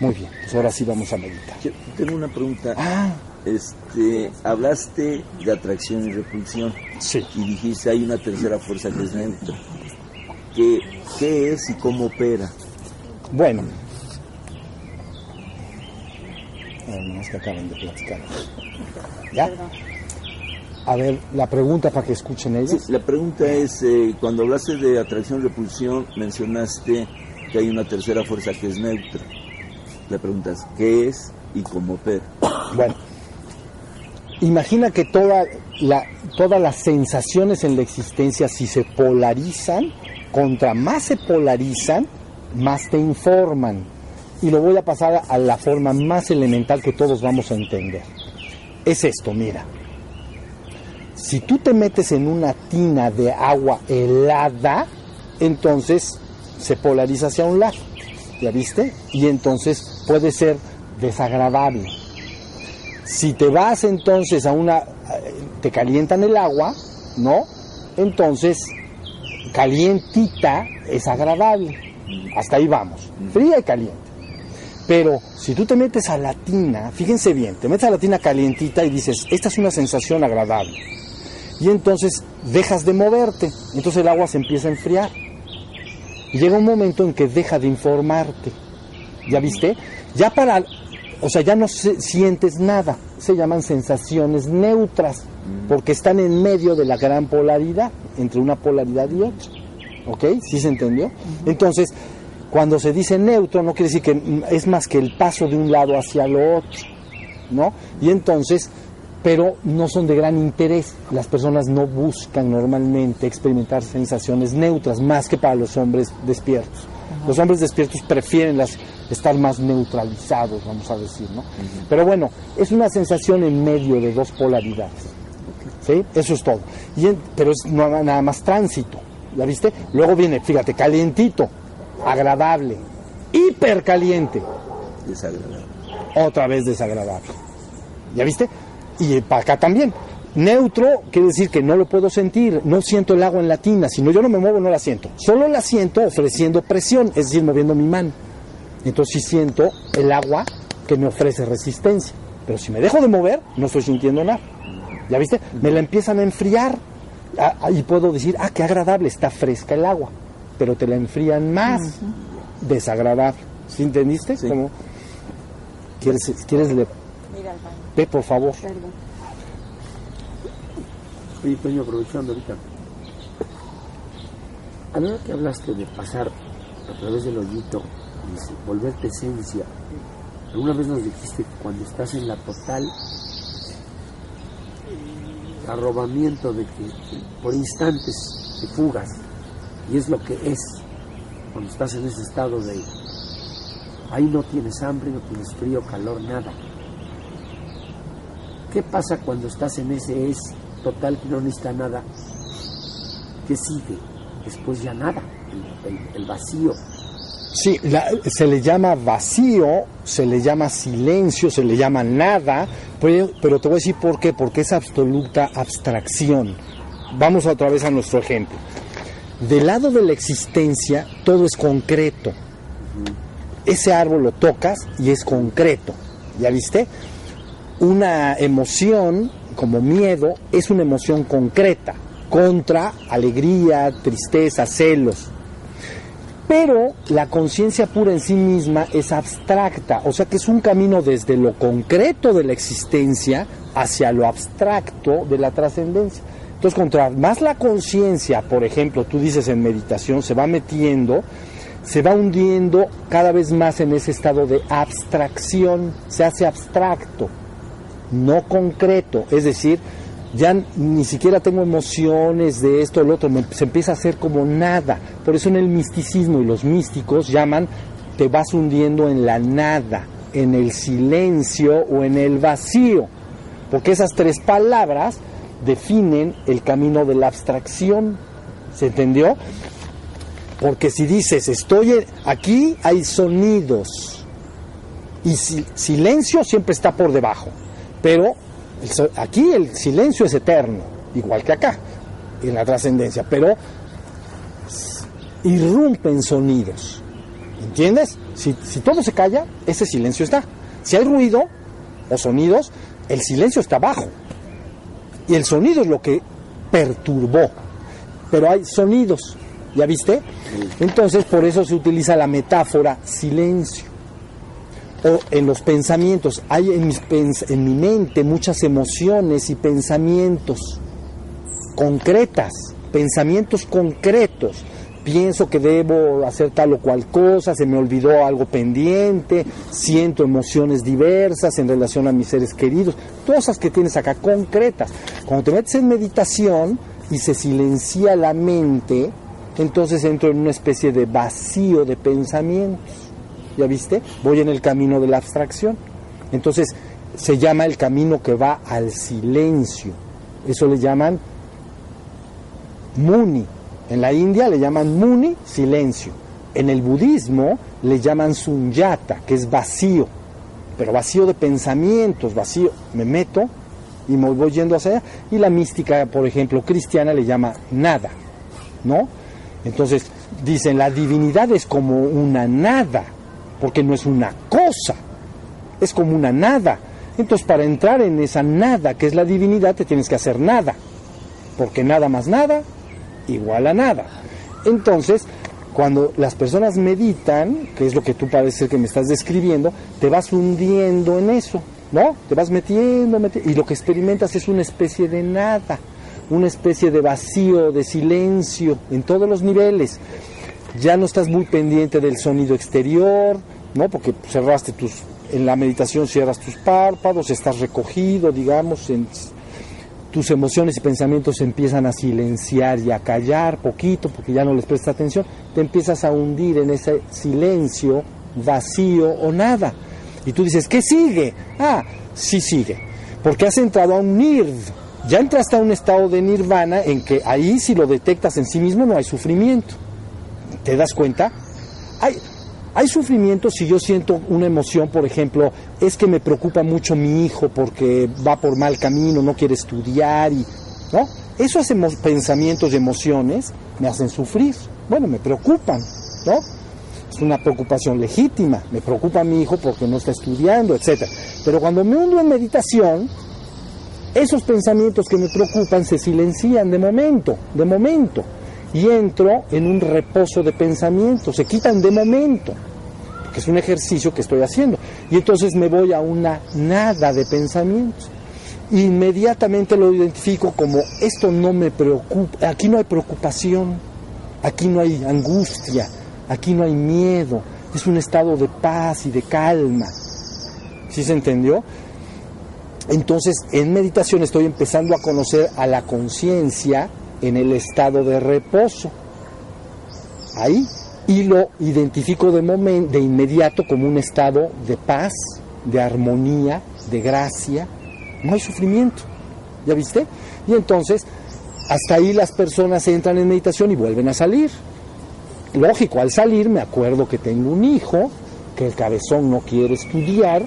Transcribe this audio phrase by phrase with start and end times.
[0.00, 1.60] Muy bien, pues ahora sí vamos a meditar.
[1.62, 2.74] Yo tengo una pregunta.
[2.78, 3.12] Ah,
[3.44, 7.24] Este, hablaste de atracción y repulsión sí.
[7.34, 9.54] y dijiste hay una tercera fuerza que es neutra.
[10.56, 10.78] ¿Qué,
[11.18, 12.50] qué es y cómo opera?
[13.32, 13.62] Bueno.
[16.86, 18.20] A ver, nomás que acaban de platicar.
[19.32, 19.50] ¿Ya?
[20.86, 22.88] A ver, la pregunta para que escuchen Sí, ellos.
[22.90, 27.06] la pregunta es, eh, cuando hablaste de atracción y repulsión, mencionaste
[27.52, 29.20] que hay una tercera fuerza que es neutra.
[30.08, 32.24] La pregunta es, ¿qué es y cómo opera?
[32.74, 32.94] Bueno,
[34.40, 35.44] imagina que toda
[35.80, 36.04] la,
[36.36, 39.92] todas las sensaciones en la existencia, si se polarizan,
[40.32, 42.06] contra más se polarizan,
[42.54, 43.84] más te informan.
[44.40, 48.02] Y lo voy a pasar a la forma más elemental que todos vamos a entender.
[48.84, 49.64] Es esto, mira.
[51.22, 54.86] Si tú te metes en una tina de agua helada,
[55.38, 56.18] entonces
[56.58, 57.76] se polariza hacia un lado.
[58.40, 58.94] ¿Ya viste?
[59.12, 60.56] Y entonces puede ser
[60.98, 61.86] desagradable.
[63.04, 64.82] Si te vas entonces a una,
[65.60, 66.74] te calientan el agua,
[67.18, 67.44] ¿no?
[67.98, 68.58] Entonces,
[69.52, 71.76] calientita es agradable.
[72.34, 73.10] Hasta ahí vamos.
[73.32, 73.94] Fría y caliente.
[74.88, 78.18] Pero si tú te metes a la tina, fíjense bien, te metes a la tina
[78.18, 80.72] calientita y dices, esta es una sensación agradable.
[81.60, 83.50] Y entonces dejas de moverte.
[83.74, 85.10] Entonces el agua se empieza a enfriar.
[86.32, 88.50] Y llega un momento en que deja de informarte.
[89.28, 89.76] ¿Ya viste?
[90.14, 90.64] Ya para,
[91.20, 92.96] o sea, ya no se- sientes nada.
[93.18, 95.24] Se llaman sensaciones neutras,
[95.68, 99.50] porque están en medio de la gran polaridad, entre una polaridad y otra.
[100.06, 100.24] ¿Ok?
[100.42, 101.10] ¿Sí se entendió?
[101.44, 101.92] Entonces,
[102.50, 105.70] cuando se dice neutro, no quiere decir que es más que el paso de un
[105.70, 106.80] lado hacia lo otro.
[107.50, 107.72] ¿No?
[108.00, 108.70] Y entonces,
[109.22, 110.94] pero no son de gran interés.
[111.10, 116.86] Las personas no buscan normalmente experimentar sensaciones neutras más que para los hombres despiertos.
[117.26, 118.78] Los hombres despiertos prefieren las,
[119.10, 121.44] estar más neutralizados, vamos a decir, ¿no?
[121.88, 125.10] Pero bueno, es una sensación en medio de dos polaridades.
[125.86, 126.04] ¿Sí?
[126.14, 126.60] Eso es todo.
[126.96, 128.98] Y en- pero es no- nada más tránsito.
[129.36, 129.72] ¿Ya viste?
[129.92, 131.48] Luego viene, fíjate, calientito,
[132.06, 132.76] agradable,
[133.32, 134.42] hipercaliente,
[135.06, 135.64] Desagradable.
[136.16, 137.28] otra vez desagradable.
[138.14, 138.48] ¿Ya viste?
[139.00, 139.92] Y para acá también.
[140.34, 143.88] Neutro quiere decir que no lo puedo sentir, no siento el agua en la tina,
[143.88, 145.08] sino yo no me muevo, no la siento.
[145.16, 148.10] Solo la siento ofreciendo presión, es decir, moviendo mi mano.
[148.84, 150.44] Entonces sí siento el agua
[150.86, 152.14] que me ofrece resistencia.
[152.46, 154.38] Pero si me dejo de mover, no estoy sintiendo nada.
[155.08, 155.40] ¿Ya viste?
[155.60, 156.78] Me la empiezan a enfriar.
[157.36, 160.10] Ah, ah, y puedo decir, ah, qué agradable, está fresca el agua.
[160.58, 161.80] Pero te la enfrían más.
[162.60, 163.40] Desagradable.
[163.68, 164.36] ¿Sí entendiste?
[164.36, 164.48] Sí.
[164.48, 164.70] Como-
[166.00, 166.86] ¿Quieres, ¿Quieres le...
[167.36, 168.54] Mira al baño, Ve, por favor.
[168.54, 168.92] perdón.
[171.44, 172.54] Oye, Toño, aprovechando ahorita.
[174.92, 177.82] A la hora que hablaste de pasar a través del hoyito
[178.26, 179.64] y volverte esencia,
[180.52, 182.82] alguna vez nos dijiste que cuando estás en la total
[185.68, 186.90] arrobamiento de que
[187.42, 189.08] por instantes te fugas,
[189.90, 190.58] y es lo que es
[191.52, 192.82] cuando estás en ese estado de
[194.10, 196.52] ahí no tienes hambre, no tienes frío, calor, nada.
[198.72, 200.38] ¿Qué pasa cuando estás en ese es
[200.84, 202.02] total que no necesita nada?
[203.48, 203.98] ¿Qué sigue?
[204.44, 205.20] Después ya nada,
[205.84, 206.72] el, el- el vacío.
[207.52, 212.68] Sí, la- se le llama vacío, se le llama silencio, se le llama nada,
[213.00, 216.54] pero, pero te voy a decir por qué, porque es absoluta abstracción.
[217.18, 218.56] Vamos otra vez a nuestro ejemplo.
[219.48, 222.30] Del lado de la existencia, todo es concreto.
[223.66, 225.92] Ese árbol lo tocas y es concreto.
[226.38, 226.86] ¿Ya viste?
[227.80, 231.94] Una emoción como miedo es una emoción concreta,
[232.28, 235.28] contra alegría, tristeza, celos.
[236.46, 241.00] Pero la conciencia pura en sí misma es abstracta, o sea que es un camino
[241.00, 246.22] desde lo concreto de la existencia hacia lo abstracto de la trascendencia.
[246.56, 251.24] Entonces, contra más la conciencia, por ejemplo, tú dices en meditación, se va metiendo,
[251.82, 257.30] se va hundiendo cada vez más en ese estado de abstracción, se hace abstracto,
[258.10, 259.78] no concreto, es decir,
[260.34, 264.44] ya ni siquiera tengo emociones de esto o lo otro, se empieza a hacer como
[264.44, 264.98] nada.
[265.24, 267.68] Por eso en el misticismo y los místicos llaman,
[268.16, 273.08] te vas hundiendo en la nada, en el silencio o en el vacío,
[273.70, 275.18] porque esas tres palabras
[275.64, 278.18] definen el camino de la abstracción.
[278.74, 279.36] ¿Se entendió?
[280.60, 284.24] Porque si dices, estoy aquí hay sonidos
[285.24, 287.48] y silencio siempre está por debajo,
[288.02, 288.34] pero
[289.16, 290.80] aquí el silencio es eterno,
[291.14, 291.78] igual que acá,
[292.42, 293.56] en la trascendencia, pero
[295.44, 297.02] irrumpen sonidos.
[297.62, 298.16] ¿Entiendes?
[298.34, 300.42] Si, si todo se calla, ese silencio está.
[300.82, 301.44] Si hay ruido
[302.08, 302.72] o sonidos,
[303.08, 304.06] el silencio está abajo.
[305.28, 306.22] Y el sonido es lo que
[306.70, 307.50] perturbó.
[308.30, 309.36] Pero hay sonidos,
[309.74, 310.22] ¿ya viste?
[310.78, 313.89] Entonces por eso se utiliza la metáfora silencio.
[315.02, 317.00] O en los pensamientos, hay en, mis
[317.48, 320.78] en mi mente muchas emociones y pensamientos
[321.74, 322.52] concretas,
[322.92, 324.64] pensamientos concretos
[325.04, 330.82] pienso que debo hacer tal o cual cosa, se me olvidó algo pendiente, siento emociones
[330.82, 332.94] diversas en relación a mis seres queridos,
[333.26, 334.90] cosas que tienes acá concretas.
[335.26, 336.78] Cuando te metes en meditación
[337.10, 339.10] y se silencia la mente,
[339.58, 343.09] entonces entro en una especie de vacío de pensamientos.
[343.60, 344.00] ¿Ya viste?
[344.22, 345.76] Voy en el camino de la abstracción.
[346.32, 346.74] Entonces
[347.14, 349.92] se llama el camino que va al silencio.
[350.48, 351.18] Eso le llaman
[352.96, 353.44] muni,
[353.90, 356.12] en la India le llaman muni, silencio.
[356.54, 360.08] En el budismo le llaman sunyata, que es vacío,
[360.78, 362.70] pero vacío de pensamientos, vacío.
[362.94, 363.46] Me meto
[364.08, 365.02] y me voy yendo hacia allá.
[365.30, 368.08] Y la mística, por ejemplo, cristiana le llama nada,
[368.84, 369.06] ¿no?
[369.66, 370.06] Entonces
[370.42, 373.04] dicen, la divinidad es como una nada,
[373.60, 374.94] porque no es una cosa,
[375.80, 376.78] es como una nada.
[377.18, 380.74] Entonces para entrar en esa nada que es la divinidad te tienes que hacer nada,
[381.58, 382.62] porque nada más nada
[383.28, 384.06] igual a nada.
[384.64, 385.24] Entonces,
[385.72, 390.08] cuando las personas meditan, que es lo que tú parece que me estás describiendo, te
[390.08, 391.62] vas hundiendo en eso,
[391.92, 392.16] ¿no?
[392.28, 395.78] Te vas metiendo, metiendo, y lo que experimentas es una especie de nada,
[396.28, 399.98] una especie de vacío, de silencio, en todos los niveles.
[400.78, 403.38] Ya no estás muy pendiente del sonido exterior,
[403.74, 403.88] ¿no?
[403.88, 405.02] Porque cerraste tus,
[405.32, 409.06] en la meditación cierras tus párpados, estás recogido, digamos, en
[410.12, 414.54] tus emociones y pensamientos se empiezan a silenciar y a callar poquito porque ya no
[414.54, 415.24] les prestas atención,
[415.54, 418.02] te empiezas a hundir en ese silencio
[418.34, 419.72] vacío o nada.
[420.26, 421.32] Y tú dices, ¿qué sigue?
[421.58, 421.84] Ah,
[422.14, 422.78] sí sigue,
[423.22, 424.54] porque has entrado a un nirv.
[425.08, 428.60] Ya entraste a un estado de nirvana en que ahí si lo detectas en sí
[428.60, 429.74] mismo no hay sufrimiento.
[430.62, 431.32] ¿Te das cuenta?
[432.00, 432.16] Hay,
[432.74, 437.24] hay sufrimiento si yo siento una emoción, por ejemplo, es que me preocupa mucho mi
[437.24, 440.44] hijo porque va por mal camino, no quiere estudiar y
[440.92, 441.08] ¿no?
[441.38, 441.68] Esos
[442.02, 444.54] pensamientos y emociones me hacen sufrir.
[444.88, 445.80] Bueno, me preocupan,
[446.26, 446.38] ¿no?
[447.10, 451.10] Es una preocupación legítima, me preocupa mi hijo porque no está estudiando, etcétera.
[451.44, 453.08] Pero cuando me hundo en meditación,
[454.14, 458.24] esos pensamientos que me preocupan se silencian de momento, de momento
[458.72, 462.52] y entro en un reposo de pensamientos, se quitan de momento,
[463.32, 464.78] que es un ejercicio que estoy haciendo.
[465.10, 468.08] Y entonces me voy a una nada de pensamientos.
[468.70, 473.74] Inmediatamente lo identifico como esto no me preocupa, aquí no hay preocupación,
[474.42, 475.88] aquí no hay angustia,
[476.28, 477.42] aquí no hay miedo,
[477.74, 479.86] es un estado de paz y de calma.
[480.88, 481.64] ¿Sí se entendió?
[482.88, 486.88] Entonces, en meditación estoy empezando a conocer a la conciencia
[487.22, 488.90] en el estado de reposo.
[490.36, 490.66] Ahí.
[491.06, 495.12] Y lo identifico de, de inmediato como un estado de paz,
[495.64, 497.66] de armonía, de gracia.
[498.22, 499.02] No hay sufrimiento.
[499.66, 500.06] ¿Ya viste?
[500.46, 501.04] Y entonces,
[501.68, 504.50] hasta ahí las personas entran en meditación y vuelven a salir.
[505.54, 508.10] Lógico, al salir me acuerdo que tengo un hijo,
[508.56, 510.44] que el cabezón no quiere estudiar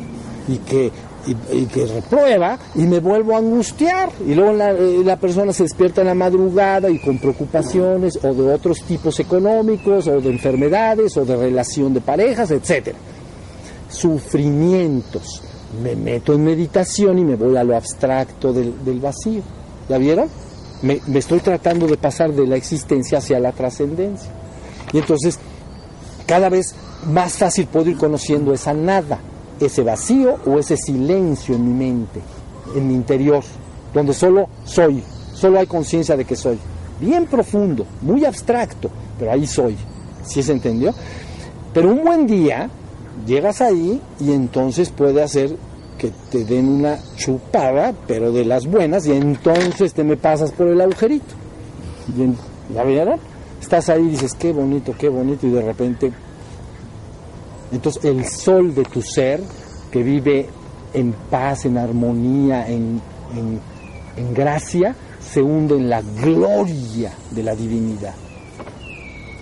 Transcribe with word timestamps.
y 0.48 0.58
que 0.58 0.92
y, 1.26 1.66
que 1.66 1.86
reprueba 1.86 2.58
y 2.76 2.82
me 2.82 3.00
vuelvo 3.00 3.36
a 3.36 3.40
angustiar 3.40 4.12
y 4.26 4.34
luego 4.34 4.54
la, 4.54 4.72
eh, 4.72 5.02
la, 5.04 5.18
persona 5.18 5.54
se 5.54 5.64
despierta 5.64 6.02
en 6.02 6.08
la 6.08 6.14
madrugada 6.14 6.90
y 6.90 7.00
con 7.00 7.18
preocupaciones 7.18 8.20
o 8.24 8.34
de 8.34 8.54
otros 8.54 8.82
tipos 8.84 9.20
económicos 9.20 10.08
o 10.08 10.20
de 10.20 10.30
enfermedades 10.30 11.16
o 11.18 11.26
de 11.26 11.36
relación 11.36 11.94
de 11.94 12.02
parejas, 12.02 12.52
etcétera. 12.52 12.98
Sufrimientos. 13.90 15.42
Me 15.82 15.96
meto 15.96 16.34
en 16.34 16.44
meditación 16.44 17.18
y 17.20 17.26
me 17.26 17.36
voy 17.36 17.56
a 17.58 17.64
lo 17.64 17.76
abstracto 17.76 18.54
del, 18.54 18.84
del 18.84 19.00
vacío. 19.00 19.42
¿Ya 19.90 19.98
vieron? 19.98 20.28
Me, 20.82 21.00
me 21.08 21.20
estoy 21.20 21.40
tratando 21.40 21.88
de 21.88 21.98
pasar 21.98 22.34
de 22.34 22.46
la 22.46 22.56
existencia 22.56 23.20
hacia 23.20 23.40
la 23.40 23.54
trascendencia. 23.54 24.32
Y 24.92 25.00
entonces 25.00 25.40
cada 26.28 26.50
vez 26.50 26.76
más 27.08 27.38
fácil 27.38 27.68
puedo 27.68 27.90
ir 27.90 27.98
conociendo 27.98 28.54
esa 28.54 28.74
nada 28.74 29.20
ese 29.60 29.84
vacío 29.84 30.38
o 30.46 30.60
ese 30.60 30.78
silencio 30.78 31.56
en 31.56 31.66
mi 31.68 31.74
mente, 31.74 32.22
en 32.76 32.88
mi 32.88 32.94
interior, 32.94 33.44
donde 33.94 34.14
solo 34.14 34.48
soy, 34.64 35.04
solo 35.34 35.60
hay 35.60 35.68
conciencia 35.68 36.16
de 36.18 36.26
que 36.26 36.36
soy. 36.36 36.58
Bien 37.00 37.26
profundo, 37.26 37.86
muy 38.02 38.26
abstracto, 38.26 38.90
pero 39.18 39.32
ahí 39.32 39.46
soy. 39.48 39.76
¿Sí 40.24 40.42
se 40.42 40.54
entendió? 40.54 40.94
Pero 41.74 41.92
un 41.92 42.04
buen 42.04 42.28
día 42.28 42.70
llegas 43.26 43.62
ahí 43.62 44.02
y 44.20 44.32
entonces 44.32 44.90
puede 44.90 45.22
hacer 45.22 45.56
que 45.98 46.12
te 46.32 46.44
den 46.46 46.68
una 46.68 47.00
chupada, 47.16 47.94
pero 48.08 48.32
de 48.32 48.46
las 48.46 48.68
buenas, 48.68 49.06
y 49.06 49.14
entonces 49.14 49.94
te 49.94 50.04
me 50.04 50.18
pasas 50.18 50.52
por 50.52 50.68
el 50.68 50.82
agujerito. 50.82 51.34
¿Ya 52.74 52.84
vieron? 52.84 53.20
Estás 53.62 53.90
ahí 53.90 54.04
y 54.04 54.10
dices, 54.10 54.34
qué 54.34 54.52
bonito, 54.52 54.94
qué 54.98 55.10
bonito, 55.10 55.48
y 55.48 55.52
de 55.52 55.62
repente 55.62 56.12
entonces 57.74 58.06
el 58.06 58.26
sol 58.26 58.74
de 58.76 58.84
tu 58.84 59.02
ser, 59.02 59.42
que 59.92 60.04
vive 60.04 60.48
en 60.94 61.14
paz, 61.30 61.66
en 61.66 61.78
armonía, 61.78 62.68
en, 62.68 63.02
gracia, 64.34 64.96
se 65.20 65.42
hunde 65.42 65.76
en 65.76 65.90
la 65.90 66.02
gloria 66.02 67.12
de 67.32 67.44
la 67.44 67.56
divinidad. 67.56 68.14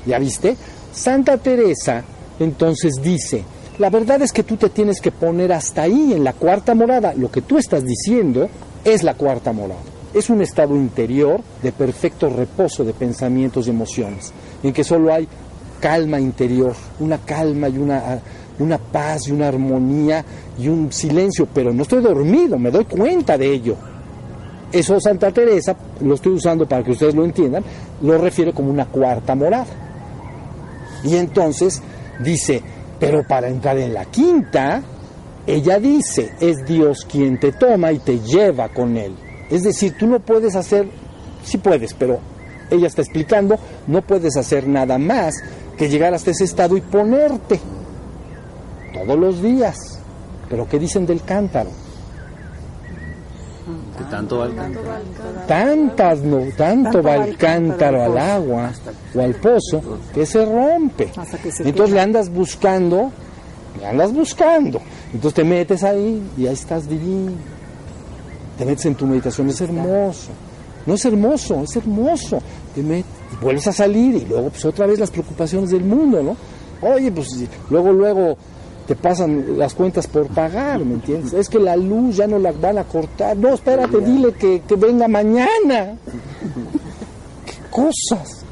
¿Ya 0.06 0.18
viste? 0.18 0.56
Santa 0.94 1.38
Teresa 1.38 2.04
entonces 2.40 2.94
dice, 3.04 3.44
la 3.78 3.90
verdad 3.90 4.22
es 4.22 4.32
que 4.32 4.44
tú 4.44 4.58
te 4.58 4.70
tienes 4.70 5.02
que 5.02 5.12
poner 5.12 5.52
hasta 5.52 5.84
ahí, 5.84 6.14
en 6.14 6.24
la 6.24 6.34
cuarta 6.34 6.74
morada. 6.74 7.14
Lo 7.14 7.30
que 7.30 7.42
tú 7.42 7.58
estás 7.58 7.84
diciendo 7.84 8.50
es 8.84 9.04
la 9.04 9.14
cuarta 9.14 9.52
morada. 9.52 9.82
Es 10.14 10.30
un 10.30 10.42
estado 10.42 10.76
interior 10.76 11.42
de 11.62 11.72
perfecto 11.72 12.30
reposo 12.30 12.84
de 12.84 12.94
pensamientos 12.94 13.68
y 13.68 13.70
emociones, 13.70 14.34
en 14.64 14.74
que 14.74 14.84
solo 14.84 15.14
hay 15.14 15.28
calma 15.82 16.20
interior, 16.20 16.74
una 17.00 17.18
calma 17.18 17.68
y 17.68 17.78
una, 17.78 18.20
una 18.60 18.78
paz 18.78 19.28
y 19.28 19.32
una 19.32 19.50
armonía 19.50 20.24
y 20.58 20.70
un 20.70 20.94
silencio, 20.94 21.48
pero 21.54 21.74
no 21.74 21.82
estoy 21.82 22.02
dormido, 22.02 22.58
me 22.58 22.72
doy 22.72 22.86
cuenta 22.86 23.38
de 23.38 23.52
ello. 23.52 23.76
Eso 24.72 25.02
Santa 25.02 25.32
Teresa, 25.32 25.76
lo 26.00 26.14
estoy 26.16 26.34
usando 26.34 26.66
para 26.66 26.84
que 26.84 26.92
ustedes 26.92 27.16
lo 27.16 27.26
entiendan, 27.26 27.64
lo 28.02 28.18
refiere 28.18 28.54
como 28.54 28.70
una 28.70 28.86
cuarta 28.86 29.36
morada. 29.36 29.66
Y 31.04 31.16
entonces 31.16 31.82
dice, 32.24 32.62
pero 33.00 33.28
para 33.28 33.50
entrar 33.50 33.78
en 33.80 33.94
la 33.94 34.06
quinta, 34.06 34.82
ella 35.46 35.80
dice, 35.80 36.34
es 36.40 36.64
Dios 36.66 37.06
quien 37.10 37.40
te 37.40 37.52
toma 37.52 37.92
y 37.92 38.00
te 38.00 38.20
lleva 38.20 38.70
con 38.70 38.96
él. 38.96 39.14
Es 39.50 39.64
decir, 39.64 39.96
tú 39.98 40.08
no 40.08 40.20
puedes 40.20 40.56
hacer, 40.56 40.88
sí 41.44 41.58
puedes, 41.58 41.94
pero 41.94 42.20
ella 42.70 42.88
está 42.88 43.02
explicando, 43.02 43.60
no 43.88 44.02
puedes 44.02 44.38
hacer 44.38 44.68
nada 44.68 44.98
más 44.98 45.36
que 45.82 45.90
llegar 45.90 46.14
hasta 46.14 46.30
ese 46.30 46.44
estado 46.44 46.78
y 46.78 46.82
ponerte 46.82 47.60
todos 48.94 49.18
los 49.18 49.42
días. 49.42 49.76
Pero 50.48 50.70
¿qué 50.70 50.78
dicen 50.78 51.08
del 51.08 51.24
cántaro? 51.24 51.72
Que 53.98 54.04
tanto 54.04 54.38
va 54.38 54.46
el 54.46 54.56
cántaro. 54.56 54.86
Tantas, 55.48 56.20
no, 56.20 56.42
tanto, 56.56 57.02
va 57.02 57.16
el 57.16 57.36
cántaro 57.36 58.04
al 58.04 58.16
agua 58.16 58.72
o 59.16 59.22
al 59.22 59.34
pozo 59.34 59.82
que 60.14 60.24
se 60.24 60.46
rompe. 60.46 61.12
Entonces 61.62 61.96
le 61.96 62.00
andas 62.00 62.30
buscando, 62.30 63.12
le 63.80 63.88
andas 63.88 64.14
buscando. 64.14 64.80
Entonces 65.12 65.34
te 65.34 65.44
metes 65.44 65.84
ahí 65.84 66.22
y 66.38 66.46
ahí 66.46 66.54
estás 66.54 66.88
divino. 66.88 67.32
Te 68.56 68.66
metes 68.66 68.86
en 68.86 68.94
tu 68.94 69.08
meditación, 69.08 69.50
es 69.50 69.60
hermoso. 69.60 70.30
No 70.86 70.94
es 70.94 71.04
hermoso, 71.06 71.64
es 71.64 71.76
hermoso. 71.76 72.40
Te 72.76 72.84
metes, 72.84 73.21
y 73.21 73.21
vuelves 73.40 73.68
a 73.68 73.74
salir 73.74 74.16
y 74.16 74.26
luego 74.26 74.50
pues 74.50 74.66
otra 74.66 74.86
vez 74.86 75.00
las 75.00 75.12
preocupaciones 75.12 75.72
del 75.72 75.84
mundo, 75.84 76.22
¿no? 76.22 76.38
Oye, 76.88 77.12
pues 77.12 77.30
luego, 77.70 77.92
luego 77.92 78.38
te 78.88 78.96
pasan 78.96 79.58
las 79.58 79.74
cuentas 79.74 80.08
por 80.08 80.28
pagar, 80.28 80.84
¿me 80.84 80.96
entiendes? 80.96 81.34
Es 81.34 81.48
que 81.48 81.60
la 81.60 81.76
luz 81.76 82.18
ya 82.18 82.28
no 82.28 82.40
la 82.40 82.52
van 82.52 82.78
a 82.80 82.84
cortar. 82.84 83.38
No, 83.38 83.54
espérate, 83.54 84.00
dile 84.00 84.34
que, 84.34 84.62
que 84.68 84.76
venga 84.76 85.08
mañana. 85.08 85.96
¿Qué 87.46 87.54
cosas? 87.70 88.44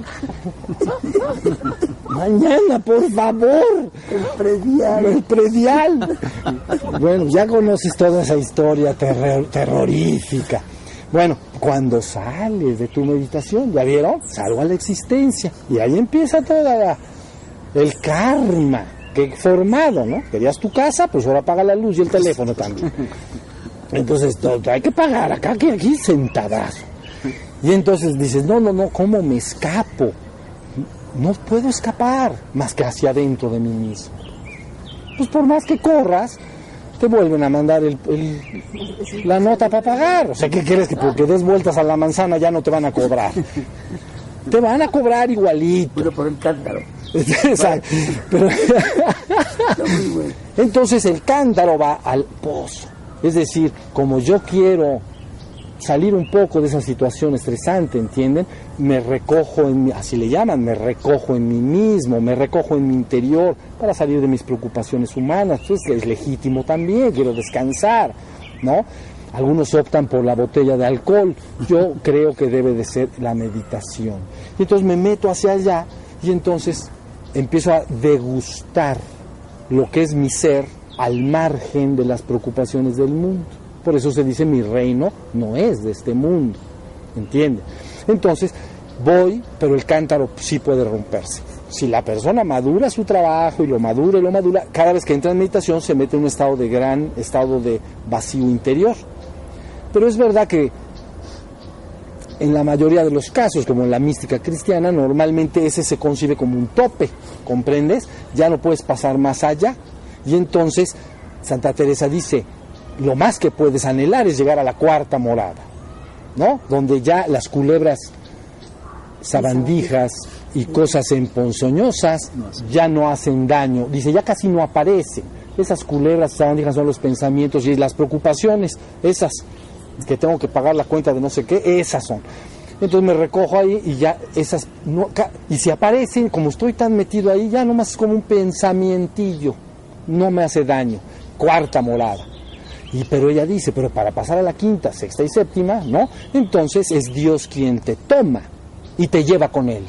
mañana, 2.09 2.79
por 2.79 3.11
favor. 3.11 3.91
El 4.11 4.25
predial. 4.37 5.05
El 5.05 5.23
predial. 5.23 6.19
Bueno, 6.99 7.25
ya 7.27 7.47
conoces 7.47 7.95
toda 7.95 8.21
esa 8.23 8.37
historia 8.37 8.93
terrorífica. 8.93 10.61
Bueno, 11.11 11.37
cuando 11.59 12.01
sales 12.01 12.79
de 12.79 12.87
tu 12.87 13.03
meditación, 13.03 13.71
¿ya 13.71 13.83
vieron? 13.83 14.21
Salgo 14.27 14.61
a 14.61 14.65
la 14.65 14.73
existencia. 14.73 15.51
Y 15.69 15.79
ahí 15.79 15.97
empieza 15.97 16.41
toda 16.41 16.97
el 17.73 17.99
karma 17.99 18.85
que 19.13 19.35
formado, 19.35 20.05
¿no? 20.05 20.23
Querías 20.31 20.57
tu 20.57 20.71
casa, 20.71 21.07
pues 21.07 21.25
ahora 21.27 21.41
paga 21.41 21.63
la 21.63 21.75
luz 21.75 21.97
y 21.97 22.01
el 22.01 22.09
teléfono 22.09 22.53
también. 22.53 22.91
Entonces, 23.91 24.37
hay 24.67 24.81
que 24.81 24.91
pagar 24.91 25.33
acá, 25.33 25.51
aquí, 25.51 25.69
aquí 25.69 25.95
sentadazo. 25.95 26.85
Y 27.61 27.73
entonces 27.73 28.17
dices, 28.17 28.45
no, 28.45 28.59
no, 28.59 28.71
no, 28.71 28.89
¿cómo 28.89 29.21
me 29.21 29.37
escapo? 29.37 30.11
No 31.19 31.33
puedo 31.33 31.69
escapar 31.69 32.33
más 32.53 32.73
que 32.73 32.85
hacia 32.85 33.09
adentro 33.09 33.49
de 33.49 33.59
mí 33.59 33.69
mismo. 33.69 34.15
Pues 35.17 35.27
por 35.29 35.45
más 35.45 35.65
que 35.65 35.79
corras, 35.79 36.37
te 36.99 37.07
vuelven 37.07 37.43
a 37.43 37.49
mandar 37.49 37.83
el, 37.83 37.97
la 39.23 39.39
nota 39.39 39.69
para 39.69 39.81
pagar. 39.81 40.31
O 40.31 40.35
sea, 40.35 40.49
¿qué 40.49 40.63
quieres? 40.63 40.87
Que 40.87 40.95
porque 40.95 41.23
des 41.23 41.43
vueltas 41.43 41.77
a 41.77 41.83
la 41.83 41.95
manzana 41.97 42.37
ya 42.37 42.51
no 42.51 42.61
te 42.61 42.69
van 42.69 42.85
a 42.85 42.91
cobrar. 42.91 43.31
Te 44.49 44.59
van 44.59 44.81
a 44.81 44.87
cobrar 44.89 45.29
igualito. 45.31 45.91
Pero 45.95 46.11
por 46.11 46.27
el 46.27 46.37
cántaro. 46.37 46.81
Entonces 50.57 51.05
el 51.05 51.23
cántaro 51.23 51.77
va 51.77 51.99
al 52.03 52.23
pozo. 52.23 52.87
Es 53.23 53.33
decir, 53.35 53.71
como 53.93 54.19
yo 54.19 54.41
quiero 54.43 55.01
salir 55.79 56.13
un 56.13 56.29
poco 56.29 56.61
de 56.61 56.67
esa 56.67 56.81
situación 56.81 57.35
estresante, 57.35 57.97
¿entienden? 57.97 58.45
Me 58.77 58.99
recojo 58.99 59.61
en 59.61 59.85
mi, 59.85 59.91
así 59.91 60.17
le 60.17 60.29
llaman, 60.29 60.63
me 60.63 60.75
recojo 60.75 61.35
en 61.35 61.47
mí 61.47 61.59
mismo, 61.59 62.19
me 62.21 62.35
recojo 62.35 62.75
en 62.75 62.87
mi 62.87 62.93
interior 62.93 63.55
para 63.79 63.93
salir 63.93 64.21
de 64.21 64.27
mis 64.27 64.43
preocupaciones 64.43 65.15
humanas. 65.15 65.61
Entonces 65.61 65.97
es 65.97 66.05
legítimo 66.05 66.63
también, 66.63 67.11
quiero 67.11 67.33
descansar, 67.33 68.13
¿no? 68.61 68.85
Algunos 69.33 69.73
optan 69.73 70.07
por 70.07 70.23
la 70.23 70.35
botella 70.35 70.75
de 70.75 70.85
alcohol, 70.85 71.35
yo 71.67 71.93
creo 72.01 72.35
que 72.35 72.47
debe 72.47 72.73
de 72.73 72.83
ser 72.83 73.09
la 73.19 73.33
meditación. 73.33 74.17
Y 74.57 74.63
entonces 74.63 74.85
me 74.85 74.97
meto 74.97 75.29
hacia 75.29 75.51
allá 75.51 75.85
y 76.23 76.31
entonces 76.31 76.89
empiezo 77.33 77.73
a 77.73 77.83
degustar 77.85 78.97
lo 79.69 79.89
que 79.91 80.01
es 80.01 80.13
mi 80.13 80.29
ser 80.29 80.65
al 80.97 81.21
margen 81.23 81.95
de 81.95 82.05
las 82.05 82.21
preocupaciones 82.21 82.97
del 82.97 83.09
mundo. 83.09 83.45
Por 83.89 83.95
eso 83.95 84.11
se 84.11 84.23
dice 84.23 84.45
mi 84.45 84.61
reino 84.61 85.11
no 85.33 85.55
es 85.55 85.81
de 85.81 85.89
este 85.89 86.13
mundo. 86.13 86.59
¿Entiende? 87.15 87.63
Entonces 88.07 88.53
voy, 89.03 89.41
pero 89.59 89.73
el 89.73 89.83
cántaro 89.83 90.29
sí 90.35 90.59
puede 90.59 90.83
romperse. 90.83 91.41
Si 91.69 91.87
la 91.87 92.03
persona 92.03 92.43
madura 92.43 92.91
su 92.91 93.03
trabajo 93.03 93.63
y 93.63 93.65
lo 93.65 93.79
madura 93.79 94.19
y 94.19 94.21
lo 94.21 94.29
madura, 94.29 94.67
cada 94.71 94.93
vez 94.93 95.03
que 95.03 95.15
entra 95.15 95.31
en 95.31 95.39
meditación 95.39 95.81
se 95.81 95.95
mete 95.95 96.17
en 96.17 96.21
un 96.21 96.27
estado 96.27 96.55
de 96.55 96.69
gran 96.69 97.13
estado 97.17 97.59
de 97.59 97.81
vacío 98.07 98.43
interior. 98.43 98.95
Pero 99.91 100.07
es 100.07 100.17
verdad 100.17 100.47
que 100.47 100.71
en 102.39 102.53
la 102.53 102.63
mayoría 102.63 103.03
de 103.03 103.09
los 103.09 103.31
casos, 103.31 103.65
como 103.65 103.85
en 103.85 103.89
la 103.89 103.97
mística 103.97 104.37
cristiana, 104.37 104.91
normalmente 104.91 105.65
ese 105.65 105.81
se 105.83 105.97
concibe 105.97 106.35
como 106.35 106.59
un 106.59 106.67
tope, 106.67 107.09
¿comprendes? 107.43 108.07
Ya 108.35 108.51
no 108.51 108.59
puedes 108.59 108.83
pasar 108.83 109.17
más 109.17 109.43
allá. 109.43 109.75
Y 110.27 110.35
entonces 110.35 110.95
Santa 111.41 111.73
Teresa 111.73 112.07
dice, 112.07 112.45
lo 112.99 113.15
más 113.15 113.39
que 113.39 113.51
puedes 113.51 113.85
anhelar 113.85 114.27
es 114.27 114.37
llegar 114.37 114.59
a 114.59 114.63
la 114.63 114.73
cuarta 114.73 115.17
morada, 115.17 115.61
¿no? 116.35 116.59
Donde 116.69 117.01
ya 117.01 117.27
las 117.27 117.47
culebras 117.47 117.99
sabandijas 119.21 120.11
y 120.53 120.65
cosas 120.65 121.11
emponzoñosas 121.11 122.31
ya 122.69 122.87
no 122.87 123.09
hacen 123.09 123.47
daño. 123.47 123.87
Dice, 123.91 124.11
ya 124.11 124.23
casi 124.23 124.47
no 124.47 124.61
aparecen. 124.61 125.23
Esas 125.57 125.83
culebras 125.83 126.33
sabandijas 126.33 126.75
son 126.75 126.85
los 126.85 126.99
pensamientos 126.99 127.65
y 127.65 127.75
las 127.75 127.93
preocupaciones, 127.93 128.77
esas 129.03 129.31
que 130.07 130.15
tengo 130.15 130.39
que 130.39 130.47
pagar 130.47 130.75
la 130.75 130.85
cuenta 130.85 131.13
de 131.13 131.19
no 131.19 131.29
sé 131.29 131.45
qué, 131.45 131.61
esas 131.79 132.05
son. 132.05 132.21
Entonces 132.81 133.01
me 133.01 133.13
recojo 133.13 133.57
ahí 133.57 133.81
y 133.85 133.95
ya 133.95 134.17
esas, 134.35 134.65
no, 134.85 135.09
y 135.49 135.57
si 135.57 135.69
aparecen, 135.69 136.29
como 136.29 136.49
estoy 136.49 136.71
tan 136.71 136.95
metido 136.95 137.29
ahí, 137.29 137.49
ya 137.49 137.65
nomás 137.65 137.91
es 137.91 137.97
como 137.97 138.13
un 138.13 138.21
pensamientillo, 138.21 139.53
no 140.07 140.31
me 140.31 140.43
hace 140.43 140.63
daño. 140.63 140.99
Cuarta 141.37 141.81
morada. 141.81 142.28
Y 142.91 143.03
pero 143.03 143.29
ella 143.29 143.45
dice, 143.45 143.71
pero 143.71 143.89
para 143.89 144.11
pasar 144.11 144.37
a 144.39 144.41
la 144.41 144.53
quinta, 144.53 144.91
sexta 144.91 145.23
y 145.23 145.29
séptima, 145.29 145.81
¿no? 145.85 146.09
Entonces 146.33 146.89
es 146.91 147.05
Dios 147.13 147.47
quien 147.47 147.79
te 147.79 147.95
toma 147.95 148.41
y 148.97 149.07
te 149.07 149.23
lleva 149.23 149.49
con 149.49 149.69
él. 149.69 149.83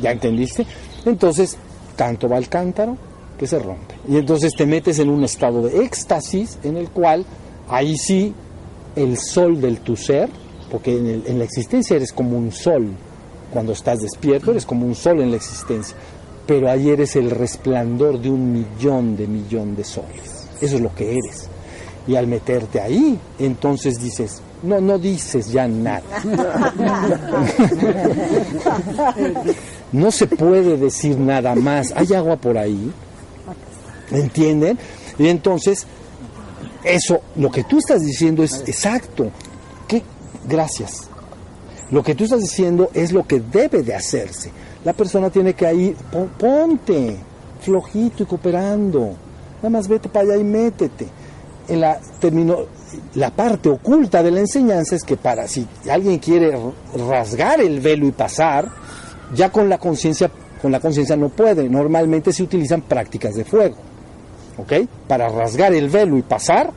¿Ya 0.00 0.12
entendiste? 0.12 0.66
Entonces, 1.04 1.56
canto 1.96 2.28
va 2.28 2.36
al 2.36 2.48
cántaro 2.48 2.96
que 3.38 3.46
se 3.46 3.58
rompe. 3.58 3.94
Y 4.08 4.16
entonces 4.16 4.52
te 4.56 4.66
metes 4.66 4.98
en 4.98 5.08
un 5.10 5.24
estado 5.24 5.62
de 5.62 5.84
éxtasis 5.84 6.58
en 6.62 6.76
el 6.76 6.90
cual 6.90 7.24
ahí 7.68 7.96
sí 7.96 8.32
el 8.94 9.16
sol 9.18 9.60
del 9.60 9.80
tu 9.80 9.96
ser, 9.96 10.28
porque 10.70 10.96
en, 10.96 11.06
el- 11.06 11.22
en 11.26 11.38
la 11.38 11.44
existencia 11.44 11.96
eres 11.96 12.12
como 12.12 12.36
un 12.38 12.52
sol, 12.52 12.88
cuando 13.52 13.72
estás 13.72 14.00
despierto 14.00 14.50
eres 14.52 14.66
como 14.66 14.86
un 14.86 14.94
sol 14.94 15.20
en 15.20 15.30
la 15.30 15.36
existencia, 15.36 15.96
pero 16.46 16.70
ahí 16.70 16.90
eres 16.90 17.16
el 17.16 17.30
resplandor 17.30 18.20
de 18.20 18.30
un 18.30 18.52
millón 18.52 19.16
de 19.16 19.26
millón 19.26 19.74
de 19.76 19.84
soles. 19.84 20.48
Eso 20.60 20.76
es 20.76 20.80
lo 20.80 20.94
que 20.94 21.10
eres. 21.12 21.48
Y 22.06 22.14
al 22.16 22.26
meterte 22.26 22.80
ahí, 22.80 23.18
entonces 23.38 23.98
dices, 24.00 24.40
no, 24.62 24.80
no 24.80 24.98
dices 24.98 25.50
ya 25.50 25.66
nada. 25.66 26.02
No 29.92 30.10
se 30.10 30.26
puede 30.26 30.76
decir 30.76 31.18
nada 31.18 31.54
más. 31.54 31.92
Hay 31.96 32.12
agua 32.14 32.36
por 32.36 32.58
ahí. 32.58 32.92
¿Entienden? 34.10 34.78
Y 35.18 35.28
entonces, 35.28 35.86
eso, 36.84 37.20
lo 37.36 37.50
que 37.50 37.64
tú 37.64 37.78
estás 37.78 38.04
diciendo 38.04 38.42
es 38.42 38.62
exacto. 38.66 39.30
¿Qué? 39.88 40.02
Gracias. 40.48 41.08
Lo 41.90 42.02
que 42.02 42.14
tú 42.14 42.24
estás 42.24 42.40
diciendo 42.40 42.90
es 42.94 43.12
lo 43.12 43.26
que 43.26 43.40
debe 43.40 43.82
de 43.82 43.94
hacerse. 43.94 44.50
La 44.84 44.92
persona 44.92 45.30
tiene 45.30 45.54
que 45.54 45.72
ir, 45.72 45.96
pon- 46.12 46.30
ponte, 46.38 47.16
flojito 47.60 48.24
y 48.24 48.26
cooperando. 48.26 49.14
Nada 49.58 49.70
más 49.70 49.88
vete 49.88 50.08
para 50.08 50.26
allá 50.26 50.36
y 50.36 50.44
métete. 50.44 51.06
En 51.68 51.80
la, 51.80 51.98
termino, 52.20 52.58
la 53.14 53.30
parte 53.30 53.68
oculta 53.68 54.22
de 54.22 54.30
la 54.30 54.40
enseñanza 54.40 54.94
es 54.94 55.02
que 55.02 55.16
para 55.16 55.48
si 55.48 55.66
alguien 55.90 56.18
quiere 56.18 56.56
rasgar 57.08 57.60
el 57.60 57.80
velo 57.80 58.06
y 58.06 58.12
pasar, 58.12 58.68
ya 59.34 59.50
con 59.50 59.68
la 59.68 59.78
conciencia, 59.78 60.30
con 60.62 60.70
la 60.70 60.80
conciencia 60.80 61.16
no 61.16 61.28
puede. 61.28 61.68
Normalmente 61.68 62.32
se 62.32 62.42
utilizan 62.42 62.82
prácticas 62.82 63.34
de 63.34 63.44
fuego. 63.44 63.76
Para 65.06 65.28
rasgar 65.28 65.74
el 65.74 65.88
velo 65.88 66.16
y 66.16 66.22
pasar, 66.22 66.72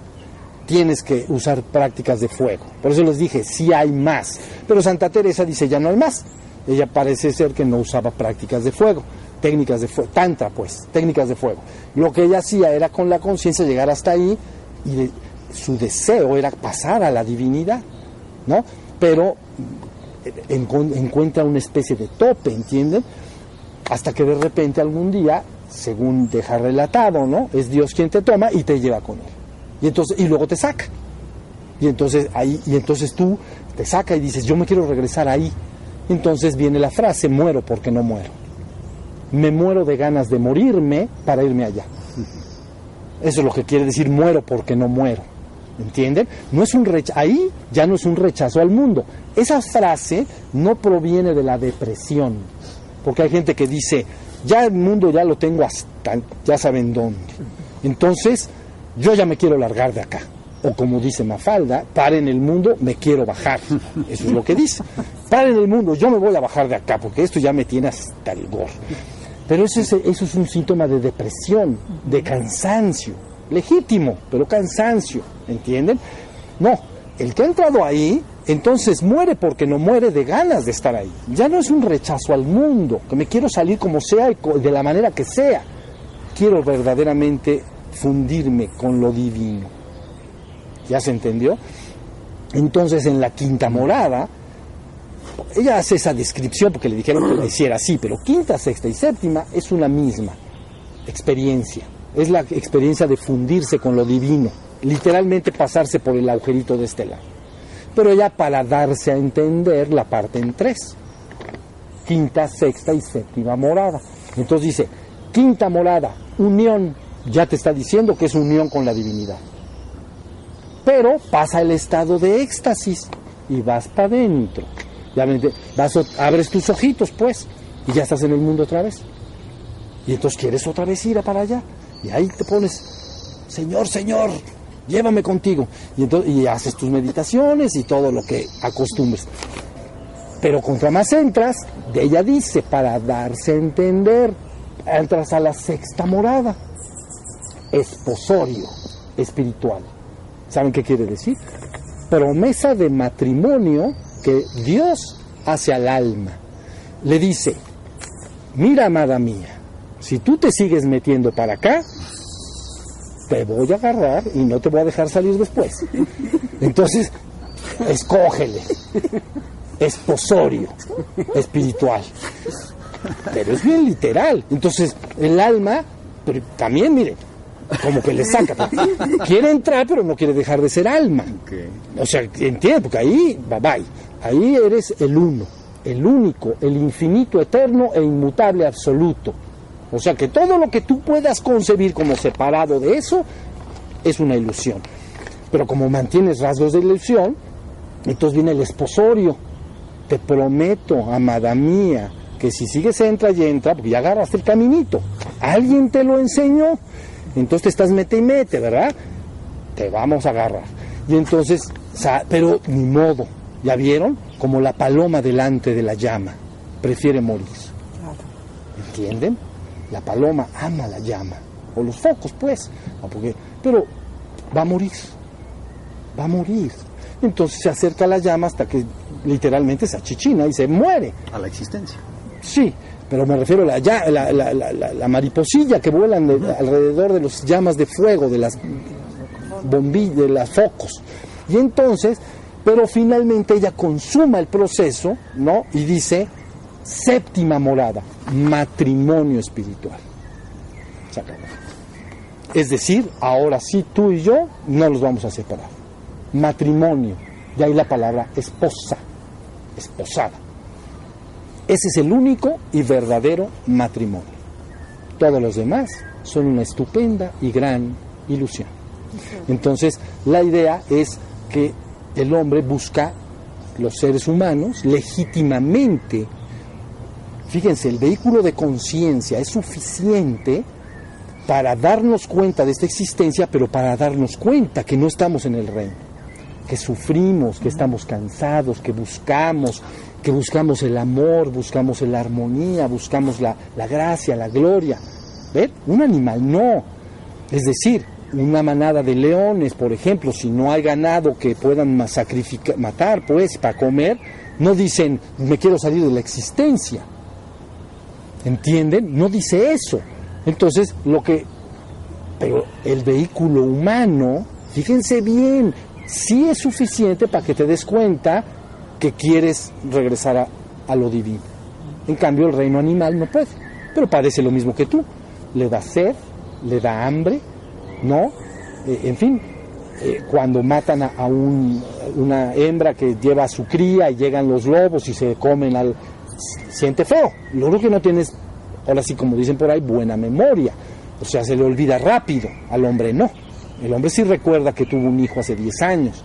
tienes 0.66 1.02
que 1.02 1.26
usar 1.30 1.62
prácticas 1.62 2.20
de 2.20 2.28
fuego. 2.28 2.66
Por 2.82 2.92
eso 2.92 3.04
les 3.04 3.18
dije, 3.18 3.44
sí 3.44 3.74
hay 3.74 3.92
más. 3.92 4.40
Pero 4.68 4.82
Santa 4.82 5.10
Teresa 5.10 5.46
dice, 5.46 5.68
ya 5.68 5.80
no 5.80 5.90
hay 5.90 5.96
más. 5.96 6.26
Ella 6.68 6.86
parece 6.86 7.32
ser 7.32 7.54
que 7.54 7.66
no 7.66 7.78
usaba 7.78 8.12
prácticas 8.12 8.64
de 8.64 8.72
fuego, 8.72 9.02
técnicas 9.42 9.82
de 9.82 9.88
fuego, 9.88 10.12
tantra 10.14 10.50
pues, 10.50 10.88
técnicas 10.92 11.30
de 11.30 11.36
fuego. 11.36 11.62
Lo 11.96 12.12
que 12.12 12.26
ella 12.26 12.40
hacía 12.40 12.72
era 12.72 12.90
con 12.90 13.10
la 13.10 13.20
conciencia 13.20 13.66
llegar 13.66 13.90
hasta 13.90 14.12
ahí 14.12 14.38
y 14.86 14.96
de- 14.96 15.12
su 15.54 15.78
deseo 15.78 16.38
era 16.38 16.52
pasar 16.52 17.04
a 17.04 17.12
la 17.12 17.24
divinidad, 17.24 17.82
¿no? 18.48 18.64
Pero 19.00 19.36
eh, 20.26 20.34
encuentra 20.50 21.44
una 21.44 21.58
especie 21.58 21.96
de 21.96 22.08
tope, 22.08 22.52
¿entienden? 22.54 23.04
Hasta 23.90 24.14
que 24.14 24.24
de 24.24 24.36
repente 24.36 24.82
algún 24.82 25.12
día, 25.12 25.42
según 25.70 26.30
deja 26.30 26.58
relatado, 26.58 27.26
¿no? 27.26 27.50
Es 27.54 27.70
Dios 27.70 27.94
quien 27.94 28.10
te 28.10 28.22
toma 28.22 28.52
y 28.52 28.64
te 28.64 28.80
lleva 28.80 29.02
con 29.02 29.16
él. 29.18 29.26
Y 29.82 29.88
entonces 29.88 30.20
y 30.20 30.28
luego 30.28 30.46
te 30.48 30.56
saca. 30.56 30.86
Y 31.82 31.88
entonces 31.88 32.28
ahí 32.34 32.60
y 32.66 32.76
entonces 32.76 33.14
tú 33.14 33.38
te 33.76 33.86
saca 33.86 34.16
y 34.16 34.20
dices, 34.20 34.44
"Yo 34.46 34.56
me 34.56 34.66
quiero 34.66 34.86
regresar 34.86 35.28
ahí." 35.28 35.52
Entonces 36.10 36.56
viene 36.56 36.78
la 36.80 36.92
frase, 36.92 37.30
"Muero 37.30 37.62
porque 37.64 37.90
no 37.92 38.04
muero." 38.04 38.30
Me 39.32 39.52
muero 39.52 39.86
de 39.86 39.96
ganas 39.96 40.28
de 40.30 40.40
morirme 40.40 41.08
para 41.26 41.44
irme 41.44 41.64
allá. 41.66 41.86
Eso 43.22 43.42
es 43.42 43.46
lo 43.46 43.52
que 43.52 43.64
quiere 43.64 43.86
decir 43.86 44.10
muero 44.10 44.42
porque 44.42 44.76
no 44.76 44.88
muero. 44.88 45.22
¿Entienden? 45.80 46.28
No 46.52 46.64
es 46.64 46.74
un 46.74 46.86
recha- 46.86 47.14
ahí 47.16 47.50
ya 47.72 47.88
no 47.88 47.96
es 47.96 48.06
un 48.06 48.16
rechazo 48.16 48.60
al 48.60 48.70
mundo. 48.70 49.06
Esa 49.36 49.62
frase 49.62 50.26
no 50.54 50.76
proviene 50.76 51.34
de 51.34 51.44
la 51.44 51.58
depresión. 51.58 52.36
Porque 53.06 53.22
hay 53.24 53.30
gente 53.30 53.56
que 53.56 53.66
dice, 53.68 54.06
ya 54.46 54.66
el 54.66 54.74
mundo 54.74 55.10
ya 55.10 55.24
lo 55.24 55.38
tengo 55.38 55.64
hasta 55.64 56.20
ya 56.46 56.58
saben 56.58 56.92
dónde. 56.94 57.20
Entonces, 57.84 58.50
yo 58.98 59.14
ya 59.14 59.26
me 59.26 59.38
quiero 59.38 59.58
largar 59.58 59.94
de 59.94 60.02
acá. 60.02 60.20
O 60.64 60.74
como 60.74 61.00
dice 61.00 61.24
Mafalda, 61.24 61.86
paren 61.94 62.28
el 62.28 62.42
mundo, 62.42 62.76
me 62.82 62.96
quiero 62.96 63.26
bajar. 63.26 63.62
Eso 64.10 64.26
es 64.26 64.32
lo 64.32 64.44
que 64.44 64.56
dice. 64.56 64.84
Paren 65.30 65.56
el 65.56 65.68
mundo, 65.70 65.96
yo 65.96 66.10
me 66.10 66.18
voy 66.18 66.36
a 66.36 66.42
bajar 66.42 66.68
de 66.68 66.76
acá, 66.76 66.98
porque 66.98 67.24
esto 67.24 67.40
ya 67.40 67.54
me 67.54 67.64
tiene 67.64 67.88
hasta 67.88 68.34
el 68.34 68.46
gorro. 68.48 68.68
Pero 69.50 69.66
eso 69.66 69.82
es, 69.82 69.92
eso 69.92 70.26
es 70.26 70.36
un 70.36 70.48
síntoma 70.48 70.88
de 70.88 71.00
depresión, 71.00 71.80
de 72.06 72.22
cansancio. 72.22 73.16
Legítimo, 73.50 74.16
pero 74.30 74.48
cansancio. 74.48 75.24
¿Entienden? 75.48 76.00
No, 76.60 76.80
el 77.18 77.34
que 77.34 77.42
ha 77.42 77.46
entrado 77.48 77.84
ahí, 77.84 78.24
entonces 78.46 79.02
muere 79.02 79.36
porque 79.36 79.66
no 79.66 79.80
muere 79.80 80.12
de 80.12 80.24
ganas 80.24 80.66
de 80.66 80.72
estar 80.72 80.96
ahí. 80.96 81.12
Ya 81.34 81.50
no 81.50 81.58
es 81.58 81.72
un 81.72 81.82
rechazo 81.82 82.32
al 82.32 82.44
mundo, 82.44 83.02
que 83.10 83.16
me 83.16 83.26
quiero 83.26 83.50
salir 83.50 83.80
como 83.80 84.00
sea 84.00 84.30
y 84.30 84.38
de 84.60 84.72
la 84.72 84.84
manera 84.84 85.10
que 85.10 85.24
sea. 85.24 85.64
Quiero 86.38 86.64
verdaderamente 86.64 87.64
fundirme 87.92 88.70
con 88.78 89.02
lo 89.02 89.12
divino. 89.12 89.68
¿Ya 90.88 91.00
se 91.00 91.10
entendió? 91.10 91.58
Entonces 92.54 93.08
en 93.08 93.20
la 93.20 93.32
quinta 93.32 93.68
morada, 93.72 94.30
ella 95.56 95.78
hace 95.78 95.96
esa 95.96 96.14
descripción 96.14 96.72
porque 96.72 96.90
le 96.90 96.96
dijeron 96.96 97.28
que 97.28 97.36
la 97.36 97.46
hiciera 97.46 97.76
así, 97.76 97.98
pero 97.98 98.18
quinta, 98.24 98.58
sexta 98.58 98.88
y 98.88 98.94
séptima 98.94 99.46
es 99.54 99.72
una 99.72 99.88
misma 99.88 100.34
experiencia. 101.08 101.84
Es 102.16 102.30
la 102.30 102.42
experiencia 102.42 103.08
de 103.08 103.18
fundirse 103.18 103.80
con 103.80 103.96
lo 103.96 104.06
divino, 104.06 104.52
literalmente 104.82 105.52
pasarse 105.52 106.00
por 106.00 106.16
el 106.16 106.28
agujerito 106.28 106.78
de 106.78 106.86
este 106.86 107.06
lado. 107.06 107.22
Pero 107.96 108.14
ya 108.14 108.30
para 108.30 108.64
darse 108.64 109.12
a 109.12 109.18
entender 109.18 109.94
la 109.94 110.06
parte 110.06 110.40
en 110.40 110.54
tres. 110.54 110.96
Quinta, 112.08 112.48
sexta 112.48 112.94
y 112.94 113.02
séptima 113.02 113.56
morada. 113.56 114.00
Entonces 114.36 114.68
dice, 114.68 114.88
quinta 115.32 115.70
morada, 115.70 116.16
unión, 116.38 116.96
ya 117.26 117.46
te 117.46 117.56
está 117.56 117.74
diciendo 117.74 118.18
que 118.18 118.26
es 118.26 118.36
unión 118.36 118.70
con 118.70 118.86
la 118.86 118.94
divinidad. 118.94 119.38
Pero 120.86 121.18
pasa 121.30 121.62
el 121.62 121.72
estado 121.72 122.18
de 122.18 122.42
éxtasis 122.42 123.08
y 123.50 123.62
vas 123.62 123.88
para 123.88 124.08
adentro. 124.08 124.66
Vas, 125.76 125.98
abres 126.18 126.50
tus 126.50 126.70
ojitos, 126.70 127.12
pues, 127.12 127.48
y 127.88 127.94
ya 127.94 128.04
estás 128.04 128.24
en 128.24 128.32
el 128.32 128.38
mundo 128.40 128.64
otra 128.64 128.82
vez. 128.82 129.02
Y 130.08 130.14
entonces 130.14 130.40
quieres 130.40 130.66
otra 130.68 130.86
vez 130.86 131.06
ir 131.06 131.18
a 131.18 131.22
para 131.22 131.42
allá. 131.42 131.62
Y 132.04 132.10
ahí 132.10 132.28
te 132.28 132.44
pones, 132.46 132.82
Señor, 133.48 133.88
Señor, 133.88 134.32
llévame 134.88 135.22
contigo. 135.22 135.68
Y, 135.98 136.04
entonces, 136.04 136.32
y 136.32 136.48
haces 136.48 136.76
tus 136.76 136.90
meditaciones 136.90 137.76
y 137.76 137.84
todo 137.84 138.12
lo 138.12 138.24
que 138.24 138.48
acostumbres. 138.62 139.28
Pero 140.42 140.62
contra 140.62 140.90
más 140.90 141.12
entras, 141.14 141.58
de 141.94 142.04
ella 142.04 142.24
dice, 142.24 142.62
para 142.62 143.00
darse 143.00 143.52
a 143.52 143.56
entender, 143.56 144.34
entras 144.86 145.34
a 145.34 145.40
la 145.40 145.54
sexta 145.54 146.06
morada. 146.06 146.56
Esposorio 147.72 148.66
espiritual. 149.18 149.84
¿Saben 150.48 150.72
qué 150.72 150.84
quiere 150.84 151.06
decir? 151.06 151.38
Promesa 152.10 152.74
de 152.74 152.90
matrimonio 152.90 153.94
que 154.24 154.44
Dios 154.64 155.18
hace 155.46 155.74
al 155.74 155.88
alma. 155.88 156.32
Le 157.04 157.20
dice, 157.20 157.56
mira, 158.56 158.88
amada 158.88 159.20
mía, 159.20 159.60
si 160.00 160.20
tú 160.20 160.38
te 160.38 160.52
sigues 160.52 160.86
metiendo 160.86 161.32
para 161.32 161.54
acá, 161.54 161.84
te 163.30 163.46
voy 163.46 163.72
a 163.72 163.76
agarrar 163.76 164.24
y 164.34 164.40
no 164.40 164.60
te 164.60 164.70
voy 164.70 164.82
a 164.82 164.86
dejar 164.86 165.10
salir 165.10 165.38
después. 165.38 165.86
Entonces, 166.62 167.12
escógele. 167.88 168.62
Esposorio 169.80 170.68
espiritual. 171.36 172.02
Pero 173.34 173.54
es 173.54 173.64
bien 173.64 173.86
literal. 173.86 174.44
Entonces, 174.50 174.96
el 175.18 175.40
alma, 175.40 175.84
pero 176.26 176.42
también, 176.58 176.94
mire, 176.94 177.16
como 177.82 178.02
que 178.02 178.14
le 178.14 178.26
saca. 178.26 178.70
Quiere 179.26 179.52
entrar, 179.52 179.88
pero 179.88 180.04
no 180.04 180.16
quiere 180.16 180.34
dejar 180.34 180.62
de 180.62 180.70
ser 180.70 180.88
alma. 180.88 181.24
O 181.98 182.06
sea, 182.06 182.22
entiende, 182.22 182.82
porque 182.82 182.98
ahí, 182.98 183.40
bye 183.48 183.60
bye. 183.60 183.86
Ahí 184.22 184.56
eres 184.56 184.94
el 185.00 185.18
uno, 185.18 185.46
el 185.84 186.06
único, 186.06 186.54
el 186.62 186.76
infinito, 186.76 187.42
eterno 187.42 187.92
e 187.94 188.04
inmutable 188.04 188.66
absoluto. 188.66 189.34
O 189.92 190.00
sea 190.00 190.14
que 190.14 190.28
todo 190.28 190.58
lo 190.58 190.70
que 190.70 190.82
tú 190.82 191.00
puedas 191.00 191.42
concebir 191.42 191.94
como 191.94 192.16
separado 192.16 192.80
de 192.80 192.98
eso 192.98 193.24
es 194.04 194.20
una 194.20 194.36
ilusión. 194.36 194.82
Pero 195.52 195.66
como 195.66 195.90
mantienes 195.90 196.40
rasgos 196.40 196.74
de 196.74 196.80
ilusión, 196.80 197.36
entonces 198.06 198.36
viene 198.36 198.52
el 198.52 198.62
esposorio. 198.62 199.36
Te 200.08 200.20
prometo, 200.20 201.12
amada 201.12 201.56
mía, 201.56 202.12
que 202.40 202.52
si 202.52 202.68
sigues 202.68 203.00
entra 203.02 203.32
y 203.32 203.44
entra, 203.44 203.76
porque 203.76 203.90
ya 203.90 204.00
agarraste 204.00 204.38
el 204.38 204.44
caminito, 204.44 205.02
alguien 205.40 205.92
te 205.92 206.04
lo 206.04 206.18
enseñó, 206.18 206.80
entonces 207.36 207.64
te 207.64 207.70
estás 207.70 207.92
mete 207.92 208.18
y 208.18 208.22
mete, 208.22 208.60
¿verdad? 208.60 208.92
Te 209.76 209.90
vamos 209.90 210.26
a 210.26 210.30
agarrar. 210.30 210.64
Y 211.08 211.16
entonces, 211.16 211.62
pero 212.28 212.60
ni 212.68 212.84
modo, 212.84 213.28
¿ya 213.64 213.76
vieron? 213.76 214.18
Como 214.38 214.60
la 214.62 214.74
paloma 214.74 215.22
delante 215.22 215.74
de 215.74 215.84
la 215.84 215.94
llama, 215.94 216.34
prefiere 216.82 217.22
morir. 217.22 217.46
¿Entienden? 218.88 219.38
La 219.92 220.02
paloma 220.02 220.48
ama 220.62 220.88
la 220.88 221.00
llama, 221.00 221.36
o 221.76 221.82
los 221.84 221.98
focos, 221.98 222.34
pues, 222.40 222.70
¿no? 223.02 223.08
Porque- 223.10 223.36
pero 223.62 223.86
va 224.56 224.62
a 224.62 224.66
morir, 224.66 224.92
va 226.18 226.26
a 226.26 226.28
morir. 226.28 226.72
Entonces 227.22 227.60
se 227.62 227.70
acerca 227.70 228.06
a 228.06 228.08
la 228.08 228.18
llama 228.20 228.48
hasta 228.48 228.66
que 228.68 228.84
literalmente 229.26 229.86
se 229.88 229.98
achichina 229.98 230.46
y 230.48 230.54
se 230.54 230.68
muere. 230.68 231.14
A 231.34 231.40
la 231.40 231.48
existencia. 231.48 231.98
Sí, 232.42 232.74
pero 233.10 233.26
me 233.26 233.36
refiero 233.36 233.64
a 233.64 233.66
la, 233.66 233.80
la, 233.80 234.32
la- 234.32 234.54
la- 234.54 234.72
la- 234.74 234.94
la 234.94 235.08
mariposilla 235.08 235.82
que 235.82 235.90
vuelan 235.90 236.28
de- 236.28 236.56
alrededor 236.56 237.14
de 237.14 237.22
las 237.22 237.44
llamas 237.44 237.76
de 237.76 237.86
fuego, 237.86 238.30
de 238.30 238.38
las 238.38 238.58
bombillas, 239.64 240.16
de 240.16 240.30
los 240.30 240.50
focos. 240.50 241.02
Y 241.50 241.58
entonces, 241.58 242.20
pero 242.70 242.86
finalmente 242.86 243.56
ella 243.56 243.72
consuma 243.72 244.38
el 244.38 244.46
proceso, 244.46 245.18
¿no? 245.34 245.66
Y 245.74 245.86
dice, 245.86 246.28
séptima 246.84 247.58
morada, 247.58 248.04
matrimonio 248.32 249.40
espiritual. 249.40 249.98
Se 251.10 251.20
acabó. 251.20 251.40
Es 252.54 252.70
decir, 252.70 253.10
ahora 253.22 253.60
sí 253.60 253.84
tú 253.92 254.12
y 254.12 254.22
yo 254.22 254.48
no 254.68 254.88
los 254.88 255.02
vamos 255.02 255.26
a 255.26 255.32
separar. 255.32 255.66
Matrimonio, 256.34 257.16
de 257.58 257.66
ahí 257.66 257.74
la 257.74 257.86
palabra 257.86 258.28
esposa, 258.36 258.98
esposada. 259.76 260.38
Ese 261.68 261.88
es 261.88 261.98
el 261.98 262.12
único 262.12 262.60
y 262.72 262.84
verdadero 262.84 263.48
matrimonio. 263.66 264.30
Todos 265.18 265.42
los 265.42 265.56
demás 265.56 265.90
son 266.22 266.46
una 266.46 266.62
estupenda 266.62 267.32
y 267.42 267.52
gran 267.52 267.96
ilusión. 268.28 268.68
Entonces, 269.48 270.00
la 270.24 270.44
idea 270.44 270.84
es 270.92 271.18
que 271.50 271.74
el 272.16 272.34
hombre 272.34 272.62
busca 272.62 273.14
los 273.78 273.98
seres 273.98 274.28
humanos 274.28 274.86
legítimamente. 274.86 276.28
Fíjense, 277.48 277.90
el 277.90 277.98
vehículo 277.98 278.42
de 278.42 278.54
conciencia 278.54 279.40
es 279.40 279.50
suficiente 279.50 280.64
para 281.48 281.76
darnos 281.76 282.28
cuenta 282.28 282.64
de 282.64 282.72
esta 282.72 282.86
existencia, 282.86 283.48
pero 283.48 283.68
para 283.68 283.98
darnos 283.98 284.38
cuenta 284.38 284.84
que 284.84 284.98
no 284.98 285.08
estamos 285.08 285.46
en 285.46 285.56
el 285.56 285.68
reino, 285.68 285.96
que 286.68 286.78
sufrimos, 286.78 287.60
que 287.60 287.70
estamos 287.70 288.06
cansados, 288.06 288.80
que 288.80 288.92
buscamos, 288.92 289.82
que 290.22 290.32
buscamos 290.32 290.84
el 290.84 290.98
amor, 290.98 291.50
buscamos 291.52 292.02
la 292.02 292.20
armonía, 292.20 292.86
buscamos 292.88 293.42
la, 293.42 293.56
la 293.76 293.88
gracia, 293.88 294.36
la 294.36 294.48
gloria. 294.48 295.00
¿Ven? 295.54 295.72
Un 295.88 296.04
animal 296.04 296.52
no. 296.52 296.84
Es 297.50 297.64
decir, 297.64 298.06
una 298.34 298.64
manada 298.64 299.02
de 299.04 299.16
leones, 299.16 299.74
por 299.74 299.92
ejemplo, 299.92 300.32
si 300.32 300.50
no 300.50 300.72
hay 300.72 300.82
ganado 300.82 301.38
que 301.38 301.56
puedan 301.56 302.08
sacrificar, 302.08 302.78
matar, 302.78 303.26
pues, 303.26 303.58
para 303.58 303.78
comer, 303.78 304.18
no 304.60 304.76
dicen, 304.76 305.20
me 305.38 305.58
quiero 305.58 305.78
salir 305.78 306.04
de 306.04 306.12
la 306.12 306.20
existencia. 306.20 307.02
¿Entienden? 308.46 309.18
No 309.18 309.30
dice 309.30 309.74
eso. 309.74 310.00
Entonces, 310.46 310.94
lo 311.06 311.24
que... 311.24 311.46
Pero 312.40 312.66
el 312.86 313.04
vehículo 313.04 313.64
humano, 313.64 314.46
fíjense 314.72 315.20
bien, 315.22 315.74
sí 316.06 316.48
es 316.50 316.60
suficiente 316.60 317.28
para 317.28 317.46
que 317.46 317.54
te 317.54 317.66
des 317.66 317.84
cuenta 317.84 318.44
que 318.98 319.12
quieres 319.12 319.74
regresar 319.92 320.38
a, 320.38 320.48
a 320.88 320.96
lo 320.96 321.10
divino. 321.10 321.42
En 322.08 322.16
cambio, 322.16 322.48
el 322.48 322.54
reino 322.54 322.80
animal 322.80 323.20
no 323.20 323.26
puede, 323.26 323.48
pero 323.94 324.10
padece 324.10 324.42
lo 324.42 324.52
mismo 324.52 324.74
que 324.74 324.86
tú. 324.86 325.04
Le 325.54 325.68
da 325.68 325.82
sed, 325.82 326.16
le 326.66 326.80
da 326.80 327.06
hambre, 327.06 327.42
¿no? 328.04 328.32
Eh, 328.88 329.02
en 329.06 329.18
fin, 329.18 329.42
eh, 330.02 330.22
cuando 330.30 330.64
matan 330.64 331.04
a, 331.04 331.26
un- 331.26 331.82
una 332.16 332.54
hembra 332.56 332.94
que 332.94 333.16
lleva 333.16 333.44
a 333.44 333.48
su 333.48 333.66
cría 333.66 334.10
y 334.12 334.16
llegan 334.16 334.48
los 334.48 334.66
lobos 334.66 335.08
y 335.10 335.14
se 335.14 335.36
comen 335.36 335.76
al... 335.76 335.96
siente 336.70 337.06
feo. 337.06 337.32
Lo 337.54 337.68
único 337.68 337.84
que 337.84 337.90
no 337.90 338.02
tienes, 338.02 338.34
ahora 338.88 339.04
sí 339.04 339.16
como 339.16 339.36
dicen 339.36 339.58
por 339.58 339.70
ahí, 339.70 339.80
buena 339.82 340.16
memoria. 340.18 340.74
O 341.22 341.26
sea, 341.26 341.44
se 341.44 341.56
le 341.56 341.64
olvida 341.64 341.98
rápido, 341.98 342.48
al 342.70 342.86
hombre 342.86 343.12
no. 343.14 343.30
El 343.84 343.94
hombre 343.94 344.10
sí 344.10 344.24
recuerda 344.24 344.74
que 344.74 344.86
tuvo 344.86 345.08
un 345.08 345.20
hijo 345.20 345.40
hace 345.42 345.56
10 345.56 345.82
años. 345.82 346.24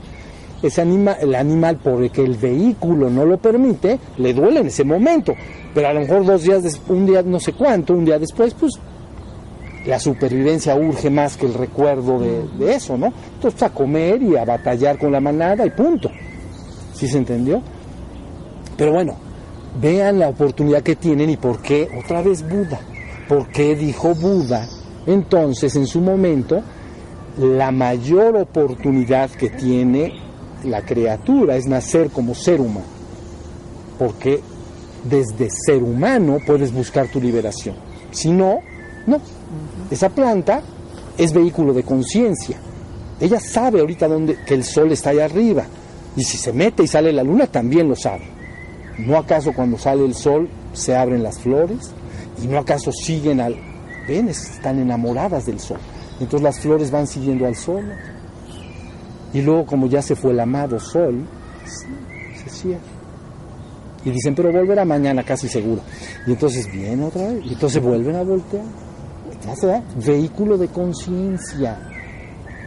Ese 0.63 0.81
anima, 0.81 1.13
el 1.15 1.35
animal, 1.35 1.79
porque 1.83 2.23
el 2.23 2.37
vehículo 2.37 3.11
no 3.11 3.27
lo 3.27 3.37
permite, 3.39 3.99
le 4.17 4.33
duele 4.33 4.61
en 4.61 4.69
ese 4.69 4.83
momento. 4.85 5.35
Pero 5.75 5.89
a 5.89 5.93
lo 5.93 6.01
mejor 6.01 6.25
dos 6.25 6.43
días, 6.45 6.81
un 6.89 7.05
día 7.07 7.23
no 7.23 7.39
sé 7.39 7.53
cuánto, 7.53 7.93
un 7.93 8.05
día 8.05 8.19
después, 8.19 8.55
pues 8.55 8.73
la 9.87 9.99
supervivencia 9.99 10.75
urge 10.77 11.11
más 11.11 11.37
que 11.37 11.47
el 11.47 11.55
recuerdo 11.55 12.19
de, 12.19 12.75
eso, 12.75 12.97
¿no? 12.97 13.13
Entonces 13.35 13.63
a 13.63 13.71
comer 13.71 14.23
y 14.23 14.37
a 14.37 14.45
batallar 14.45 14.99
con 14.99 15.13
la 15.13 15.21
manada 15.21 15.67
y 15.67 15.71
punto. 15.71 16.11
¿Sí 16.95 17.07
se 17.07 17.19
entendió? 17.19 17.61
Pero 18.77 18.93
bueno, 18.93 19.17
vean 19.81 20.19
la 20.19 20.29
oportunidad 20.29 20.83
que 20.83 20.97
tienen 20.97 21.31
y 21.31 21.37
por 21.37 21.61
qué, 21.61 21.89
otra 21.99 22.23
vez 22.23 22.43
Buda, 22.49 22.81
por 23.29 23.49
qué 23.49 23.77
dijo 23.77 24.15
Buda, 24.15 24.67
entonces 25.07 25.77
en 25.77 25.87
su 25.87 26.01
momento, 26.01 26.63
la 27.39 27.71
mayor 27.71 28.37
oportunidad 28.37 29.31
que 29.31 29.51
tiene 29.51 30.13
la 30.65 30.83
criatura 30.83 31.57
es 31.57 31.67
nacer 31.67 32.11
como 32.11 32.35
ser 32.35 32.61
humano, 32.61 32.87
porque 33.99 34.41
desde 35.05 35.51
ser 35.51 35.83
humano 35.83 36.39
puedes 36.47 36.73
buscar 36.73 37.09
tu 37.09 37.21
liberación, 37.21 37.77
si 38.11 38.31
no, 38.31 38.61
no. 39.07 39.21
Esa 39.91 40.09
planta 40.09 40.63
es 41.17 41.33
vehículo 41.33 41.73
de 41.73 41.83
conciencia. 41.83 42.59
Ella 43.21 43.39
sabe 43.41 43.81
ahorita 43.81 44.09
dónde, 44.09 44.39
que 44.47 44.55
el 44.55 44.65
sol 44.65 44.93
está 44.93 45.11
allá 45.11 45.27
arriba. 45.27 45.65
Y 46.17 46.25
si 46.25 46.37
se 46.37 46.53
mete 46.53 46.83
y 46.83 46.87
sale 46.87 47.13
la 47.13 47.23
luna, 47.23 47.47
también 47.47 47.89
lo 47.89 47.97
sabe. 47.97 48.25
¿No 48.99 49.17
acaso 49.17 49.53
cuando 49.53 49.79
sale 49.79 50.05
el 50.05 50.15
sol 50.15 50.49
se 50.73 50.97
abren 50.97 51.23
las 51.23 51.41
flores? 51.41 51.91
¿Y 52.43 52.47
no 52.47 52.59
acaso 52.59 52.93
siguen 52.93 53.41
al... 53.41 53.57
Ven, 54.09 54.29
están 54.29 54.79
enamoradas 54.79 55.47
del 55.47 55.59
sol. 55.59 55.79
Entonces 56.21 56.43
las 56.43 56.61
flores 56.61 56.91
van 56.91 57.07
siguiendo 57.07 57.47
al 57.47 57.57
sol. 57.57 57.85
Y 59.33 59.43
luego 59.43 59.67
como 59.67 59.87
ya 59.87 60.03
se 60.03 60.15
fue 60.15 60.33
el 60.33 60.41
amado 60.41 60.79
sol, 60.79 61.27
se 61.65 62.51
cierra. 62.51 62.81
Y 64.05 64.11
dicen, 64.11 64.35
pero 64.35 64.53
volverá 64.53 64.85
mañana 64.85 65.23
casi 65.23 65.49
seguro. 65.49 65.81
Y 66.27 66.33
entonces 66.33 66.71
viene 66.71 67.05
otra 67.05 67.29
vez. 67.29 67.45
Y 67.47 67.55
entonces 67.55 67.83
vuelven 67.83 68.17
a 68.17 68.23
voltear. 68.23 68.84
Ya 69.47 69.57
se 69.57 69.67
da 69.67 69.83
vehículo 70.05 70.57
de 70.57 70.69
conciencia. 70.69 71.79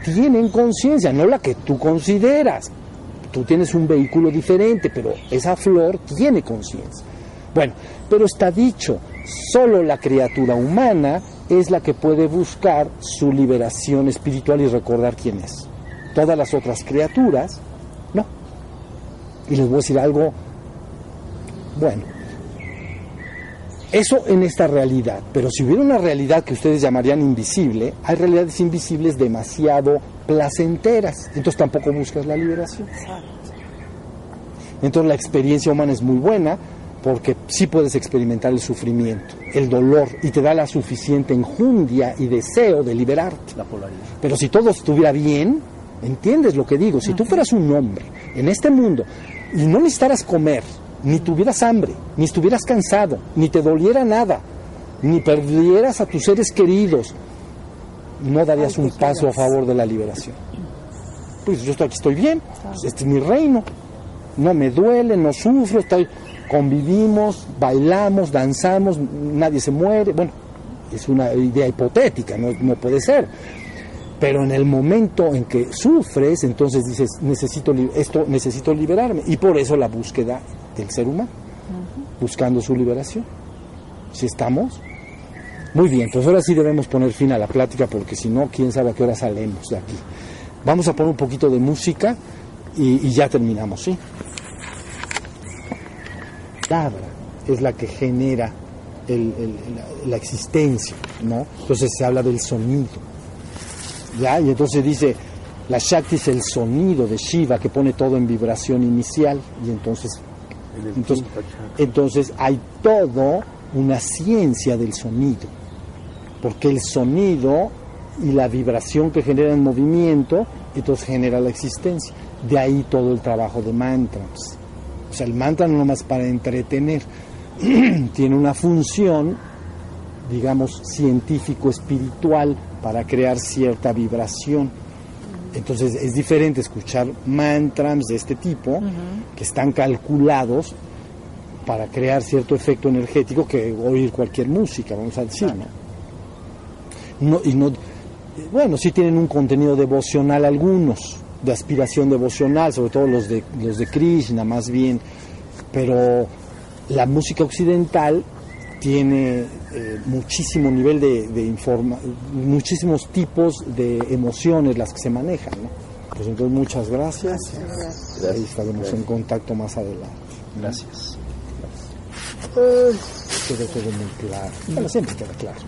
Tienen 0.03 0.49
conciencia, 0.49 1.11
no 1.11 1.25
la 1.25 1.39
que 1.39 1.55
tú 1.55 1.77
consideras. 1.77 2.71
Tú 3.31 3.43
tienes 3.43 3.73
un 3.73 3.87
vehículo 3.87 4.29
diferente, 4.29 4.89
pero 4.89 5.13
esa 5.29 5.55
flor 5.55 5.99
tiene 6.15 6.43
conciencia. 6.43 7.05
Bueno, 7.53 7.73
pero 8.09 8.25
está 8.25 8.51
dicho, 8.51 8.99
solo 9.51 9.83
la 9.83 9.97
criatura 9.97 10.55
humana 10.55 11.21
es 11.49 11.71
la 11.71 11.81
que 11.81 11.93
puede 11.93 12.27
buscar 12.27 12.87
su 12.99 13.31
liberación 13.31 14.07
espiritual 14.07 14.61
y 14.61 14.67
recordar 14.67 15.15
quién 15.15 15.39
es. 15.39 15.67
Todas 16.13 16.37
las 16.37 16.53
otras 16.53 16.83
criaturas, 16.83 17.59
no. 18.13 18.25
Y 19.49 19.55
les 19.55 19.65
voy 19.65 19.75
a 19.75 19.77
decir 19.77 19.99
algo, 19.99 20.33
bueno, 21.79 22.03
eso 23.91 24.23
en 24.27 24.43
esta 24.43 24.67
realidad, 24.67 25.21
pero 25.31 25.49
si 25.49 25.63
hubiera 25.63 25.81
una 25.81 25.97
realidad 25.97 26.43
que 26.43 26.53
ustedes 26.53 26.81
llamarían 26.81 27.21
invisible, 27.21 27.93
hay 28.03 28.15
realidades 28.15 28.59
invisibles 28.59 29.17
demasiado 29.17 29.99
placenteras, 30.25 31.27
entonces 31.35 31.55
tampoco 31.55 31.93
buscas 31.93 32.25
la 32.25 32.35
liberación. 32.35 32.87
Entonces 34.81 35.07
la 35.07 35.15
experiencia 35.15 35.71
humana 35.71 35.93
es 35.93 36.01
muy 36.01 36.17
buena 36.17 36.57
porque 37.01 37.37
sí 37.47 37.67
puedes 37.67 37.95
experimentar 37.95 38.51
el 38.51 38.59
sufrimiento, 38.59 39.35
el 39.53 39.69
dolor 39.69 40.09
y 40.21 40.31
te 40.31 40.41
da 40.41 40.53
la 40.53 40.67
suficiente 40.67 41.33
enjundia 41.33 42.13
y 42.17 42.27
deseo 42.27 42.83
de 42.83 42.93
liberarte. 42.93 43.55
La 43.55 43.63
polaridad. 43.63 44.01
Pero 44.21 44.35
si 44.35 44.49
todo 44.49 44.71
estuviera 44.71 45.13
bien, 45.13 45.61
¿entiendes 46.01 46.55
lo 46.55 46.65
que 46.65 46.77
digo? 46.77 46.99
Si 46.99 47.13
tú 47.13 47.23
fueras 47.23 47.53
un 47.53 47.73
hombre 47.73 48.05
en 48.35 48.49
este 48.49 48.69
mundo 48.69 49.05
y 49.55 49.65
no 49.65 49.79
necesitaras 49.79 50.23
comer, 50.23 50.63
ni 51.03 51.19
tuvieras 51.19 51.61
hambre, 51.63 51.93
ni 52.15 52.25
estuvieras 52.25 52.63
cansado, 52.63 53.17
ni 53.35 53.49
te 53.49 53.61
doliera 53.61 54.03
nada, 54.03 54.39
ni 55.01 55.19
perdieras 55.21 56.01
a 56.01 56.05
tus 56.05 56.23
seres 56.23 56.51
queridos, 56.51 57.13
no 58.21 58.45
darías 58.45 58.77
un 58.77 58.89
paso 58.91 59.27
a 59.27 59.33
favor 59.33 59.65
de 59.65 59.75
la 59.75 59.85
liberación. 59.85 60.35
Pues 61.45 61.61
yo 61.61 61.71
estoy 61.71 61.87
aquí, 61.87 61.95
estoy 61.95 62.15
bien, 62.15 62.41
pues 62.63 62.83
este 62.83 63.03
es 63.03 63.05
mi 63.05 63.19
reino, 63.19 63.63
no 64.37 64.53
me 64.53 64.69
duele, 64.69 65.15
no 65.15 65.31
sufro, 65.31 65.79
estoy, 65.79 66.07
convivimos, 66.49 67.47
bailamos, 67.59 68.31
danzamos, 68.31 68.97
nadie 68.97 69.59
se 69.59 69.71
muere, 69.71 70.13
bueno, 70.13 70.31
es 70.91 71.07
una 71.07 71.33
idea 71.33 71.67
hipotética, 71.67 72.37
no, 72.37 72.51
no 72.59 72.75
puede 72.75 72.99
ser. 72.99 73.27
Pero 74.19 74.43
en 74.43 74.51
el 74.51 74.65
momento 74.65 75.33
en 75.35 75.45
que 75.45 75.71
sufres, 75.71 76.43
entonces 76.43 76.83
dices, 76.85 77.07
necesito 77.21 77.73
esto, 77.95 78.25
necesito 78.27 78.73
liberarme. 78.73 79.21
Y 79.27 79.37
por 79.37 79.57
eso 79.59 79.77
la 79.77 79.87
búsqueda 79.87 80.41
del 80.77 80.89
ser 80.91 81.07
humano, 81.07 81.29
buscando 82.21 82.61
su 82.61 82.75
liberación. 82.75 83.25
Si 84.13 84.25
estamos, 84.25 84.79
muy 85.73 85.89
bien, 85.89 86.09
pues 86.11 86.25
ahora 86.25 86.41
sí 86.41 86.53
debemos 86.53 86.87
poner 86.87 87.11
fin 87.11 87.31
a 87.33 87.37
la 87.37 87.47
plática 87.47 87.87
porque 87.87 88.15
si 88.15 88.29
no, 88.29 88.47
quién 88.51 88.71
sabe 88.71 88.91
a 88.91 88.93
qué 88.93 89.03
hora 89.03 89.15
salemos 89.15 89.67
de 89.69 89.77
aquí. 89.77 89.95
Vamos 90.65 90.87
a 90.87 90.93
poner 90.93 91.11
un 91.11 91.17
poquito 91.17 91.49
de 91.49 91.59
música 91.59 92.15
y, 92.77 93.09
ya 93.09 93.27
terminamos, 93.27 93.81
¿sí? 93.81 93.97
palabra 96.67 97.07
es 97.47 97.61
la 97.61 97.73
que 97.73 97.87
genera 97.87 98.51
el- 99.07 99.33
la, 99.75 100.09
la 100.09 100.15
existencia, 100.17 100.95
¿no? 101.23 101.45
Entonces 101.61 101.89
se 101.97 102.03
habla 102.03 102.21
del 102.21 102.39
sonido, 102.41 102.89
¿ya? 104.19 104.39
Y 104.41 104.49
entonces 104.49 104.83
dice, 104.83 105.15
La 105.69 105.77
Shakti 105.79 106.15
es 106.15 106.27
el 106.29 106.41
sonido 106.43 107.07
de 107.07 107.17
Shiva 107.17 107.57
que 107.59 107.69
pone 107.69 107.93
todo 107.93 108.15
en 108.17 108.27
vibración 108.27 108.83
inicial 108.83 109.39
y 109.65 109.69
entonces 109.69 110.11
entonces, 110.95 111.25
entonces 111.77 112.33
hay 112.37 112.59
todo 112.81 113.41
una 113.73 113.99
ciencia 113.99 114.77
del 114.77 114.93
sonido, 114.93 115.47
porque 116.41 116.69
el 116.69 116.81
sonido 116.81 117.69
y 118.21 118.31
la 118.31 118.47
vibración 118.47 119.11
que 119.11 119.21
genera 119.21 119.53
el 119.53 119.61
movimiento, 119.61 120.45
entonces 120.75 121.05
genera 121.05 121.39
la 121.39 121.49
existencia. 121.49 122.13
De 122.47 122.57
ahí 122.57 122.85
todo 122.89 123.13
el 123.13 123.19
trabajo 123.19 123.61
de 123.61 123.73
mantras. 123.73 124.57
O 125.09 125.13
sea, 125.13 125.25
el 125.25 125.33
mantra 125.33 125.67
no 125.67 125.77
nomás 125.77 126.03
para 126.03 126.25
entretener, 126.25 127.01
tiene 128.13 128.35
una 128.35 128.53
función, 128.53 129.37
digamos, 130.29 130.81
científico-espiritual 130.83 132.55
para 132.81 133.05
crear 133.05 133.39
cierta 133.39 133.93
vibración. 133.93 134.69
Entonces 135.57 135.95
es 135.95 136.13
diferente 136.13 136.61
escuchar 136.61 137.07
mantras 137.25 137.99
de 138.07 138.15
este 138.15 138.35
tipo, 138.35 138.79
que 139.35 139.43
están 139.43 139.71
calculados 139.71 140.73
para 141.65 141.87
crear 141.87 142.21
cierto 142.21 142.55
efecto 142.55 142.89
energético 142.89 143.45
que 143.47 143.73
oír 143.73 144.11
cualquier 144.11 144.47
música, 144.47 144.95
vamos 144.95 145.17
a 145.17 145.25
decir, 145.25 145.51
¿no? 145.53 145.65
No- 147.19 147.41
y 147.43 147.53
no, 147.55 147.71
bueno, 148.51 148.77
sí 148.77 148.91
tienen 148.91 149.17
un 149.17 149.27
contenido 149.27 149.75
devocional 149.75 150.45
algunos, 150.45 151.17
de 151.41 151.51
aspiración 151.51 152.09
devocional, 152.09 152.71
sobre 152.71 152.91
todo 152.91 153.07
los 153.07 153.27
de, 153.27 153.43
los 153.61 153.77
de 153.79 153.87
Krishna 153.87 154.43
más 154.43 154.69
bien, 154.69 154.99
pero 155.71 156.27
la 156.89 157.05
música 157.05 157.43
occidental 157.43 158.23
tiene 158.79 159.45
eh, 159.77 160.01
muchísimo 160.05 160.71
nivel 160.71 160.99
de, 160.99 161.27
de 161.27 161.41
informa 161.41 161.97
muchísimos 162.33 163.07
tipos 163.09 163.55
de 163.75 163.97
emociones 164.09 164.77
las 164.77 164.93
que 164.93 164.99
se 164.99 165.09
manejan, 165.09 165.53
¿no? 165.61 165.69
Pues 166.15 166.27
entonces 166.29 166.57
muchas 166.57 166.89
gracias. 166.89 167.39
Ahí 168.29 168.43
estaremos 168.43 168.91
en 168.91 169.03
contacto 169.03 169.53
más 169.53 169.77
adelante. 169.77 170.07
Gracias. 170.59 171.17
Quedó 172.53 173.65
todo 173.67 173.91
muy 173.91 174.27
claro. 174.27 174.51
Bueno, 174.67 174.89
siempre 174.89 175.15
queda 175.15 175.33
claro. 175.33 175.59